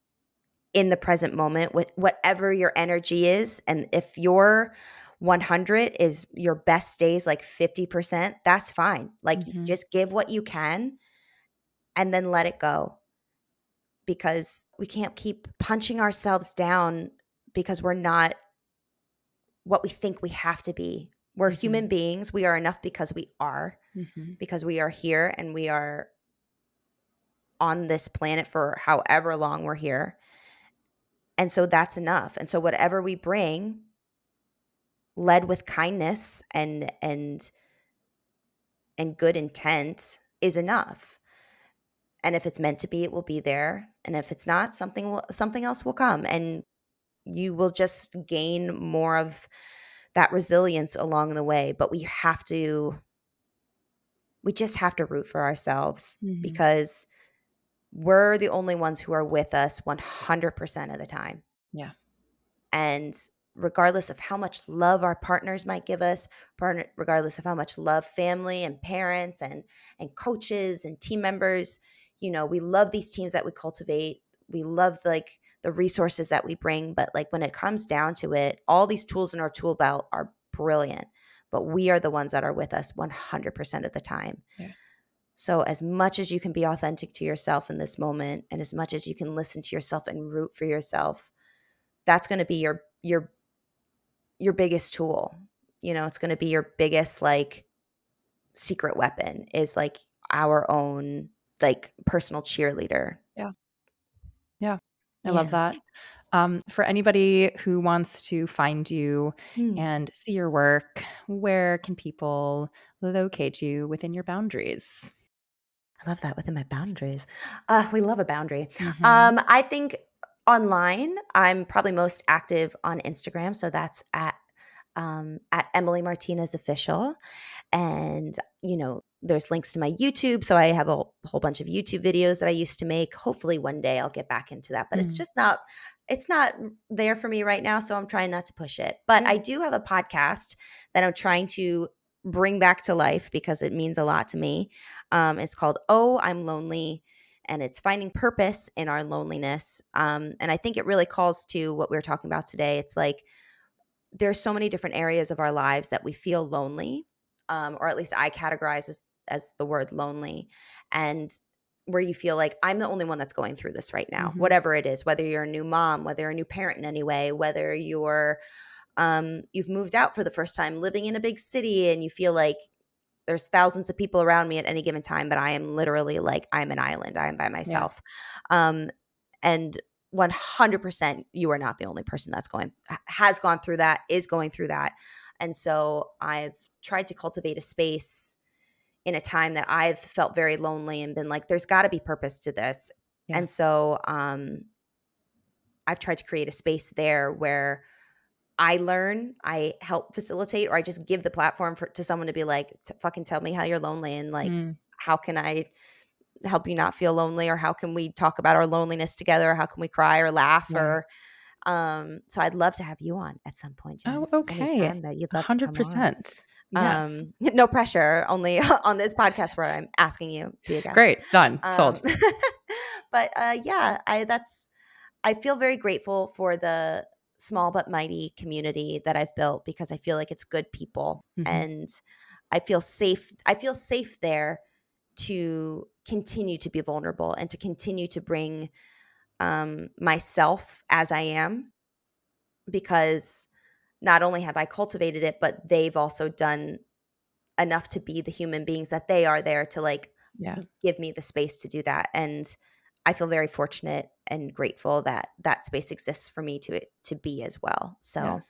in 0.73 0.89
the 0.89 0.97
present 0.97 1.33
moment 1.33 1.73
with 1.73 1.91
whatever 1.95 2.51
your 2.51 2.73
energy 2.75 3.27
is 3.27 3.61
and 3.67 3.87
if 3.93 4.17
your 4.17 4.73
100 5.19 5.95
is 5.99 6.27
your 6.33 6.55
best 6.55 6.99
days 6.99 7.25
like 7.25 7.41
50% 7.41 8.35
that's 8.43 8.71
fine. 8.71 9.11
Like 9.23 9.39
Mhm. 9.41 9.65
just 9.65 9.91
give 9.91 10.11
what 10.11 10.29
you 10.29 10.41
can 10.41 10.97
and 11.95 12.13
then 12.13 12.31
let 12.31 12.45
it 12.45 12.59
go 12.59 12.97
because 14.05 14.67
we 14.79 14.85
can't 14.85 15.15
keep 15.15 15.47
punching 15.59 15.99
ourselves 15.99 16.53
down 16.53 17.11
because 17.53 17.81
we're 17.81 17.93
not 17.93 18.35
what 19.63 19.81
we 19.83 19.89
think 19.89 20.21
we 20.21 20.29
have 20.29 20.61
to 20.63 20.73
be 20.73 21.09
we're 21.37 21.51
Mhm. 21.51 21.59
human 21.59 21.87
beings 21.87 22.31
we 22.31 22.45
are 22.45 22.55
enough 22.55 22.81
because 22.81 23.13
we 23.13 23.29
are 23.39 23.77
Mm-hmm. 23.95 24.33
because 24.39 24.63
we 24.65 24.79
are 24.79 24.89
here 24.89 25.33
and 25.37 25.53
we 25.53 25.69
are 25.69 26.09
on 27.59 27.87
this 27.87 28.07
planet 28.09 28.45
for 28.47 28.77
however 28.79 29.37
long 29.37 29.63
we're 29.63 29.75
here. 29.75 30.17
And 31.37 31.49
so 31.51 31.65
that's 31.65 31.95
enough. 31.97 32.35
And 32.37 32.49
so 32.49 32.59
whatever 32.59 33.01
we 33.01 33.15
bring 33.15 33.79
led 35.15 35.45
with 35.45 35.65
kindness 35.65 36.43
and 36.51 36.91
and 37.01 37.49
and 38.97 39.17
good 39.17 39.35
intent 39.37 40.19
is 40.41 40.57
enough. 40.57 41.19
And 42.25 42.35
if 42.35 42.45
it's 42.45 42.59
meant 42.59 42.79
to 42.79 42.87
be, 42.87 43.03
it 43.03 43.11
will 43.13 43.21
be 43.21 43.39
there. 43.39 43.87
And 44.03 44.15
if 44.17 44.31
it's 44.31 44.47
not, 44.47 44.75
something 44.75 45.11
will 45.11 45.23
something 45.31 45.63
else 45.63 45.85
will 45.85 45.93
come 45.93 46.25
and 46.25 46.63
you 47.23 47.53
will 47.53 47.71
just 47.71 48.15
gain 48.27 48.75
more 48.77 49.17
of 49.17 49.47
that 50.15 50.31
resilience 50.31 50.95
along 50.95 51.35
the 51.35 51.43
way, 51.43 51.73
but 51.77 51.91
we 51.91 52.01
have 52.01 52.43
to 52.45 52.99
we 54.43 54.53
just 54.53 54.77
have 54.77 54.95
to 54.97 55.05
root 55.05 55.27
for 55.27 55.41
ourselves 55.41 56.17
Mhm. 56.23 56.41
because 56.41 57.07
we're 57.91 58.37
the 58.37 58.49
only 58.49 58.75
ones 58.75 58.99
who 58.99 59.13
are 59.13 59.23
with 59.23 59.53
us 59.53 59.79
100% 59.85 60.91
of 60.91 60.99
the 60.99 61.05
time. 61.05 61.43
Yeah. 61.73 61.91
And 62.73 63.15
regardless 63.55 64.09
of 64.09 64.19
how 64.19 64.37
much 64.37 64.67
love 64.67 65.03
our 65.03 65.15
partners 65.15 65.65
might 65.65 65.85
give 65.85 66.01
us, 66.01 66.27
partner, 66.57 66.85
regardless 66.97 67.39
of 67.39 67.45
how 67.45 67.55
much 67.55 67.77
love 67.77 68.05
family 68.05 68.63
and 68.63 68.81
parents 68.81 69.41
and 69.41 69.63
and 69.99 70.13
coaches 70.15 70.85
and 70.85 70.99
team 70.99 71.21
members, 71.21 71.79
you 72.19 72.31
know, 72.31 72.45
we 72.45 72.59
love 72.59 72.91
these 72.91 73.11
teams 73.11 73.33
that 73.33 73.45
we 73.45 73.51
cultivate. 73.51 74.21
We 74.49 74.63
love 74.63 74.97
like 75.05 75.39
the 75.63 75.71
resources 75.71 76.29
that 76.29 76.45
we 76.45 76.55
bring, 76.55 76.93
but 76.93 77.09
like 77.13 77.31
when 77.31 77.43
it 77.43 77.53
comes 77.53 77.85
down 77.85 78.13
to 78.15 78.33
it, 78.33 78.59
all 78.67 78.87
these 78.87 79.05
tools 79.05 79.33
in 79.33 79.39
our 79.39 79.49
tool 79.49 79.75
belt 79.75 80.07
are 80.11 80.31
brilliant, 80.53 81.07
but 81.51 81.63
we 81.63 81.89
are 81.89 81.99
the 81.99 82.11
ones 82.11 82.31
that 82.31 82.43
are 82.43 82.53
with 82.53 82.73
us 82.73 82.93
100% 82.93 83.85
of 83.85 83.91
the 83.91 83.99
time. 83.99 84.41
Yeah. 84.57 84.71
So, 85.37 85.61
as 85.61 85.81
much 85.81 86.17
as 86.17 86.31
you 86.31 86.39
can 86.39 86.53
be 86.53 86.63
authentic 86.63 87.11
to 87.13 87.25
yourself 87.25 87.69
in 87.69 87.77
this 87.77 87.99
moment, 87.99 88.45
and 88.51 88.61
as 88.61 88.73
much 88.73 88.93
as 88.93 89.05
you 89.05 89.13
can 89.13 89.35
listen 89.35 89.61
to 89.61 89.75
yourself 89.75 90.07
and 90.07 90.31
root 90.31 90.55
for 90.55 90.63
yourself, 90.63 91.29
that's 92.05 92.27
going 92.27 92.39
to 92.39 92.45
be 92.45 92.55
your 92.55 92.81
your 93.03 93.31
your 94.39 94.53
biggest 94.53 94.93
tool. 94.93 95.35
You 95.81 95.93
know, 95.93 96.05
it's 96.05 96.17
going 96.17 96.29
to 96.29 96.37
be 96.37 96.47
your 96.47 96.71
biggest 96.77 97.21
like 97.21 97.65
secret 98.53 98.95
weapon 98.95 99.45
is 99.53 99.75
like 99.75 99.97
our 100.31 100.69
own 100.71 101.29
like 101.61 101.93
personal 102.05 102.41
cheerleader. 102.41 103.17
Yeah. 103.35 103.51
Yeah. 104.59 104.77
I 105.25 105.29
love 105.29 105.51
that. 105.51 105.75
Um, 106.33 106.61
for 106.69 106.83
anybody 106.83 107.51
who 107.59 107.79
wants 107.79 108.23
to 108.23 108.45
find 108.45 108.89
you 108.89 109.33
hmm. 109.55 109.77
and 109.77 110.11
see 110.13 110.33
your 110.33 110.49
work, 110.49 111.03
where 111.27 111.77
can 111.77 111.95
people 111.95 112.69
locate 113.01 113.61
you 113.61 113.87
within 113.87 114.13
your 114.13 114.23
boundaries? 114.23 115.11
I 116.05 116.09
love 116.09 116.21
that 116.21 116.35
within 116.35 116.53
my 116.53 116.63
boundaries. 116.63 117.25
Uh, 117.67 117.87
we 117.91 118.01
love 118.01 118.19
a 118.19 118.25
boundary. 118.25 118.67
Mm-hmm. 118.77 119.05
Um, 119.05 119.39
I 119.47 119.61
think 119.61 119.95
online, 120.47 121.15
I'm 121.33 121.65
probably 121.65 121.91
most 121.91 122.23
active 122.27 122.75
on 122.83 122.99
Instagram. 122.99 123.55
So 123.55 123.69
that's 123.69 124.03
at 124.13 124.35
um, 124.97 125.39
at 125.51 125.67
Emily 125.73 126.01
Martinez 126.01 126.53
official, 126.53 127.15
and 127.71 128.35
you 128.61 128.77
know 128.77 129.03
there's 129.21 129.49
links 129.49 129.73
to 129.73 129.79
my 129.79 129.91
YouTube. 129.99 130.43
So 130.43 130.55
I 130.55 130.67
have 130.67 130.87
a 130.87 131.03
whole 131.25 131.39
bunch 131.39 131.59
of 131.59 131.67
YouTube 131.67 132.03
videos 132.03 132.39
that 132.39 132.47
I 132.47 132.51
used 132.51 132.79
to 132.79 132.85
make. 132.85 133.15
Hopefully 133.15 133.57
one 133.57 133.81
day 133.81 133.99
I'll 133.99 134.09
get 134.09 134.29
back 134.29 134.51
into 134.51 134.73
that, 134.73 134.87
but 134.89 134.99
mm. 134.99 135.03
it's 135.03 135.13
just 135.13 135.35
not 135.35 135.59
it's 136.07 136.29
not 136.29 136.53
there 136.89 137.15
for 137.15 137.27
me 137.27 137.43
right 137.43 137.63
now, 137.63 137.79
so 137.79 137.95
I'm 137.95 138.07
trying 138.07 138.31
not 138.31 138.45
to 138.47 138.53
push 138.53 138.79
it. 138.79 138.97
But. 139.07 139.25
I 139.25 139.37
do 139.37 139.59
have 139.61 139.73
a 139.73 139.79
podcast 139.79 140.55
that 140.93 141.03
I'm 141.03 141.13
trying 141.13 141.47
to 141.47 141.89
bring 142.25 142.59
back 142.59 142.83
to 142.83 142.95
life 142.95 143.29
because 143.31 143.61
it 143.61 143.71
means 143.71 143.97
a 143.97 144.03
lot 144.03 144.27
to 144.29 144.37
me. 144.37 144.69
Um, 145.11 145.39
it's 145.39 145.55
called 145.55 145.77
Oh, 145.87 146.19
I'm 146.19 146.45
Lonely. 146.45 147.03
And 147.47 147.61
it's 147.61 147.79
finding 147.79 148.09
purpose 148.09 148.71
in 148.75 148.89
our 148.89 149.03
loneliness. 149.03 149.79
Um, 149.93 150.33
and 150.39 150.51
I 150.51 150.57
think 150.57 150.77
it 150.77 150.85
really 150.87 151.05
calls 151.05 151.45
to 151.47 151.75
what 151.75 151.91
we 151.91 151.97
are 151.97 152.01
talking 152.01 152.27
about 152.27 152.47
today. 152.47 152.79
It's 152.79 152.97
like 152.97 153.21
there's 154.11 154.39
so 154.39 154.51
many 154.51 154.67
different 154.67 154.95
areas 154.95 155.29
of 155.29 155.39
our 155.39 155.51
lives 155.51 155.89
that 155.89 156.03
we 156.03 156.11
feel 156.11 156.47
lonely, 156.47 157.05
um, 157.49 157.77
or 157.79 157.87
at 157.87 157.97
least 157.97 158.13
I 158.15 158.29
categorize 158.29 158.89
as, 158.89 159.01
as 159.27 159.51
the 159.57 159.65
word 159.65 159.91
lonely. 159.91 160.49
And 160.91 161.31
where 161.85 162.01
you 162.01 162.13
feel 162.13 162.35
like 162.35 162.55
I'm 162.63 162.79
the 162.79 162.87
only 162.87 163.05
one 163.05 163.17
that's 163.17 163.33
going 163.33 163.55
through 163.55 163.73
this 163.73 163.93
right 163.93 164.09
now, 164.11 164.29
mm-hmm. 164.29 164.39
whatever 164.39 164.73
it 164.73 164.85
is, 164.85 165.05
whether 165.05 165.23
you're 165.23 165.43
a 165.43 165.47
new 165.47 165.63
mom, 165.63 166.03
whether 166.03 166.23
you're 166.23 166.31
a 166.31 166.35
new 166.35 166.45
parent 166.45 166.79
in 166.79 166.85
any 166.85 167.03
way, 167.03 167.31
whether 167.31 167.73
you're 167.73 168.39
um, 168.97 169.43
you've 169.51 169.69
moved 169.69 169.93
out 169.93 170.15
for 170.15 170.23
the 170.23 170.31
first 170.31 170.55
time, 170.55 170.79
living 170.79 171.05
in 171.05 171.15
a 171.15 171.19
big 171.19 171.37
city, 171.37 171.89
and 171.89 172.01
you 172.03 172.09
feel 172.09 172.31
like 172.33 172.55
there's 173.27 173.47
thousands 173.47 173.89
of 173.89 173.97
people 173.97 174.21
around 174.21 174.47
me 174.47 174.57
at 174.57 174.65
any 174.65 174.81
given 174.81 175.01
time, 175.01 175.29
but 175.29 175.37
I 175.37 175.51
am 175.51 175.75
literally 175.75 176.19
like 176.19 176.47
I'm 176.51 176.71
an 176.71 176.79
island. 176.79 177.17
I 177.17 177.27
am 177.27 177.37
by 177.37 177.49
myself. 177.49 178.01
Yeah. 178.49 178.69
Um, 178.69 178.89
and 179.41 179.79
100% 180.15 181.25
you 181.33 181.51
are 181.51 181.57
not 181.57 181.77
the 181.77 181.85
only 181.85 182.03
person 182.03 182.31
that's 182.31 182.47
going 182.47 182.71
has 183.07 183.39
gone 183.39 183.59
through 183.59 183.77
that, 183.77 184.01
is 184.09 184.27
going 184.27 184.49
through 184.49 184.69
that. 184.69 184.93
And 185.39 185.55
so 185.55 186.11
I've 186.21 186.53
tried 186.85 187.07
to 187.07 187.13
cultivate 187.13 187.57
a 187.57 187.61
space 187.61 188.37
in 189.05 189.15
a 189.15 189.21
time 189.21 189.55
that 189.55 189.65
I've 189.67 189.99
felt 189.99 190.35
very 190.35 190.57
lonely 190.57 191.01
and 191.01 191.15
been 191.15 191.29
like 191.29 191.47
there's 191.47 191.65
got 191.65 191.81
to 191.81 191.89
be 191.89 191.99
purpose 191.99 192.39
to 192.41 192.51
this. 192.51 192.91
Yeah. 193.27 193.37
And 193.37 193.49
so 193.49 193.99
um 194.07 194.65
I've 195.87 195.99
tried 195.99 196.17
to 196.17 196.23
create 196.23 196.47
a 196.47 196.51
space 196.51 196.93
there 196.95 197.31
where 197.31 197.83
I 198.57 198.77
learn, 198.77 199.35
I 199.43 199.73
help 199.81 200.15
facilitate, 200.15 200.69
or 200.69 200.75
I 200.75 200.81
just 200.81 201.05
give 201.05 201.23
the 201.23 201.29
platform 201.29 201.75
for, 201.75 201.87
to 201.87 202.03
someone 202.03 202.27
to 202.27 202.33
be 202.33 202.45
like, 202.45 202.73
fucking 203.01 203.25
tell 203.25 203.41
me 203.41 203.51
how 203.51 203.65
you're 203.65 203.79
lonely 203.79 204.15
and 204.15 204.31
like, 204.31 204.49
mm. 204.49 204.77
how 204.97 205.17
can 205.17 205.37
I 205.37 205.65
help 206.45 206.67
you 206.67 206.73
not 206.73 206.95
feel 206.95 207.13
lonely, 207.13 207.49
or 207.49 207.57
how 207.57 207.73
can 207.73 207.93
we 207.93 208.11
talk 208.11 208.39
about 208.39 208.55
our 208.55 208.65
loneliness 208.65 209.15
together, 209.15 209.51
or 209.51 209.55
how 209.55 209.65
can 209.65 209.81
we 209.81 209.87
cry 209.87 210.19
or 210.19 210.31
laugh, 210.31 210.67
yeah. 210.69 210.79
or 210.79 211.05
um. 211.65 212.21
So 212.27 212.41
I'd 212.41 212.55
love 212.55 212.75
to 212.75 212.83
have 212.83 213.01
you 213.01 213.17
on 213.17 213.39
at 213.45 213.55
some 213.55 213.73
point. 213.73 214.01
Jen, 214.01 214.15
oh, 214.15 214.39
okay, 214.39 214.99
that 215.03 215.17
you'd 215.17 215.33
love 215.33 215.45
hundred 215.45 215.73
percent. 215.73 216.43
Yes. 216.75 217.21
Um, 217.21 217.33
no 217.39 217.67
pressure, 217.67 218.25
only 218.27 218.59
on 218.83 218.97
this 218.97 219.13
podcast 219.13 219.55
where 219.57 219.67
I'm 219.67 219.87
asking 219.97 220.31
you 220.31 220.45
to 220.45 220.67
be 220.67 220.75
a 220.75 220.81
guest. 220.81 220.93
Great, 220.93 221.19
done, 221.31 221.59
um, 221.63 221.73
sold. 221.73 222.01
but 223.11 223.31
uh, 223.35 223.57
yeah, 223.63 223.99
I 224.05 224.25
that's 224.25 224.69
I 225.23 225.33
feel 225.33 225.55
very 225.55 225.77
grateful 225.77 226.27
for 226.27 226.57
the 226.57 227.05
small 227.37 227.71
but 227.71 227.89
mighty 227.89 228.33
community 228.37 229.01
that 229.05 229.15
I've 229.15 229.33
built 229.35 229.65
because 229.65 229.91
I 229.91 229.97
feel 229.97 230.17
like 230.17 230.31
it's 230.31 230.43
good 230.43 230.71
people 230.71 231.25
mm-hmm. 231.39 231.47
and 231.47 231.89
I 232.51 232.59
feel 232.59 232.81
safe 232.81 233.31
I 233.45 233.55
feel 233.55 233.75
safe 233.75 234.19
there 234.21 234.59
to 235.17 235.87
continue 236.07 236.57
to 236.59 236.69
be 236.69 236.81
vulnerable 236.81 237.33
and 237.33 237.49
to 237.49 237.57
continue 237.57 238.07
to 238.07 238.21
bring 238.21 238.69
um, 239.39 239.89
myself 239.99 240.83
as 240.89 241.11
I 241.11 241.21
am 241.21 241.71
because 242.69 243.47
not 244.05 244.23
only 244.23 244.41
have 244.41 244.55
I 244.55 244.65
cultivated 244.65 245.23
it 245.23 245.39
but 245.41 245.67
they've 245.67 245.97
also 245.97 246.29
done 246.29 246.79
enough 247.59 247.89
to 247.89 247.99
be 247.99 248.21
the 248.21 248.31
human 248.31 248.63
beings 248.63 248.89
that 248.89 249.07
they 249.07 249.25
are 249.25 249.41
there 249.41 249.65
to 249.67 249.81
like 249.81 250.09
yeah. 250.37 250.55
give 250.83 250.99
me 250.99 251.11
the 251.11 251.21
space 251.21 251.57
to 251.57 251.67
do 251.67 251.81
that 251.83 252.09
and 252.13 252.55
I 253.05 253.13
feel 253.13 253.27
very 253.27 253.47
fortunate 253.47 254.09
and 254.27 254.53
grateful 254.53 255.03
that 255.03 255.29
that 255.43 255.63
space 255.63 255.91
exists 255.91 256.27
for 256.27 256.41
me 256.41 256.59
to 256.59 256.81
to 257.03 257.15
be 257.15 257.43
as 257.43 257.61
well. 257.61 257.97
So 258.01 258.23
yes. 258.23 258.47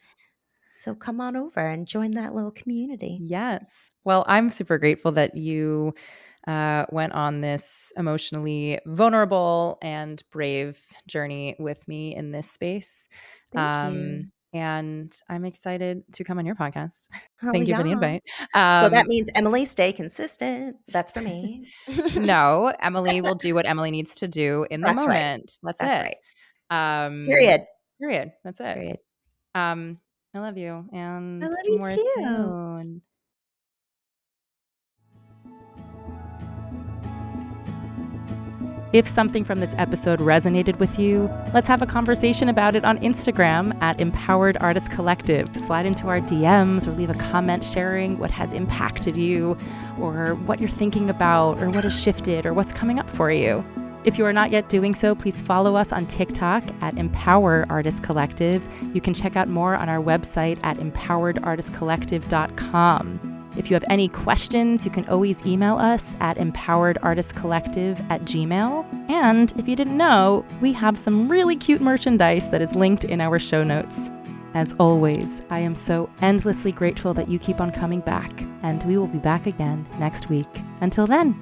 so 0.76 0.96
come 0.96 1.20
on 1.20 1.36
over 1.36 1.60
and 1.60 1.86
join 1.86 2.12
that 2.12 2.34
little 2.34 2.52
community. 2.52 3.20
Yes. 3.22 3.92
Well, 4.06 4.24
I'm 4.28 4.50
super 4.50 4.78
grateful 4.78 5.12
that 5.14 5.38
you 5.38 5.94
uh, 6.48 6.86
went 6.92 7.14
on 7.14 7.42
this 7.42 7.92
emotionally 7.98 8.80
vulnerable 8.86 9.78
and 9.82 10.24
brave 10.32 10.82
journey 11.08 11.56
with 11.60 11.86
me 11.88 12.16
in 12.16 12.32
this 12.32 12.50
space. 12.50 13.10
Thank 13.52 13.66
um, 13.66 13.96
you 13.96 14.26
and 14.56 15.14
I'm 15.28 15.44
excited 15.44 16.04
to 16.14 16.24
come 16.24 16.40
on 16.40 16.46
your 16.46 16.56
podcast. 16.56 17.10
Oh, 17.44 17.52
Thank 17.52 17.68
you 17.68 17.74
yeah. 17.74 17.78
for 17.78 17.84
the 17.84 17.92
invite. 17.92 18.24
Um, 18.56 18.86
so 18.86 18.90
that 18.90 19.02
um, 19.02 19.08
means 19.08 19.30
Emily, 19.36 19.66
stay 19.66 19.92
consistent. 19.92 20.78
That's 20.88 21.12
for 21.12 21.22
me. 21.22 21.68
no, 22.16 22.74
Emily 22.80 23.20
will 23.22 23.36
do 23.36 23.54
what 23.54 23.68
Emily 23.68 23.92
needs 23.92 24.16
to 24.16 24.28
do 24.28 24.66
in 24.72 24.80
the 24.80 24.88
That's 24.88 25.00
moment. 25.02 25.60
Right. 25.62 25.78
That's, 25.78 25.80
That's 25.80 26.08
it. 26.08 26.18
Right. 26.72 27.06
Um, 27.06 27.26
period. 27.28 27.66
Period. 28.00 28.32
That's 28.44 28.60
it. 28.62 28.74
Period. 28.74 28.98
Um, 29.54 30.00
I 30.34 30.40
love 30.40 30.58
you, 30.58 30.86
and 30.92 31.44
I 31.44 31.48
love 31.48 31.58
you 31.66 31.78
too. 31.78 32.12
Soon. 32.16 33.02
If 38.96 39.08
something 39.10 39.44
from 39.44 39.60
this 39.60 39.76
episode 39.78 40.22
resonated 40.22 40.80
with 40.80 40.98
you, 40.98 41.30
let's 41.54 41.68
have 41.68 41.82
a 41.82 41.86
conversation 41.86 42.48
about 42.48 42.78
it 42.78 42.86
on 42.86 42.98
Instagram 43.00 43.78
at 43.84 44.00
Empowered 44.00 44.56
Artist 44.62 44.90
Collective. 44.90 45.50
Slide 45.60 45.86
into 45.86 46.08
our 46.08 46.22
DMs 46.22 46.88
or 46.88 46.94
leave 46.94 47.10
a 47.10 47.16
comment 47.16 47.62
sharing 47.62 48.18
what 48.18 48.32
has 48.32 48.54
impacted 48.54 49.18
you, 49.18 49.58
or 50.00 50.36
what 50.46 50.62
you're 50.62 50.70
thinking 50.70 51.10
about, 51.10 51.62
or 51.62 51.70
what 51.70 51.84
has 51.84 52.02
shifted, 52.02 52.46
or 52.46 52.54
what's 52.54 52.72
coming 52.72 52.98
up 52.98 53.10
for 53.10 53.30
you. 53.30 53.66
If 54.06 54.18
you 54.18 54.26
are 54.26 54.32
not 54.32 54.52
yet 54.52 54.70
doing 54.70 54.96
so, 54.96 55.14
please 55.14 55.42
follow 55.42 55.76
us 55.76 55.92
on 55.92 56.06
TikTok 56.06 56.64
at 56.80 56.98
Empowered 56.98 57.70
Artist 57.70 58.02
Collective. 58.02 58.66
You 58.94 59.02
can 59.02 59.14
check 59.14 59.36
out 59.36 59.50
more 59.50 59.76
on 59.76 59.90
our 59.90 60.02
website 60.02 60.58
at 60.64 60.78
empoweredartistcollective.com. 60.78 63.35
If 63.58 63.70
you 63.70 63.76
have 63.76 63.86
any 63.90 64.08
questions, 64.08 64.86
you 64.86 64.92
can 64.92 65.08
always 65.08 65.46
email 65.46 65.78
us 65.78 66.18
at 66.20 66.38
empoweredartistcollective 66.38 68.10
at 68.10 68.22
gmail. 68.22 69.10
And 69.10 69.54
if 69.58 69.68
you 69.68 69.76
didn't 69.76 69.98
know, 69.98 70.46
we 70.62 70.74
have 70.74 70.98
some 70.98 71.28
really 71.28 71.56
cute 71.56 71.82
merchandise 71.82 72.50
that 72.50 72.62
is 72.62 72.76
linked 72.76 73.06
in 73.06 73.22
our 73.22 73.40
show 73.40 73.64
notes. 73.64 74.10
As 74.54 74.74
always, 74.80 75.42
I 75.50 75.60
am 75.60 75.76
so 75.76 76.10
endlessly 76.22 76.72
grateful 76.72 77.14
that 77.14 77.30
you 77.30 77.40
keep 77.40 77.60
on 77.60 77.72
coming 77.72 78.00
back, 78.00 78.32
and 78.64 78.84
we 78.84 78.98
will 78.98 79.08
be 79.08 79.20
back 79.20 79.48
again 79.48 79.86
next 80.00 80.30
week. 80.30 80.48
Until 80.82 81.08
then, 81.08 81.38